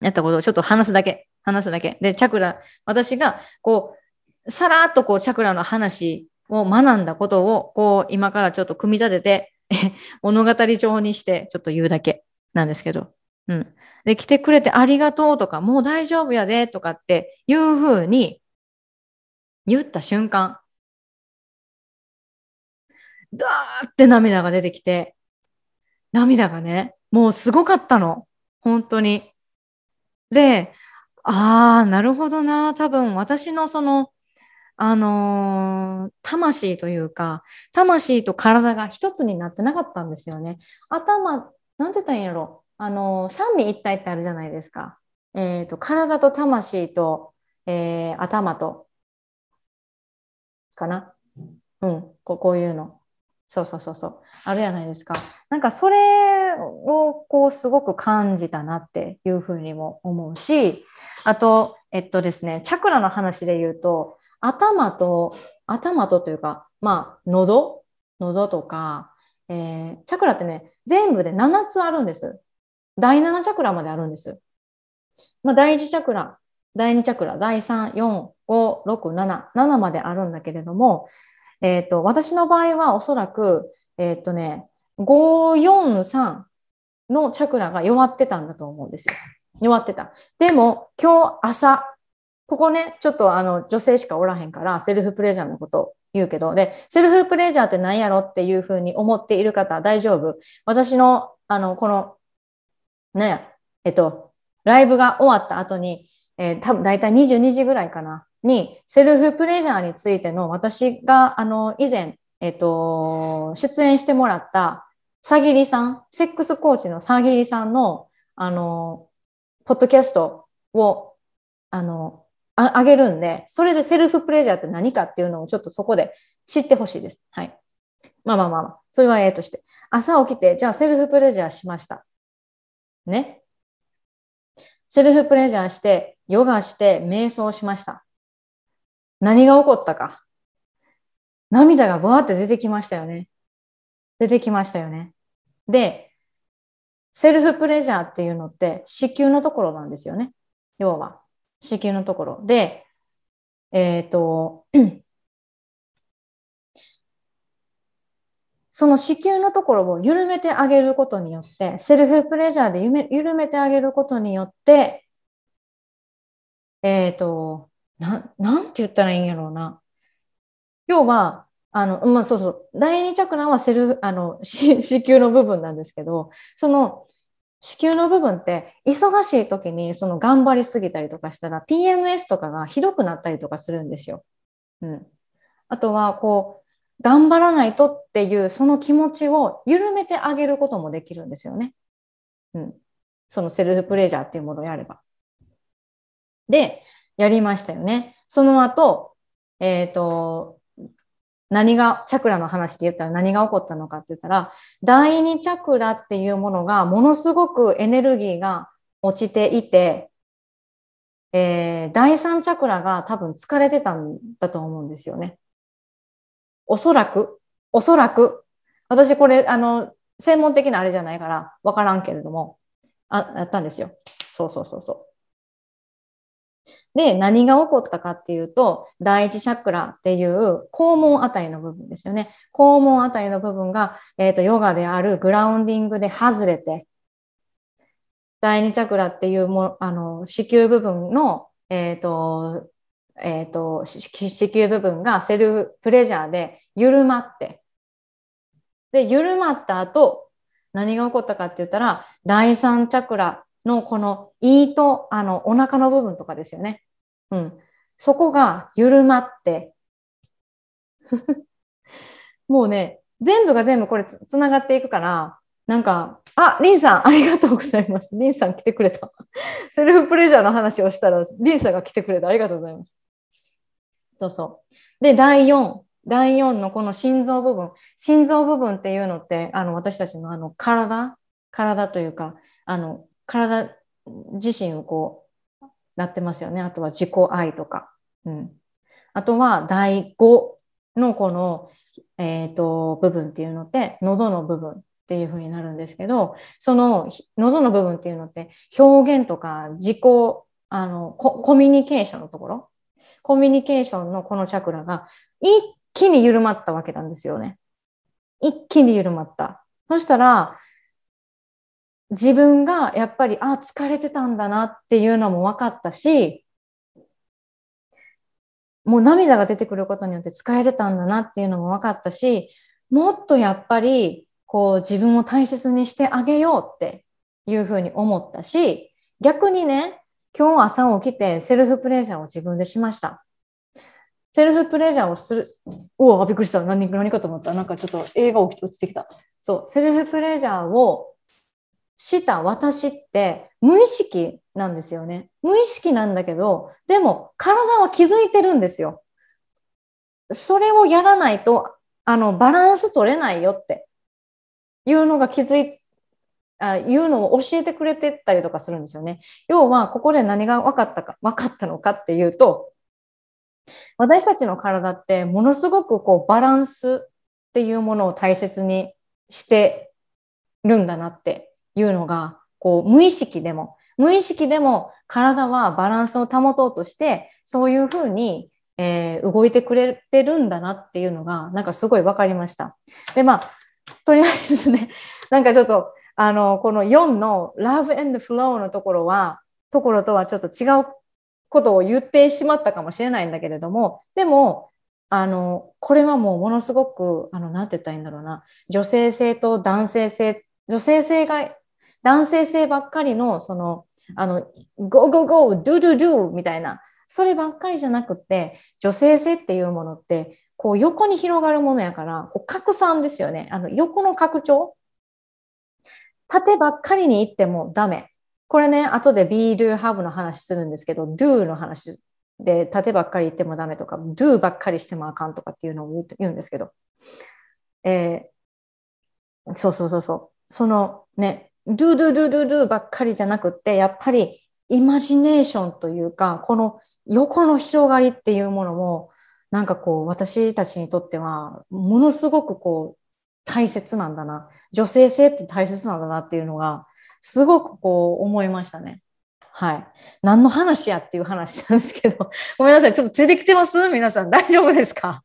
[0.00, 1.98] やったことをちょっと話すだけ、話すだけ。
[2.00, 3.94] で、チャクラ、私が、こ
[4.46, 9.52] う、さらっとこう、チャクラの話を学んだことを、こう、今からちょっと組み立てて、
[10.22, 12.24] 物語帳にして、ちょっと言うだけ
[12.54, 13.12] なんですけど。
[13.48, 13.74] うん。
[14.06, 18.40] で、来てくれてありがとうとか、もう大丈夫やで、とかっていうふうに
[19.66, 20.58] 言った瞬間、
[23.36, 25.16] ダーって涙が出てきて、
[26.12, 28.26] 涙がね、もうすごかったの。
[28.60, 29.32] 本当に。
[30.30, 30.72] で、
[31.24, 32.74] ああ、なるほどな。
[32.74, 34.12] 多分私のその、
[34.76, 40.58] あのー魂というか、魂と体が一つになってなかったんですよね。
[40.90, 42.64] 頭、なんて言ったらいいんやろ。
[42.78, 44.98] あのー三位一体ってあるじゃないですか。
[45.34, 47.34] えっと、体と魂と、
[47.66, 48.88] えー頭と、
[50.74, 51.14] かな。
[51.80, 53.00] うん、ここういうの。
[53.48, 54.20] そうそうそうそう。
[54.44, 55.14] あるじゃないですか。
[55.48, 60.84] なんかそれをこうすごく感じたなっていうふうにも思うし、
[61.24, 67.82] あと、えっとですね、チャクラの話で言うと、頭と、頭とというか、まあ、喉？
[68.20, 69.12] 喉とか、
[69.48, 72.40] えーチャクラってね、全部で7つあるんです。
[72.98, 74.38] 第7チャクラまであるんです。
[75.42, 76.38] まあ、第1チャクラ、
[76.74, 81.08] 第2チャクラ、第3、4、5、6、7、7まであるんだけれども、
[81.60, 84.68] えっと、私の場合はおそらく、えっとね、
[84.98, 86.44] 5、4、3
[87.10, 89.14] のチャクラが弱ってたんだと思うんですよ。
[89.60, 90.12] 弱ってた。
[90.38, 91.84] でも、今日朝、
[92.46, 102.16] ここね、ちょっとあの、女性しかおらへんから、セルフプレジャーのこと言うけど、で、セルフプレジャーって何やろっていうふうに思っている方、大丈夫私の、あの、この、
[103.14, 103.48] ね、
[103.84, 104.32] えっと、
[104.64, 106.08] ライブが終わった後に、
[106.38, 114.86] えー、多分大体22時ぐらいかな、に、セルフプレジャーについての私が、あの、以前、えっと、出演してもらった、
[115.22, 119.08] さぎりさん、セックスコーチのさぎりさんの、あの、
[119.64, 121.14] ポッドキャストを、
[121.70, 122.26] あの、
[122.56, 126.14] あげるんで、それでセルフプレジャーって何かっていうのをちょっとそこで
[126.46, 127.24] 知ってほしいです。
[127.30, 127.58] はい。
[128.24, 129.64] まあまあまあまあ、それはええとして。
[129.90, 132.04] 朝起きて、じゃあセルフプレジャーしました。
[133.06, 133.42] ね。
[134.88, 138.04] セルフプレジャーして、ヨガして、瞑想しました。
[139.20, 140.24] 何が起こったか。
[141.50, 143.28] 涙がブワーって出てきましたよね。
[144.18, 145.14] 出てきましたよね。
[145.68, 146.12] で、
[147.12, 150.32] セルフプレジャーっていうのって子宮のところなんですよね。
[150.78, 151.22] 要は。
[151.60, 152.42] 子宮のところ。
[152.46, 152.84] で、
[153.72, 154.66] えっ、と、
[158.72, 165.06] その子宮のところを緩めてあげることによって、セルフプレジャーでゆめ緩めてあげることによって、
[166.82, 169.80] えっ、と、な、なんて言ったらいいんやろうな。
[170.86, 174.76] 要は、あの、まあ、そうそう、第二チャクラはセル、あの、 子
[175.06, 177.08] 宮の部分なんですけど、その、
[177.60, 184.24] 子宮の部分って、忙しい時に、その頑張りすぎたりとかしたら、PMS とかがひどくなったりとかするんですよ。
[184.82, 185.06] うん。
[185.68, 186.62] あとは、こ
[187.00, 191.74] う、頑張らないとっていう、その気持ちを緩めてあげることもできるんですよね。
[192.54, 192.74] うん。
[193.30, 195.02] そのセルフプレジャーっていうものをやれば。
[196.48, 196.82] で、
[197.16, 198.16] やりましたよね。
[198.28, 199.14] その後、
[199.60, 200.60] えっ、と、
[201.50, 208.70] 何が、チャクラの話で言ったら何が起こったのかって言ったら、第二チャクラっていうものがものすごくエネルギーが
[209.02, 210.10] 落ちていて、
[211.32, 215.38] えー第三チャクラが多分疲れてたんだと思うんですよね。
[216.66, 217.40] おそらく、
[217.72, 218.44] おそらく、
[218.88, 222.58] 私これ、あの、専門的なあれじゃないからわからんけれども、
[223.08, 223.96] あ、やったんですよ。
[224.28, 225.13] そうそうそうそう。
[226.94, 232.30] で、何が起こったかっていうと、第一チャクラっていう肛門あたりの部分ですよね。
[232.52, 236.86] 肛門あたりの部分が、えっ、と、ヨガであるグラウンディングで外れて、
[238.40, 242.70] 第二チャクラっていうも、あの、子宮部分の、えっ、と、
[243.16, 247.62] えっ、と、子宮部分がセルフプレジャーで緩まって、
[248.92, 250.30] で、緩まった後、
[250.72, 256.83] 何が起こったかって言ったら、第三チャクラのこの胃とあのお腹の部分とかですよね。
[257.34, 257.58] うん。
[257.96, 259.74] そこが緩まって、
[262.48, 268.16] もうね、全部が全部これつつながっていくから、なんか、あ、リンさん、ありがとうございます。
[268.16, 269.10] リンさん来てくれた。
[269.70, 272.28] セルフプレジャーの話をしたら、リンさんが来てくれた。
[272.28, 272.94] ありがとうございます。
[274.18, 274.62] そうそ
[275.00, 275.04] う。
[275.04, 275.80] で、第4。
[276.06, 277.70] 第4のこの心臓部分。
[277.96, 281.16] 心臓部分っていうのって、あの、私たちのあの、体、
[281.50, 282.34] 体というか、
[282.66, 283.74] あの、体
[284.32, 285.23] 自身をこう、
[285.96, 286.60] なってますよね。
[286.60, 287.92] あとは自己愛とか。
[288.24, 288.52] うん。
[289.12, 290.54] あとは、第5
[290.96, 291.70] のこの、
[292.18, 300.00] え、ー、と、部分っていうのって、喉の部分っていうふうになるんですけど、その喉の部分っていうのって表現とか自己、
[300.70, 302.68] あの、コミュニケーションのところ、
[303.22, 305.06] コミュニケーションのこのチャクラが
[305.40, 305.48] 一
[305.92, 307.58] 気に緩まったわけなんですよね。
[308.40, 309.64] 一気に緩まった。
[309.88, 310.58] そしたら、
[312.10, 316.44] 自分がやっぱり、あ、疲れてたんだなっていうのも分かったし、
[318.84, 322.50] もう涙が出てくることによって疲れてたんだなっていうのも分かったし、
[322.90, 327.04] もっとやっぱり、こう自分を大切にしてあげようって
[327.46, 330.00] いうふうに思ったし、逆にね、
[330.36, 333.24] 今日朝起きてセルフプレジャーを自分でしました。
[334.32, 335.58] セルフプレジャーをする。
[335.98, 336.62] おお、びっくりした。
[336.62, 337.54] 何何かと思った。
[337.54, 339.08] なんかちょっと映画落ちてきた。
[339.42, 341.13] そう、セルフプレジャーを
[341.96, 345.30] した私って無意識なんですよね。
[345.42, 349.02] 無意識なんだけど、でも体は気づいてるんですよ。
[350.32, 353.86] それをやらないと、あの、バランス取れないよって
[354.86, 355.80] いうのが気づい
[356.58, 359.20] あいうのを教えてくれてたりとかするんですよね。
[359.48, 362.72] 要は、ここで何が分かったか、分かったのかっていうと、
[363.96, 367.10] 私たちの体ってものすごくこうバランスっ
[367.52, 368.92] ていうものを大切に
[369.30, 369.92] して
[370.64, 382.76] るんだなっていうのが、こう無意識でも、無意識でも体はバランスを保とうとして、そういうふうに、えー、動いてくれてるんだなっていうのが、なんかすごい分かりました。
[383.14, 383.50] で、まあ、
[384.04, 384.90] とりあえずね、
[385.30, 389.40] なんかちょっと、あの、この4の Love and Flow のところは、
[389.70, 390.86] ところとはちょっと違う
[391.48, 394.70] ことを言ってしまったかもしれないんだけれども、でも、
[395.10, 401.50] あの、これはもうものすごく、あの、なんて言ったらいいんだろうな、女性性と男性性、女性性が、
[402.04, 404.46] 男性性ばっかりの、その、あの、
[404.78, 413.48] go, go, go, do, do, do みたいな、そればっかりじゃなくて、女性性っていうものって、こう横に広がるものやから、こう拡散ですよね。
[413.50, 414.76] あの横の拡張。
[416.28, 418.10] 縦ばっかりに行ってもダメ。
[418.48, 422.00] これね、後で be, do, have の話するんですけど、do の話
[422.38, 426.72] で縦ばっかり行ってもダメとか、do ばっかりしてもあかんとかっていうのを言うんですけど、
[427.84, 430.30] えー、そうそうそうそう。
[430.50, 439.10] そのね、do, do, do, do, do ばっかりじゃなくって、やっぱりイマジネーションというか、この横の広がりっていうものも、
[439.50, 442.98] なんかこう私たちにとってはものすごくこう
[443.44, 446.86] 大切なんだな女性性って大切なんだなっていうのが
[447.20, 449.00] すごくこう思いましたね。
[449.52, 449.86] はい。
[450.22, 452.92] 何の話やっていう話なんですけど、 ごめんなさい。
[452.92, 453.88] ちょっとついてきてます？
[453.90, 454.30] 皆さん。
[454.30, 455.22] 大丈夫ですか？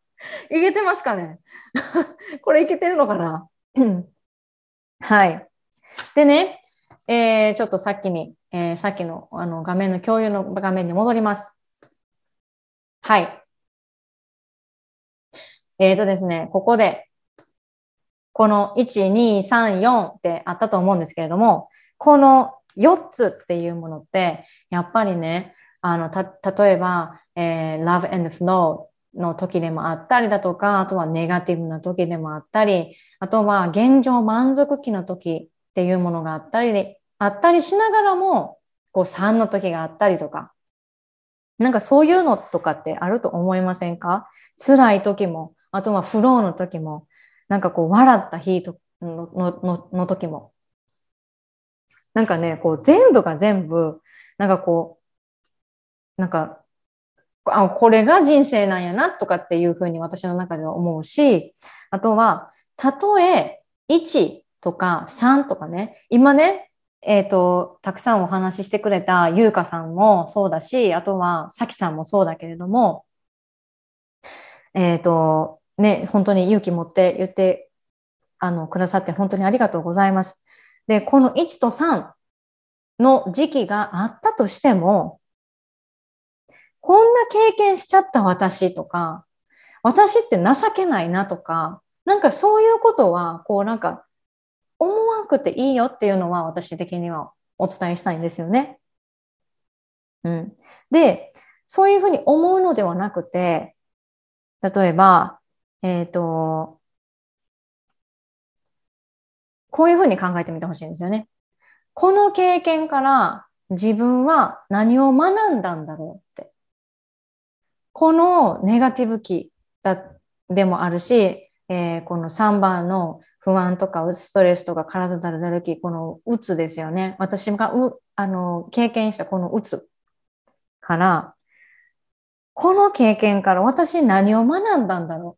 [0.51, 1.39] いけてますかね？
[2.43, 3.47] これいけてるのかな？
[5.01, 5.48] はい。
[6.15, 6.61] でね、
[7.07, 11.59] えー、ちょっとさっきに、えー、さっきのあの画面の共有の画面に戻ります。
[13.01, 13.43] はい。
[15.79, 17.07] えっ、ー、とですね、ここで、
[18.33, 28.85] この1、2、3、4ってあったと思うんですけれども、この4つっていうものって、やっぱりね、あの、た、例えば、えー、love and flow
[29.15, 35.49] の時でもあったりだとか、あとはネガティブな時でもあったり、あとは現状満足期の時
[35.79, 38.59] っていうものがあったり、あったりしながらも、
[38.91, 40.51] こう3の時があったりとか、
[41.57, 44.29] なんかそういうのとかってあると思いませんか？
[44.57, 47.07] 辛い時も、あとはフローの時も、
[47.47, 48.61] なんかこう笑った日
[49.01, 50.51] のののの時も。
[52.13, 54.01] なんかね、こう全部が全部、
[54.37, 54.99] なんかこ
[56.17, 56.61] う、なんか、
[57.45, 61.55] あ、これが人生なんやなとかっていうふうに私の中では思うし、
[61.89, 66.71] あとは、たとえ1とか3とかね、今ね、
[67.01, 73.05] えっ、ー、と、たくさんお話ししてくれた優香さんもそうだし、あとはさきさんもそうだけれども、
[74.73, 77.69] えっ、ー、と、ね、本当に勇気持って言って
[78.39, 80.43] あのくださって本当にありがとうございます。
[80.87, 82.11] で、この1と3
[82.99, 85.19] の時期があったとしても、
[86.81, 89.25] こんな経験しちゃった私とか、
[89.83, 94.05] 私って情けないなとか、なんかそういうことは、こうなんか、
[95.29, 98.79] くていいよっていうのは私的にはお伝えしたいんですよね。
[100.23, 100.57] うん。
[100.91, 101.33] で、
[101.67, 103.75] そういうふうに思うのではなくて、
[104.61, 105.39] 例えば、
[105.81, 106.81] えっ、ー、と、
[109.71, 111.29] こういうふうに考えてみてほしいんですよね。
[111.93, 116.51] この経験から自分は何を学んだんだろうって。
[117.93, 119.51] このネガティブ期
[119.83, 119.97] だ
[120.49, 127.15] でもあるし、えー、この3番の不安とかストレスとか体だるだるき、このうつですよね。
[127.19, 129.87] 私がうあの経験したこのうつ
[130.81, 131.35] から、
[132.53, 135.33] この経験から私何を学んだんだろう？
[135.33, 135.37] っ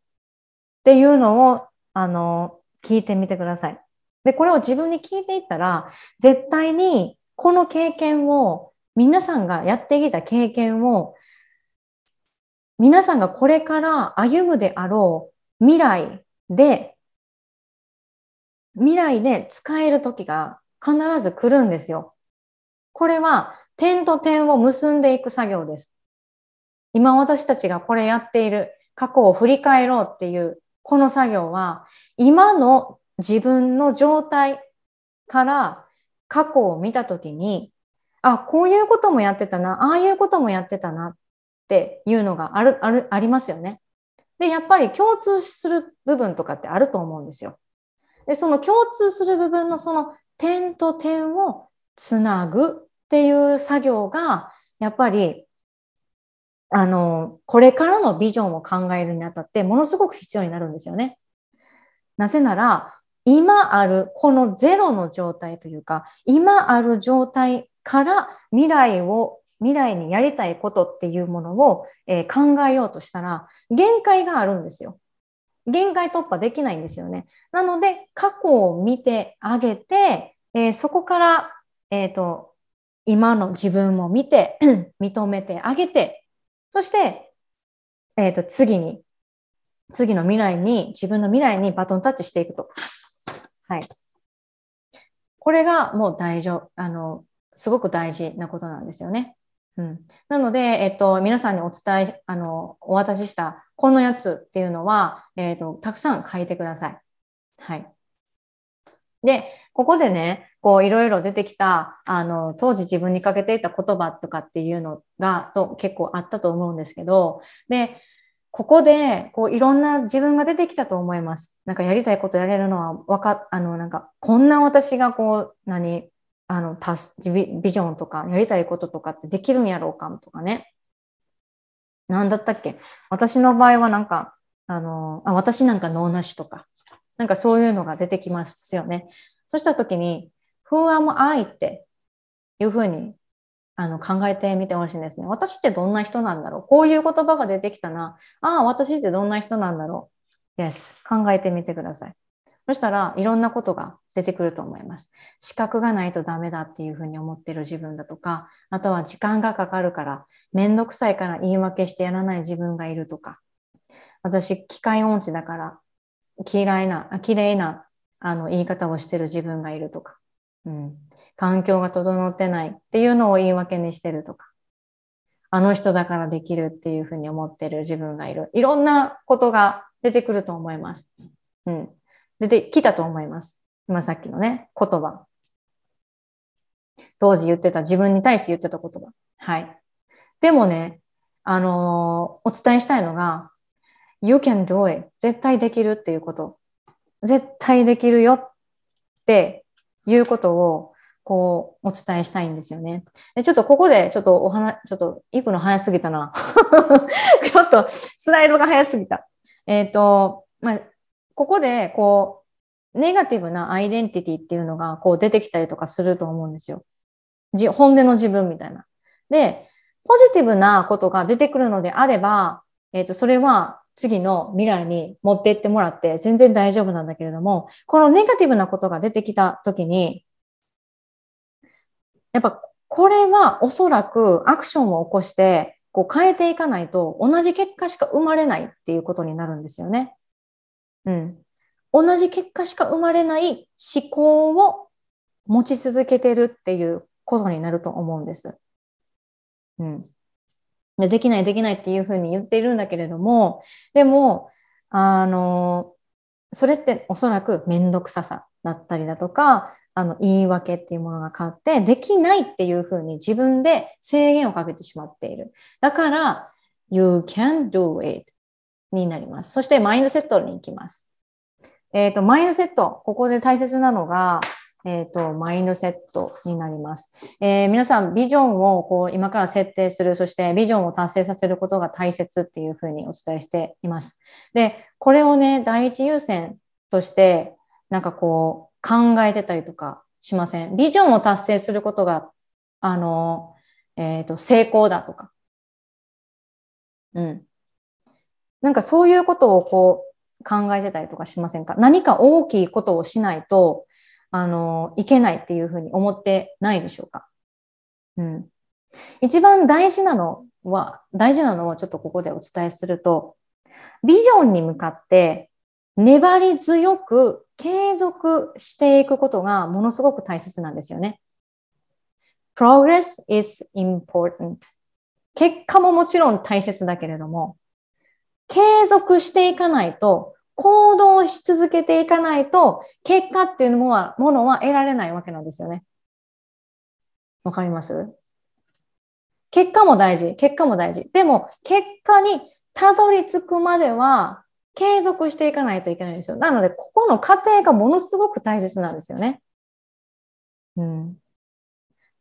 [0.83, 3.79] ていうのをあの聞いてみてください。
[4.23, 5.89] で、これを自分に聞いていったら、
[6.19, 11.15] 絶対にこの経験を、皆さんがやってきた経験を、
[12.77, 16.97] 皆さんがこれから歩むであろう未来で、
[18.73, 22.15] 未来で使える時が必ず来るんですよ。
[22.93, 25.93] これは点と点を結んでいく作業です。
[26.93, 31.85] 今私たちがこれやっている過去を振り返ろうっていうこの作業は
[32.17, 34.59] 今の自分の状態
[35.27, 35.85] から
[36.27, 37.71] 過去を見たときに、
[38.23, 41.17] あ、こういうこともやってたな、ああいうこともやってたなっ
[41.67, 43.79] ていうのがある、ある、ありますよね。
[44.41, 47.59] で、やっぱり共通する部分とかってあると思うんですよ。
[48.25, 55.45] で、その共通する部分のその点と点をつなぐっていう作業が、やっぱり、
[56.71, 61.19] あの、これからのビジョンを考えるにあたってものすごく必要になるんですよね。
[62.17, 62.95] なぜなら、
[63.25, 74.99] 今あるこのゼロの状態というか、今ある状態から未来を、未来にやりたいことっていうものを、えー、考えようとしたら、限界があるんですよ。
[75.67, 77.27] 限界突破できないんですよね。
[77.51, 81.51] なので、過去を見てあげて、えー、そこから、
[81.91, 82.55] えっ、ー、と、
[83.05, 84.57] 今の自分も見て、
[84.99, 86.25] 認めてあげて、
[86.71, 87.31] そして、
[88.17, 89.03] えっ、と、次に、
[89.93, 92.69] 次の未来に、自分の未来にバトンタッチしていくと。
[93.67, 93.83] はい。
[95.39, 99.35] これがもう大丈夫、あの、すごく大事なことなんですよね。
[99.77, 107.01] うん、なので、えっと、皆さんにお伝え、あの、お渡ししたこのやつっていうのは、えっと、たくさん書いてください。
[107.59, 107.91] はい。
[109.23, 109.43] で、
[109.73, 118.01] ここでね、こういろいろ出てきた、あの、当時自分にかけていた言葉とかっていうのが、と結構あったと思うんですけど、で、
[118.51, 121.57] ここで、こう、いろんな自分が出てきたと思います。
[121.65, 126.10] なんかやりたいことやれるのは、わか、あの、なんか、こんな私がこう、何、
[126.53, 130.73] あの、たす、ビジョンとか、やりたいこととかってできるんやろうかとかね。
[132.09, 132.77] なんだったっけ？
[133.09, 134.35] 私の場合はなんか、
[134.67, 136.67] あの、あ私なんか脳なしとか、
[137.15, 139.07] なんかそういうのが出てきますよね。
[139.49, 140.29] そした時に、
[140.69, 141.43] Who am I?
[141.43, 141.85] って
[142.59, 143.15] いうふうに
[143.77, 145.27] あの考えてみてほしいんですね。
[145.27, 146.63] 私ってどんな人なんだろう？
[146.67, 148.17] こういう言葉が出てきたな。
[148.41, 150.11] ああ、私ってどんな人なんだろ
[150.57, 150.95] う ?Yes。
[151.07, 152.13] 考えてみてください。
[152.67, 155.11] そしたらいろんなことが出てくると思います。
[155.39, 163.39] 資格がないとダメだっていうふうに思ってる自分だとか、あとは時間がかかるから、めんどくさいから言い訳してやらない自分がいるとか、
[164.23, 165.79] 私、機械音痴だから、
[166.51, 167.85] 嫌いな、綺麗な
[168.19, 170.17] あの言い方をしてる自分がいるとか、
[170.65, 170.97] うん、
[171.35, 174.51] 環境が整ってないっていうのを言い訳にしてるとか、
[175.49, 178.49] あの人だからできるっていうふうに思ってる自分がいる。
[178.53, 181.11] いろんなことが出てくると思います。
[181.65, 181.89] うん。
[182.41, 183.61] 出てきたと思います。
[183.87, 185.27] 今さっきのね、言葉。
[187.19, 189.11] 当時言ってた、自分に対して言ってた言葉。
[189.37, 189.79] はい。
[190.41, 191.01] でもね、
[191.43, 193.51] あのー、お伝えしたいのが、
[194.23, 195.07] You can do it.
[195.19, 196.57] 絶対できるっていうこと。
[197.21, 198.51] 絶対できるよっ
[199.27, 199.63] て
[200.07, 200.93] いうことを
[201.23, 203.03] こう、お伝えしたいんですよね。
[203.35, 206.33] でちょっとここで、ちょっとお話、ちょっと行くの早すぎたな。
[207.45, 209.27] ちょっとスライドが早すぎた。
[209.67, 210.79] えっ、ー、と、まあ、
[211.41, 212.43] ここで、こ
[212.93, 216.85] う、ネガティブなアイデンティティっていうのが、こう出てきたりとかすると思うんですよ。
[217.55, 218.85] じ本音の自分みたいな。
[219.31, 219.67] で、
[220.07, 222.61] ポジティブなことが出てくるのであれば、
[222.93, 230.23] えっ、ー、と、それは次の未来に持っていってもらって全然大丈夫なんだけれども、このネガティブなことが出てきた時に、
[232.33, 240.15] やっぱこれはおそらくアクションを起こしてこう変えていかないと同じ結果しか生まれないっていうことになるんですよね。
[241.05, 241.45] うん。
[241.93, 244.87] 同じ結果しか生まれない思考を
[245.45, 248.57] 持ち続けてるっていうことになると思うんです。
[249.79, 250.05] うん。
[250.97, 253.63] でできないできないっていうふうに言っているんだけれども、
[253.93, 254.49] でも、
[254.89, 255.95] あの、
[256.53, 265.53] それっておそらくめんどくささだったりだとか、あの、言い訳っていうものが変わって、できないっていうふうに自分で制限をかけてしまっている。
[265.81, 266.51] だから、
[266.89, 268.30] you can do it
[268.91, 269.51] になります。
[269.51, 271.05] そしてマインドセットに行きます。
[271.93, 273.01] えっ、ー、と、マインドセット。
[273.05, 274.39] ここで大切なのが、
[274.85, 277.11] えっ、ー、と、マインドセットになります。
[277.39, 284.19] えー、皆さん、ビジョンをこう今から設定する、そしてビジョンを達成させることが大切っていうふうにお伝えしています。
[284.53, 286.57] で、これをね、第一優先
[286.89, 287.55] として、
[287.89, 290.75] なんかこう、考えてたりとかしません？
[290.77, 292.31] ビジョンを達成することが、
[292.79, 293.55] あの、
[293.97, 295.31] えっ、ー、と、成功だとか。
[297.13, 297.45] うん。
[298.61, 300.05] なんかそういうことをこ
[300.39, 301.75] う考えてたりとかしませんか？
[301.77, 303.85] 何か大きいことをしないと、
[304.31, 307.27] あの、いけないっていうふうに思ってないでしょうか？
[308.17, 308.47] うん。
[309.21, 313.35] 一番大事なのは、大事なのをちょっとここでお伝えすると、
[314.05, 315.49] ビジョンに向かって
[315.95, 321.19] 粘り強く継続していくことがものすごく大切なんですよね。
[322.55, 324.57] Progress is important.
[325.35, 327.55] 結果ももちろん大切だけれども、
[328.51, 335.83] 継続していかないと、行動し続けていかないと、結果っていうのは、ものは得られないわけなんですよね。
[337.43, 338.13] わかります？
[339.51, 340.35] 結果も大事。
[340.35, 341.09] 結果も大事。
[341.13, 342.41] でも、結果に
[342.73, 344.43] たどり着くまでは、
[344.75, 346.37] 継続していかないといけないんですよ。
[346.37, 349.41] なので、ここの過程がものすごく大切なんですよね。
[350.75, 351.17] うん。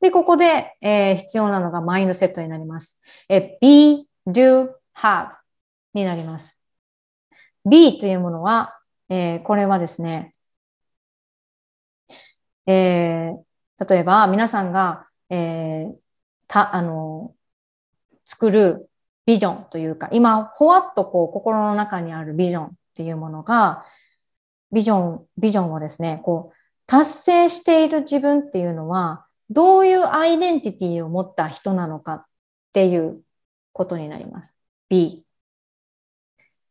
[0.00, 3.00] で、ここで、えー、必要なのがマインドセットになります。
[3.28, 5.39] え be, do, have
[5.94, 6.60] になります。
[7.68, 10.34] B というものは、えー、これはですね、
[12.66, 15.94] えー、例えば皆さんが、えー、
[16.46, 17.34] た、あの、
[18.24, 18.90] 作る
[19.26, 23.84] ビジョンというか、今、ほわっとこう、心の中にあるビジョンっていうものが、
[24.72, 26.56] ビジョン、ビジョンをですね、こう、
[26.86, 32.24] 達成している自分っていうのは、どういうアイデンティティを持った人なのかっ
[32.72, 33.20] ていう
[33.72, 34.56] ことになります。
[34.88, 35.24] B。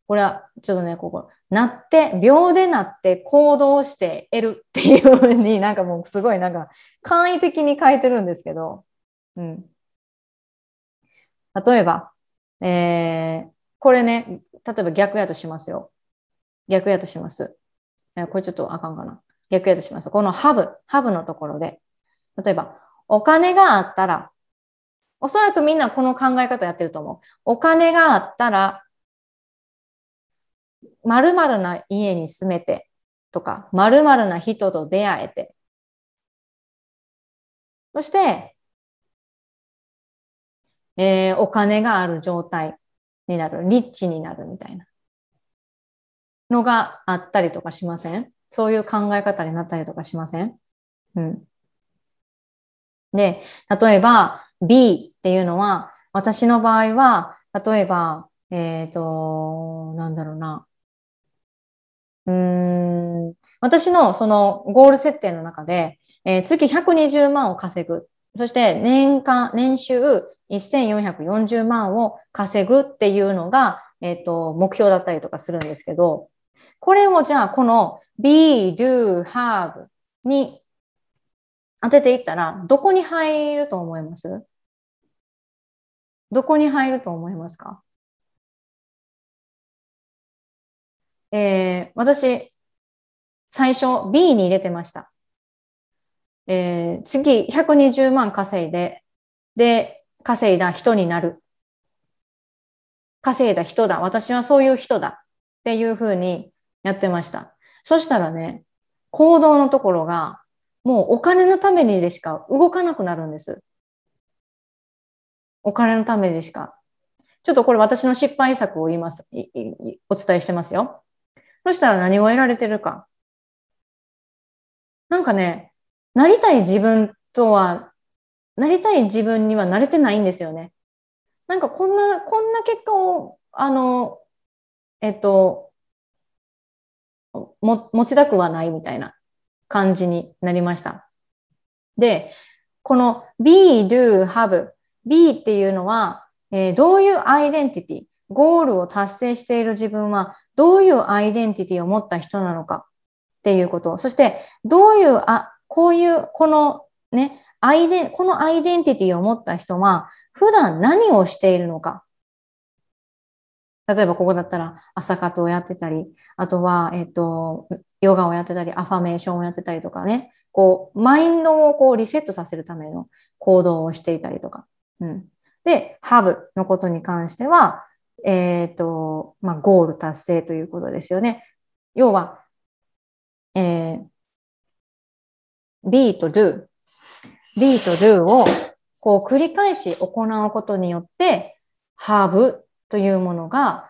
[0.09, 6.69] これは、ちょっとね、ここ、なって、秒でなって行動して得るっていうふうになんかもうすごいなんか
[7.03, 8.85] 簡易的に書いてるんですけど、
[9.35, 9.69] うん。
[11.63, 12.11] 例えば、
[12.61, 15.91] えー、これね、例えば逆やとしますよ。
[16.67, 17.55] 逆やとします。
[18.15, 19.21] えこれちょっとあかんかな。
[19.51, 20.09] 逆やとします。
[20.09, 21.79] このハブ、ハブのところで、
[22.43, 24.31] 例えば、お金があったら、
[25.19, 27.27] おそらくみんなこの考え方やってると思う。
[27.45, 28.83] お金があったら、
[31.03, 32.89] 〇〇な家に住めて
[33.31, 35.53] とか、〇〇な人と出会えて。
[37.93, 38.55] そして、
[40.97, 42.77] えー、お金がある状態
[43.27, 44.85] になる、リッチになるみたいな
[46.49, 48.31] のがあったりとかしません？
[48.51, 50.59] そういう考え方になったりとかしません？
[51.15, 51.47] うん。
[53.13, 53.41] で、
[53.81, 60.65] 例えば B っていうのは、私の場合は、例えば、えっ、ー、と、なんだろうな。
[62.29, 62.31] う
[63.31, 68.07] ん、私のそのゴール設定の中で、えー、月120万を稼ぐ。
[68.37, 76.29] そして年間、年収1440万を稼ぐっていうのが、えっ、ー、と、目標だったりとかするんですけど、
[76.79, 79.87] これをじゃあこの be, do, have
[80.23, 80.61] に
[81.81, 84.43] 当てていったら、どこに入ると思います？
[86.31, 87.81] どこに入ると思いますか？
[91.31, 92.53] えー、私、
[93.49, 95.11] 最初 B に入れてました。
[96.47, 99.03] えー、次120万稼いで、
[99.55, 101.43] で、稼いだ人になる。
[103.21, 103.99] 稼いだ人だ。
[103.99, 105.23] 私はそういう人だ。
[105.61, 106.51] っていうふうに
[106.83, 107.55] やってました。
[107.83, 108.63] そしたらね、
[109.11, 110.41] 行動のところが、
[110.83, 113.61] もうお金のためにでしか動かなくなるんです。
[115.63, 116.75] お金のためでしか。
[117.43, 119.27] ちょっとこれ私の失敗作を言います。
[120.09, 121.03] お伝えしてますよ。
[121.69, 123.07] そしたら何を得られてるか。
[125.07, 125.71] なんかね、
[126.15, 127.93] なりたい自分とは、
[128.55, 130.73] なりたい自分には慣れてないんですよね。
[131.45, 134.19] なんかこんな、こんな結果を、あの、
[135.01, 135.71] えっと、
[137.61, 139.15] も、持ちたくはないみたいな
[139.67, 141.07] 感じになりました。
[141.97, 142.33] で、
[142.81, 144.71] この be, do, have,
[145.05, 152.85] be っていうのは、えー、どういうアイデンティティ、ゴールを達成している自分はどういうアイデンティティを持った人なのか
[153.39, 153.97] っていうこと。
[153.97, 162.03] そして、どういう、あ、こういう、このね、アイデン、このアイデンティティを持った人は、普段何をしているのか。
[163.87, 166.05] 例えばここだったら朝活をやってたり、
[166.37, 167.67] あとは、えっ、と、
[168.01, 173.07] ヨガをやってたり、アファメーションをやってたりとかね、こう、マインドをこうリセットさせるための
[173.39, 174.67] 行動をしていたりとか。
[174.99, 175.25] うん。
[175.63, 177.85] で、ハブのことに関しては、
[178.25, 181.43] えっ、と、まあ、ゴール達成ということですよね。
[181.95, 182.43] 要は、
[183.55, 184.05] えー、
[185.83, 186.65] B と do、
[187.57, 188.45] B と do を
[189.01, 191.57] こう繰り返し行うことによって、
[191.95, 193.89] ハーブというものが、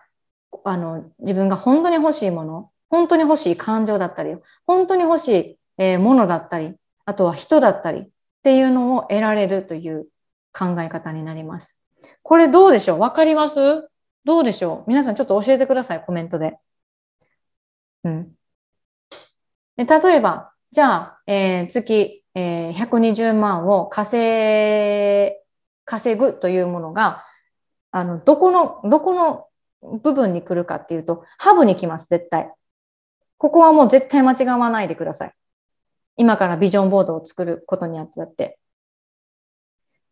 [0.64, 4.36] あの、自分が本当に欲しいもの、本当に欲しい感情だったり、
[4.66, 6.74] 本当に欲しい、えー、ものだったり、
[7.04, 8.08] あとは人だったりっ
[8.42, 10.06] ていうのを得られるという
[10.52, 11.80] 考え方になります。
[12.22, 12.98] これどうでしょう？
[12.98, 13.89] わかります？
[14.24, 14.90] どうでしょう？
[14.90, 16.58] 皆さんちょっと教えてください、コメントで。
[18.04, 18.32] うん。
[19.76, 25.36] 例えば、じゃあ、えー、月、えー、120万を稼、
[25.84, 27.24] 稼ぐというものが、
[27.90, 29.46] あの、どこの、どこの
[30.02, 32.52] 部分に来るかっていうと、ハブに来ます、絶対。
[33.38, 35.32] ここはもう絶対間違わないでください。
[36.16, 38.58] 今からビジョンボードを作ることにあって。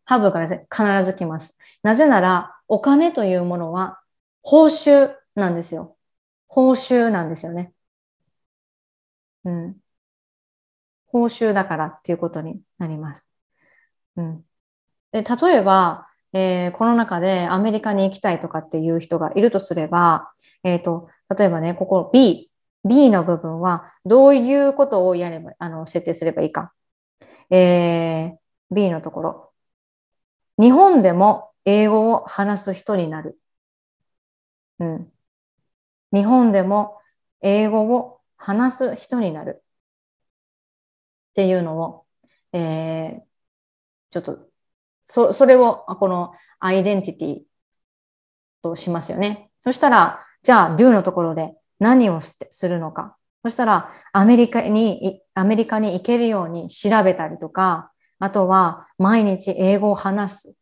[0.03, 1.59] ハブが必ず来ます。
[1.83, 3.98] なぜなら、お金というものは
[4.41, 5.97] 報酬なんですよ。
[6.47, 7.73] 報酬なんですよね。
[9.45, 9.77] うん。
[11.07, 13.27] 報酬だからっていうことになります。
[14.17, 14.45] うん。
[15.11, 20.31] で、例えば、えー、この中でアメリカに行きたいとかっていう人がいるとすれば、
[20.63, 22.51] えっ、ー、と、例えばね、ここ B、
[22.87, 26.73] B の部分はどういうことをやれば、あの、設定すればいいか。
[27.49, 29.53] えー、B のところ。
[30.59, 33.38] 日本でも英語を話す人になる。
[34.79, 35.13] うん。
[36.11, 36.99] 日本でも
[37.41, 39.63] 英語を話す人になる。
[41.31, 42.05] っていうのを、
[42.53, 43.21] えー、
[44.11, 44.49] ちょっと、
[45.05, 47.41] そ、それを、このアイデンティティ
[48.61, 49.49] としますよね。
[49.63, 52.37] そしたら、じゃあ、do のところで何をす
[52.67, 53.17] るのか。
[53.43, 60.57] そしたら、アメリカに、アメリカに行けるように調べたりとか、あとは、毎日英語を話す。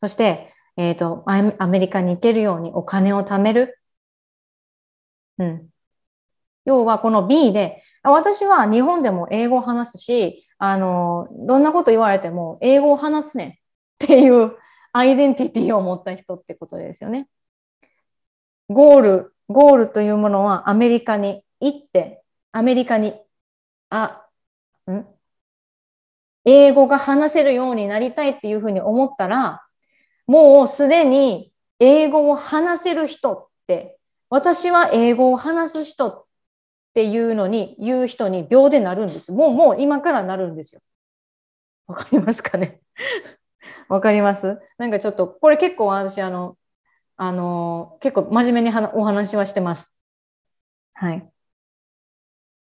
[0.00, 3.78] そして、えっ、ー、と、アメリカに行けるようにお金を貯める。
[5.38, 5.68] うん。
[6.64, 13.60] 要は、この B で、私は日本でも英語を話すし、あの、どんなこと言われても英語を話すね
[14.04, 14.56] っていう
[14.92, 17.28] アイデンティティを持った人ってことですよね。
[18.68, 22.22] ゴール、ゴールというものはアメリカに行って、
[22.52, 23.14] アメリカに、
[23.90, 24.26] あ、
[24.90, 25.06] ん？
[26.44, 29.61] 英語が話せるようになりたいっていうふうに思ったら、
[30.32, 33.98] もうすでに英語を話せる人って、
[34.30, 36.24] 私は英語を話す人っ
[36.94, 39.30] ていうのに、言う人に秒でなるんです。
[39.30, 40.80] もう、もう今からなるんですよ。
[41.86, 42.80] わかりますかね？
[43.90, 44.58] わかります？
[44.78, 46.56] なんかちょっと、これ結構私、あの、
[47.16, 50.00] あの、結構真面目にお話はしてます。
[50.94, 51.31] はい。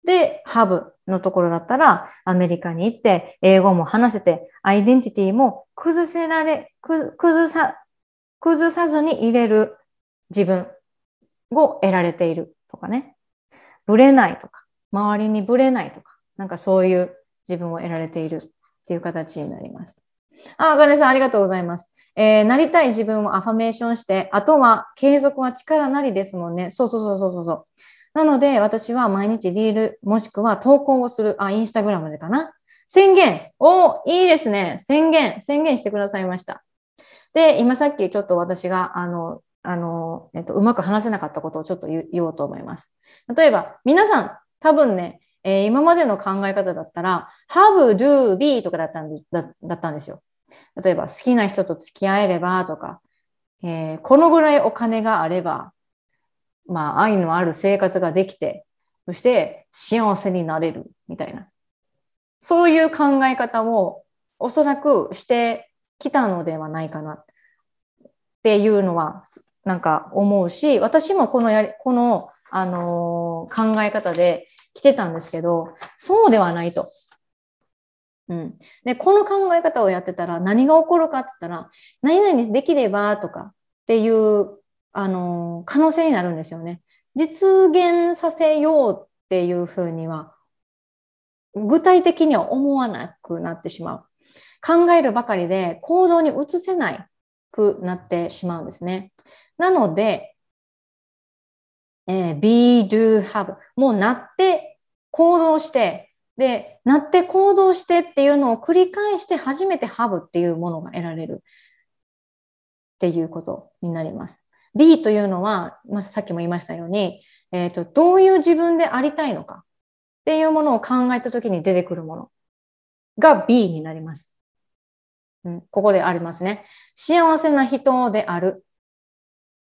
[0.06, 7.76] で、ハブのところだったら、アメリカに行って、英語も話せて、アイデンティティも崩せられ、崩さ、
[8.40, 9.76] 崩さずに入れる
[10.30, 10.68] 自分
[11.50, 13.16] を得られているとかね。
[13.84, 17.16] ぶれないとか、周りにぶれないとか、なんかそういう
[17.48, 18.48] 自分を得られているっ
[18.86, 20.00] ていう形になります。
[20.56, 21.92] あ、あかねさんありがとうございます。
[22.14, 26.70] えー、なりたい自分をアファメーションして、あとは継続は力なりですもんね。
[26.70, 27.66] そうそうそうそうそう。
[28.16, 32.50] なので、私は毎日リール、もしくは投稿をする、あ、インスタグラムでかな。
[32.88, 33.50] 宣言。
[33.58, 34.78] おいいですね。
[34.80, 35.42] 宣言。
[35.42, 36.64] 宣言してくださいました。
[37.34, 42.90] で、今さっきちょっと私が、あの、あの、えっと、うまく話せなかったことをちょっと言おうと思います。
[43.36, 50.22] 例えば、皆さん、多分ね、えー、今までの考え方だったら、have, do, be とかだったんだだったんですよ。
[50.82, 53.02] 例えば、好きな人と付き合えればとか、
[53.62, 55.74] えー、このぐらいお金があれば、
[56.68, 58.64] まあ、愛のある生活ができて、
[59.06, 61.48] そして幸せになれるみたいな。
[62.40, 64.02] そういう考え方を
[64.38, 67.24] おそらくしてきたのではないかなっ
[68.42, 69.24] ていうのは
[69.64, 76.90] なんか思うし、私もこのやり、この、あのー、考え方で来てたんですけど、そうではないと。
[78.28, 78.58] うん。
[78.84, 81.70] で、この考え方をやってたら何が起こるかって言ったら、
[82.02, 83.54] 何々できればとかっ
[83.86, 84.58] ていう、
[84.98, 86.80] あの、可能性になるんですよね。
[87.14, 90.34] 実現させようっていうふうには、
[91.54, 94.06] 具体的には思わなくなってしまう。
[94.66, 97.10] 考えるばかりで行動に移せな
[97.52, 99.12] くなってしまうんですね。
[99.58, 100.34] なので、
[102.06, 104.78] えー、be, do, have もうなって
[105.10, 114.45] 行動して、で、なって行動してっていうのを繰り返して初めて have っていうものが得られるっていうことになります。
[114.76, 117.22] B というのは、まあ、さっきも言いましたように、
[117.52, 119.64] え、ー、と、どういう自分でありたいのかっ
[120.24, 122.30] ていうものを考えたときに出てくるもの
[123.18, 124.36] が B になります。
[125.44, 126.66] うん、ここでありますね。
[126.94, 128.64] 幸せな人である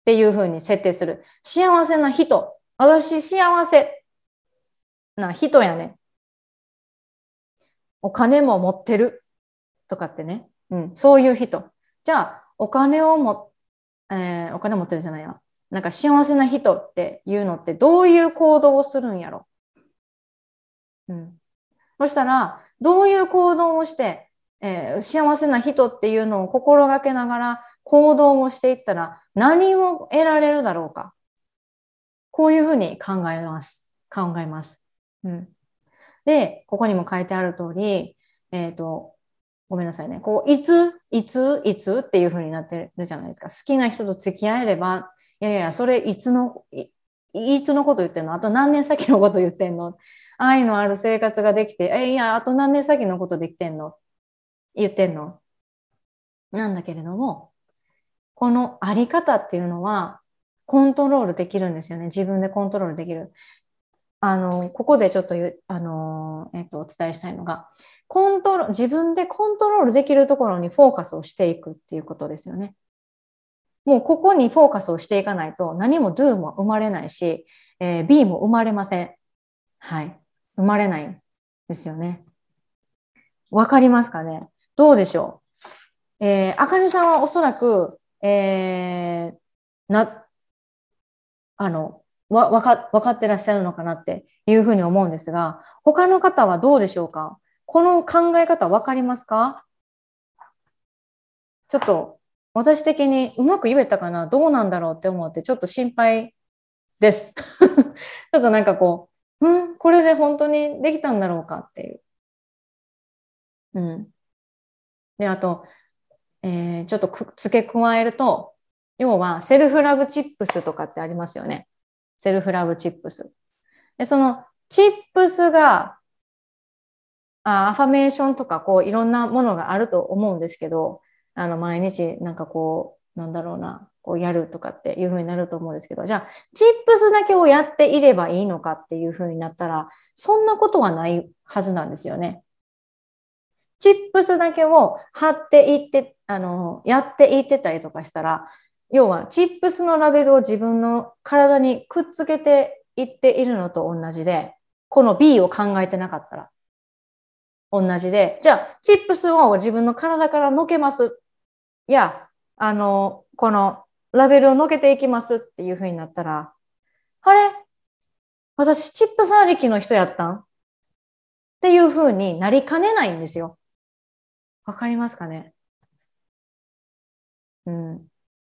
[0.03, 1.25] っていうふうに設定する。
[1.43, 2.57] 幸せな人。
[2.79, 4.05] 私幸せ
[5.17, 5.99] な人やね。
[8.03, 9.25] お金も持ってる
[9.89, 10.49] とかってね。
[10.71, 11.65] うん、そういう人。
[12.05, 13.53] じゃあ、お金をも、
[14.11, 15.41] えー、お金持ってるじゃないよ。
[15.71, 19.47] なんか幸せな人っていうのってどういう行動をするんやろ。
[21.09, 21.41] うん。
[21.99, 24.31] そしたら、どういう行動をして、
[24.61, 31.15] えー、幸せな人っていうのを心がけながら行動をしていったら何を得られるだろうか。
[32.31, 33.89] こういうふうに考えます。
[34.11, 34.83] 考えます。
[35.25, 35.49] うん。
[36.27, 38.17] で、ここにも書いてある通り、
[38.53, 39.16] えっ、ー、と、
[39.69, 40.21] ごめんなさいね。
[40.21, 43.49] こう、いつ、いつ、いつっていうふうになってるじゃないですか。
[43.49, 45.11] 好きな人と付き合えれば、
[45.41, 46.89] いやいや、それいつの、い
[47.33, 48.33] いつのこと言ってんの？
[48.33, 49.99] あと何年先のこと言ってんの？
[50.39, 53.95] 愛のある生活ができて、え、いや、あと何年先のことできてんの？
[54.75, 55.41] 言ってんの？
[56.53, 57.51] なんだけれども、
[58.35, 60.21] このあり方っていうのは、
[60.65, 62.07] コントロールできるんですよね。
[62.07, 63.33] 自分でコントロールできる。
[64.21, 65.35] あの、ここでちょっと
[65.69, 67.69] あの、えっと、お伝えしたいのが、
[68.09, 72.75] コントロ自分でコントロールできるところにフォーカスをしていくっていうことですよね。
[73.85, 77.47] もうここにフォーカスをしていかないと何も do も生まれないし、
[77.79, 79.15] えー、B も生まれません。
[79.79, 80.19] はい。
[80.57, 81.21] 生まれないん
[81.69, 82.25] ですよね。
[83.51, 84.49] わかりますかね？
[84.75, 85.43] どうでしょ
[86.21, 86.25] う？
[86.25, 90.25] えー、あかねさんはおそらく、えー、な、
[91.59, 97.39] あの、わ、わか、わかってらっしゃるのかなっていうふうに思うんですが、他の方はどうでしょうか？
[97.67, 99.65] この考え方わかりますか？
[101.69, 102.21] ちょっと
[102.55, 104.27] 私的にうまく言えたかな？
[104.27, 106.35] どうなんだろうって思ってちょっと心配
[107.01, 107.35] です。
[107.35, 112.01] ちょっとなんかこう、うん、これで本当にできたんだろうかっていう。
[113.75, 114.09] うん。
[115.19, 115.65] で、あと、
[116.43, 118.55] えー、ちょっと付け加えると、
[118.99, 121.69] 要は self love tips とかってありますよね。
[122.19, 123.31] self love tips。
[123.99, 125.99] で、その tips が、
[127.45, 131.01] あアファメーションとかこういろんなものがあると思うんですけど、
[131.35, 142.43] あの毎日なんかこう、なんだろうな、こうやるとかっていうふうになると思うんですけど、じゃあ、チップスだけをやっていればいいのかっていうふうになったら、そんなことはないはずなんですよね。
[143.79, 148.47] チップスだけを貼っていって、あの、やっていってたりとかしたら、
[148.91, 154.55] 要はチップスのラベルを自分の体にくっつけていっているのと同じで、
[154.89, 156.51] この B を考えてなかったら
[157.73, 161.21] 同じで、じゃあチップスを自分の体からのけます。
[161.89, 166.53] いや、あの、このラベルをのけていきますっていうふうになったら、
[167.23, 167.51] あれ？
[168.57, 170.35] 私チップスありきの人やったん？
[170.37, 170.45] っ
[171.61, 173.59] ていうふうになりかねないんですよ。
[174.65, 175.53] わかりますかね？
[177.67, 178.07] うん。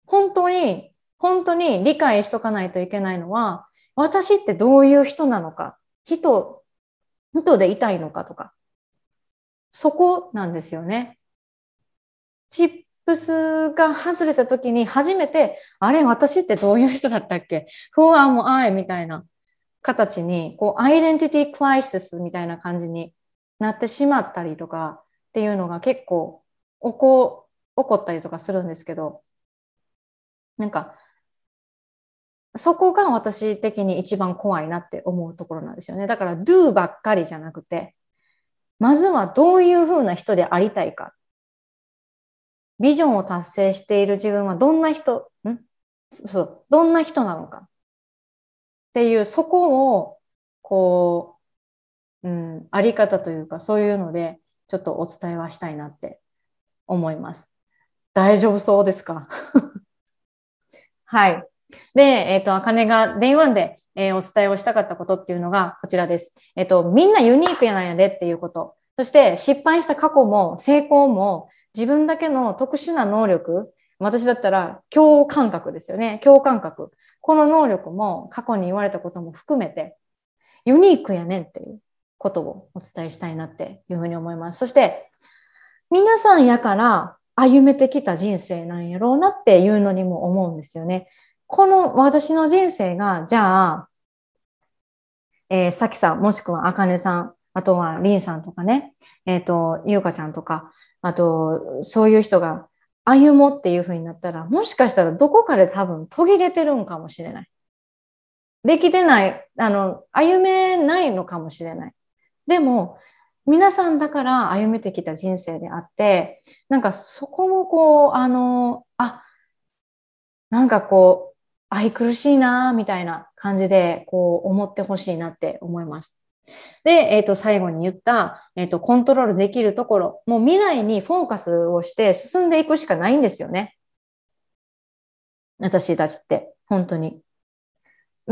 [0.06, 6.62] 本当に、本当に理解しとかないといけないのは、私ってどういう人なのか、人、
[7.34, 8.52] 人でいたいのかとか、
[9.70, 11.18] そこなんですよね。
[12.48, 12.70] チッ
[13.04, 17.66] プスが外れた時に初めて、あれ、私ってどういう人だったっけ？
[17.90, 19.24] 不安もあいみたいな
[19.82, 23.12] 形に、こう、アイデンティティクライシスみたいな感じに
[23.58, 26.42] なってしまったりとかっていうのが結構
[26.82, 29.22] 起こ、起こったりとかするんですけど、
[30.58, 30.94] なんか、
[32.56, 36.06] そこが私的に一番怖いなって思うところなんですよね。
[36.06, 37.94] だから do ばっかりじゃなくて、
[38.78, 41.14] まずはどういうふうな人でありたいか。
[42.78, 45.58] ビジョンを達成している自分はどんな人、ん？
[46.12, 47.58] そう、どんな人なのか。
[47.58, 47.68] っ
[48.94, 50.18] ていう、そこを、
[50.62, 51.38] こ
[52.22, 56.20] う、うん、あり方というか、そういうので、ちょっとお伝えはしたいなって
[56.86, 57.50] 思います。
[58.14, 59.28] 大丈夫そうですか？
[61.06, 61.44] はい。
[61.94, 66.34] で、えっ、ー、と、あかねが電話で、えー、お伝えをしたかったことっていうのがこちらです。
[66.54, 68.74] えっ、ー、と、みんなユニークやなんやでっていうこと。
[68.98, 76.20] そして失敗した過去も成功も自分だけの特殊な能力、私だったら共感覚ですよね。
[76.22, 76.92] 共感覚。
[77.20, 79.96] この能力も過去に言われたことも含めて
[80.64, 81.80] ユニークやねんっていう
[82.18, 84.58] ことをお伝えしたいなっていうふうに思います。
[84.58, 85.10] そして
[85.90, 91.08] 皆さんやから歩めてきた人生なんやろうなっていうのにも思うんですよね。
[91.46, 93.88] この私の人生が、じゃあ、
[95.50, 98.94] えー、さきさん、もしくはあかねさん、あとはりんさんとかね、
[99.26, 100.72] えっ、ー、と、ゆうかちゃんとか、
[101.02, 102.68] あと、そういう人が
[103.04, 107.50] 歩もうっていう風になったら、もしかしたらどこかで多分途切れてるんかもしれない。
[108.64, 111.92] できてない、あの、歩めないのかもしれない。
[112.46, 112.98] でも、
[113.46, 119.24] 皆さんだから歩めてきた人生であって、なんかそこもこう、あの、あ、
[120.50, 121.36] なんかこう、
[121.68, 126.20] 愛くるしいな、みたいな感じで、こう、思ってほしいなって思います。
[126.84, 133.76] で、えっ、ー、と、最後に言った、えっ、ー、と、コントロールできるところ、もう未来にフォーカスをして進んでいくしかないんですよね。
[135.58, 137.20] 私たちって、本当に。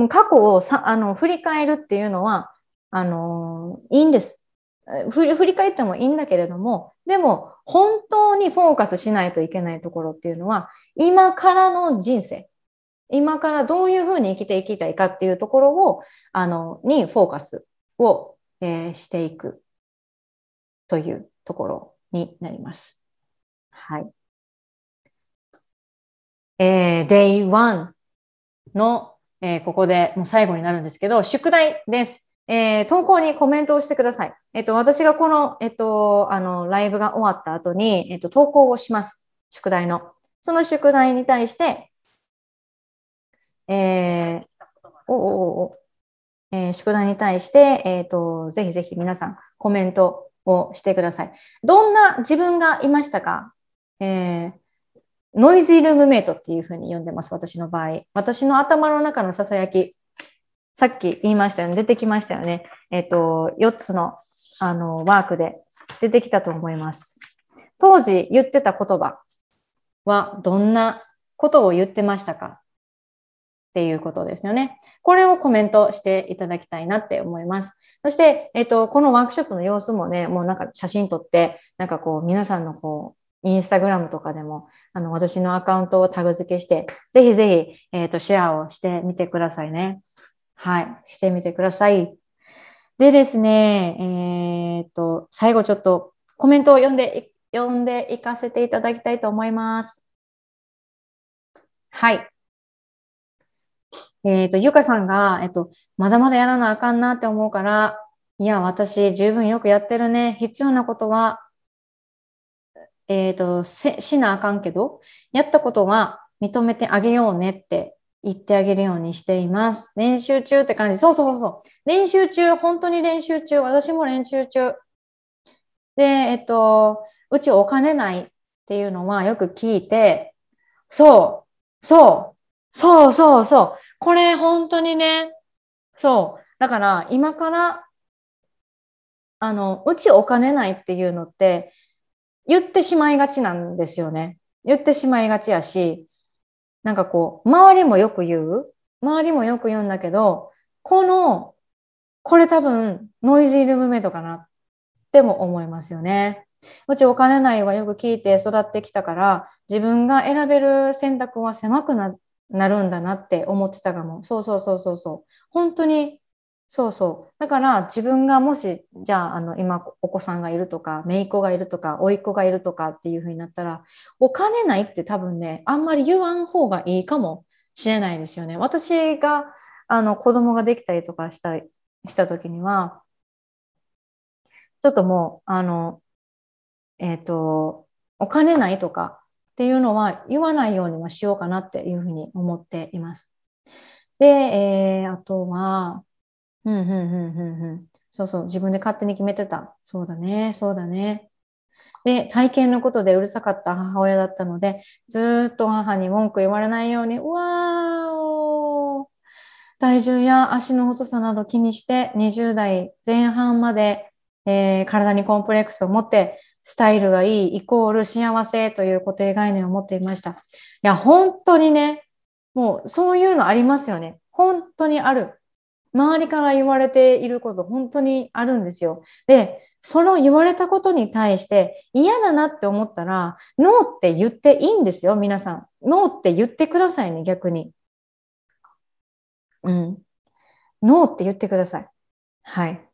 [0.08, 2.54] 過去をさあの振り返るっていうのは、
[2.90, 4.43] あのいいんです。
[5.10, 12.48] 振り返ってもいいんだけれども、でも本当にフォーカスしないといけないところっていうのは、今からの人生、
[13.08, 16.02] 今からどういうふうに生きていきたいかっていうところを、
[16.32, 17.64] あの、にフォーカス
[17.98, 19.62] を、えー、していく
[20.88, 23.02] というところになります。
[23.70, 24.12] はい。
[26.58, 27.92] えー、Day1
[28.74, 32.23] の、えー、ここでもう最後になるんですけど、宿題です。
[32.46, 34.34] えー、投稿にコメントをしてください。
[34.52, 39.24] えっ、と、私がこの、えっ、と、あの、ライブが終わった後に、えっ、と、投稿をします。
[39.50, 40.12] 宿題の。
[40.42, 41.90] その宿題に対して、
[43.66, 44.44] えー、
[45.06, 45.78] おおお
[46.52, 51.32] えー、宿題に対して、えっ、と、ぜひぜひ皆さんコメントをしてください。
[51.62, 53.54] どんな自分がいましたか？
[54.00, 54.52] えー、
[55.34, 58.02] ノイズイルームメイトっていうふうに呼んでます、私の場合。
[58.12, 59.96] 私の頭の中のささやき。
[60.74, 61.76] さっき言いましたよね。
[61.76, 62.64] 出てきましたよね。
[62.90, 64.18] えっ、ー、と、4つの、
[64.58, 65.60] あの、ワークで
[66.00, 67.18] 出てきたと思います。
[67.78, 69.20] 当時言ってた言葉
[70.04, 71.02] はどんな
[71.36, 72.46] ことを言ってましたか？
[72.46, 72.60] っ
[73.74, 74.80] ていうことですよね。
[75.02, 77.72] これをコメントしていただきたいなって思います。
[78.04, 90.00] そして、えっ、ー、と、このワークショップの様子もね、もうなんか写真撮って、なんかこう、皆さんのこう、インスタグラムとかでも、あの、私のアカウントをタグ付けして、ぜひぜひ、えっ、ー、と、シェアをしてみてくださいね。
[90.54, 92.16] はい、してみてください。
[92.98, 93.96] でですね、
[94.80, 100.04] えっ、と、最後ちょっとコメントを読んで、読んでいかせていただきたいと思います。
[101.90, 102.28] はい。
[104.24, 107.98] えっ、と、ゆかさんが、えっ、と、まだまだやらなあかんなって思うから、
[108.38, 110.36] いや、私十分よくやってるね。
[110.40, 111.40] 必要なことは、
[113.08, 115.00] えっ、と、しなあかんけど、
[115.32, 119.92] やったことは認めてあげようねって言ってあげるようにしています。
[119.96, 120.98] 練習中って感じ。
[120.98, 121.88] そうそうそう。
[121.88, 123.60] 練習中、本当に練習中。
[123.60, 124.74] 私も練習中。
[125.96, 128.26] で、えっと、うちお金ないっ
[128.66, 130.34] ていうのはよく聞いて、
[130.88, 131.46] そ
[131.82, 132.34] う、そ
[132.74, 133.78] う、そうそうそう。
[133.98, 135.32] これ本当にね、
[135.94, 136.44] そう。
[136.58, 137.86] だから今から、
[139.38, 141.72] あの、うちお金ないっていうのって
[142.46, 144.38] 言ってしまいがちなんですよね。
[144.64, 146.06] 言ってしまいがちやし、
[146.84, 148.72] なんかこう、周りもよく言う？
[149.02, 150.52] 周りもよく言うんだけど、
[150.82, 151.54] この、
[152.22, 154.34] これ多分ノイズイルームメイトかな？
[154.34, 154.46] っ
[155.10, 156.46] ても思いますよね。
[156.88, 162.14] うちお金ないはよく聞いて育ってきたから、自分が選べる選択は狭くな
[162.68, 164.22] るんだなって思ってたかも。
[164.22, 165.32] そうそうそうそうそう。
[165.50, 166.20] 本当に
[166.68, 167.34] そうそう。
[167.38, 173.84] だから自分がもし、じゃあ、あの、今お子さんがいるとか、姪っ子がいるとか、甥っ子がいるとかっていうふうになったら、
[174.18, 178.56] お金ないって多分ね、あんまり言わん方がいいかもしれないですよね。
[178.56, 179.54] 私が、
[179.86, 181.56] あの、子供ができたりとかした
[182.06, 183.02] した時には、
[184.82, 186.02] ちょっともう、あの、
[186.98, 187.88] えっ、ー、と、
[188.18, 189.20] お金ないとか
[189.52, 193.32] っていうのは言わないようにはしようかなっていうふうに思っています。
[194.18, 196.04] で、えー、あとは、
[196.64, 196.94] うん、うん、う
[197.32, 197.86] ん、うん、うん。
[198.10, 199.76] そうそう、自分で勝手に決めてた。
[199.82, 201.30] そうだね、そうだね。
[202.04, 209.08] で、体験のことでうるさかった母親だったので、ずっと母に文句言われないように、うわー
[209.78, 214.10] 体重や足の細さなど気にして20代前半まで、
[214.46, 220.30] えー、体にコンプレックスを持ってスタイルがいいイコール幸せという固定概念を持っていました。
[220.30, 220.34] い
[220.82, 222.04] や、本当にね、
[222.54, 224.18] もうそういうのありますよね。
[224.30, 225.38] 本当にある。
[225.94, 229.02] 周りから言われていること本当にあるんですよ。
[229.26, 235.66] で、その言われたことに対して嫌だなって思ったら、ノーって言っていいんですよ、皆さん。
[235.82, 237.72] ノーって言ってくださいね、逆に。
[239.62, 239.98] うん。
[240.82, 241.88] ノーって言ってください。
[242.42, 242.88] はい。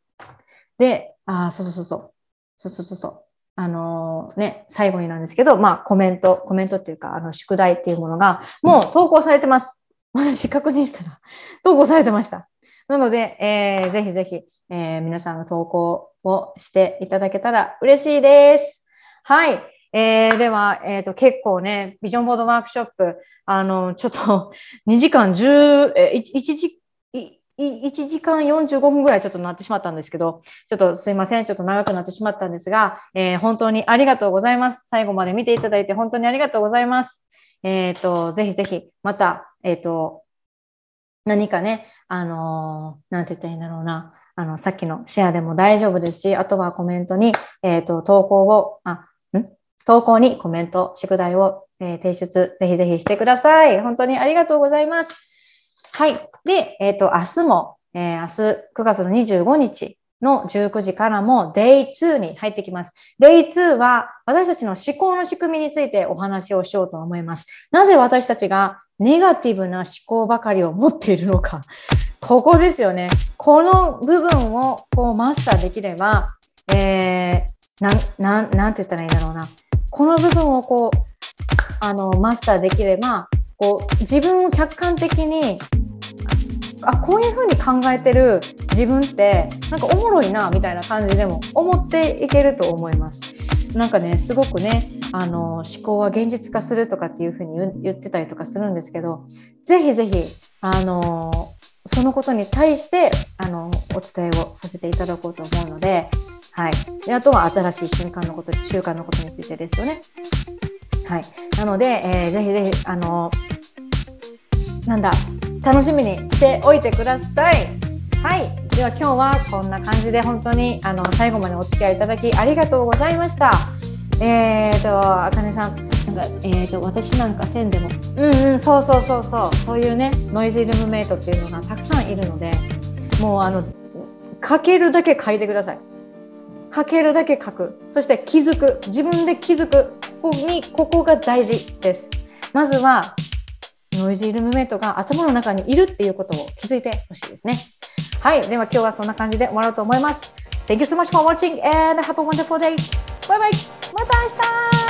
[0.77, 2.13] で、あ、そうそうそうそう。
[2.59, 3.23] そうそうそうそう。
[3.55, 9.81] あの、ね、最後になんですけど、まあ、コメント、コメントっていうか、あの、宿題っていうものが、もう投稿されてます。
[10.13, 11.19] 私確認したら、
[11.63, 12.49] 投稿されてました。
[12.91, 18.85] なので、えー、ぜひぜひ、えー、皆さんの投稿をしていただけたら嬉しいです。
[19.23, 19.63] はい。
[19.93, 23.15] えー、では、えっ、ー、と、結構ね、ビジョンボードワークショップ、
[23.45, 24.51] あの、ちょっと
[24.89, 26.81] 2時間10、えー、1時、
[27.57, 31.45] 1時間45分ぐらいちょっとなってしまったんですけど、ちょっとすいません。
[31.45, 34.83] ちょっと長くなってしまったんですが、えー、本当にありがとうございます。
[34.87, 37.23] 最後まで見ていただいて本当にありがとうございます。
[37.63, 40.20] えっ、ー、と、ぜひぜひ、また、えっ、ー、と、
[41.25, 44.13] 何かね、あのー、なんて言ったらいいんだろうな。
[44.35, 49.07] あの、さっきのシェアでも大丈夫ですし、あとはコメントに、えっ、と、投稿を、あ、
[49.37, 49.47] ん？
[49.85, 53.81] 投稿にコメント、宿題を、え提出、ぜひぜひしてください。
[53.81, 55.15] 本当にありがとうございます。
[55.93, 56.29] はい。
[56.45, 58.31] で、えっ、ー、と、明日も、えー、明日
[58.75, 62.93] 9月の25日の19時からも Day2 に入ってきます。
[63.21, 67.47] Day2 は私たちの思考の仕組みについてお話をしようと思います。
[67.71, 71.61] なぜ私たちがネガティブな思考ばかりを持っているのか。
[72.19, 73.09] ここですよね。
[73.35, 76.35] この部分をこうマスターできれば、
[76.71, 77.83] えー、
[78.19, 79.47] な、な、なんて言ったらいいんだろうな。
[79.89, 80.97] この部分をこう、
[81.83, 83.27] あの、マスターできれば、
[83.57, 85.59] こう、自分を客観的に
[86.83, 88.39] あこういうふうに考えてる
[88.71, 93.35] 自分ってなんかおもろいなみたいな感じでも思っていけると思います。
[93.73, 99.25] なんかねすごくねあの思考は現実化するとかっていうふうに言ってたりとかするんですけど
[99.65, 100.23] ぜひぜひ
[100.61, 101.31] あの
[101.85, 106.09] そのことに対してあのお伝えをさせていただこうと思うので,、
[106.53, 106.71] はい、
[107.05, 110.01] であとは新しい瞬間のこと習慣のことについてですよね。
[111.07, 111.23] はい、
[111.57, 113.31] なので、えー、ぜひぜひあの
[114.85, 115.11] なんだ
[115.63, 117.55] 楽しみにしておいてください。
[118.23, 118.43] はい。
[118.75, 123.51] では今日はこんな感じで本当にあの最後までお付き合いいただきありがとうございました。
[124.19, 132.51] えーと、あかねさん、なんか、えーと、私なんかせんでも、うんうん、そうそうそうそう、そういうね、ノイズイルムメイトっていうのがたくさんいるので、
[133.19, 133.63] もうあの、
[134.47, 135.79] 書けるだけ書いてください。
[136.73, 137.79] 書けるだけ書く。
[137.93, 138.79] そして気づく。
[138.87, 139.93] 自分で気づく。
[140.21, 142.07] ここに、ここが大事です。
[142.53, 143.15] まずは、
[144.01, 147.57] ノイズイルムメイトが頭の中にいるっていうことを気づいてほしいですね。
[148.19, 148.41] はい。
[148.41, 150.33] では今日はそんな感じで終わろうと思います。
[150.67, 152.75] Thank you so much for watching and have a wonderful day.
[153.27, 153.81] Bye bye.
[153.93, 154.80] また明日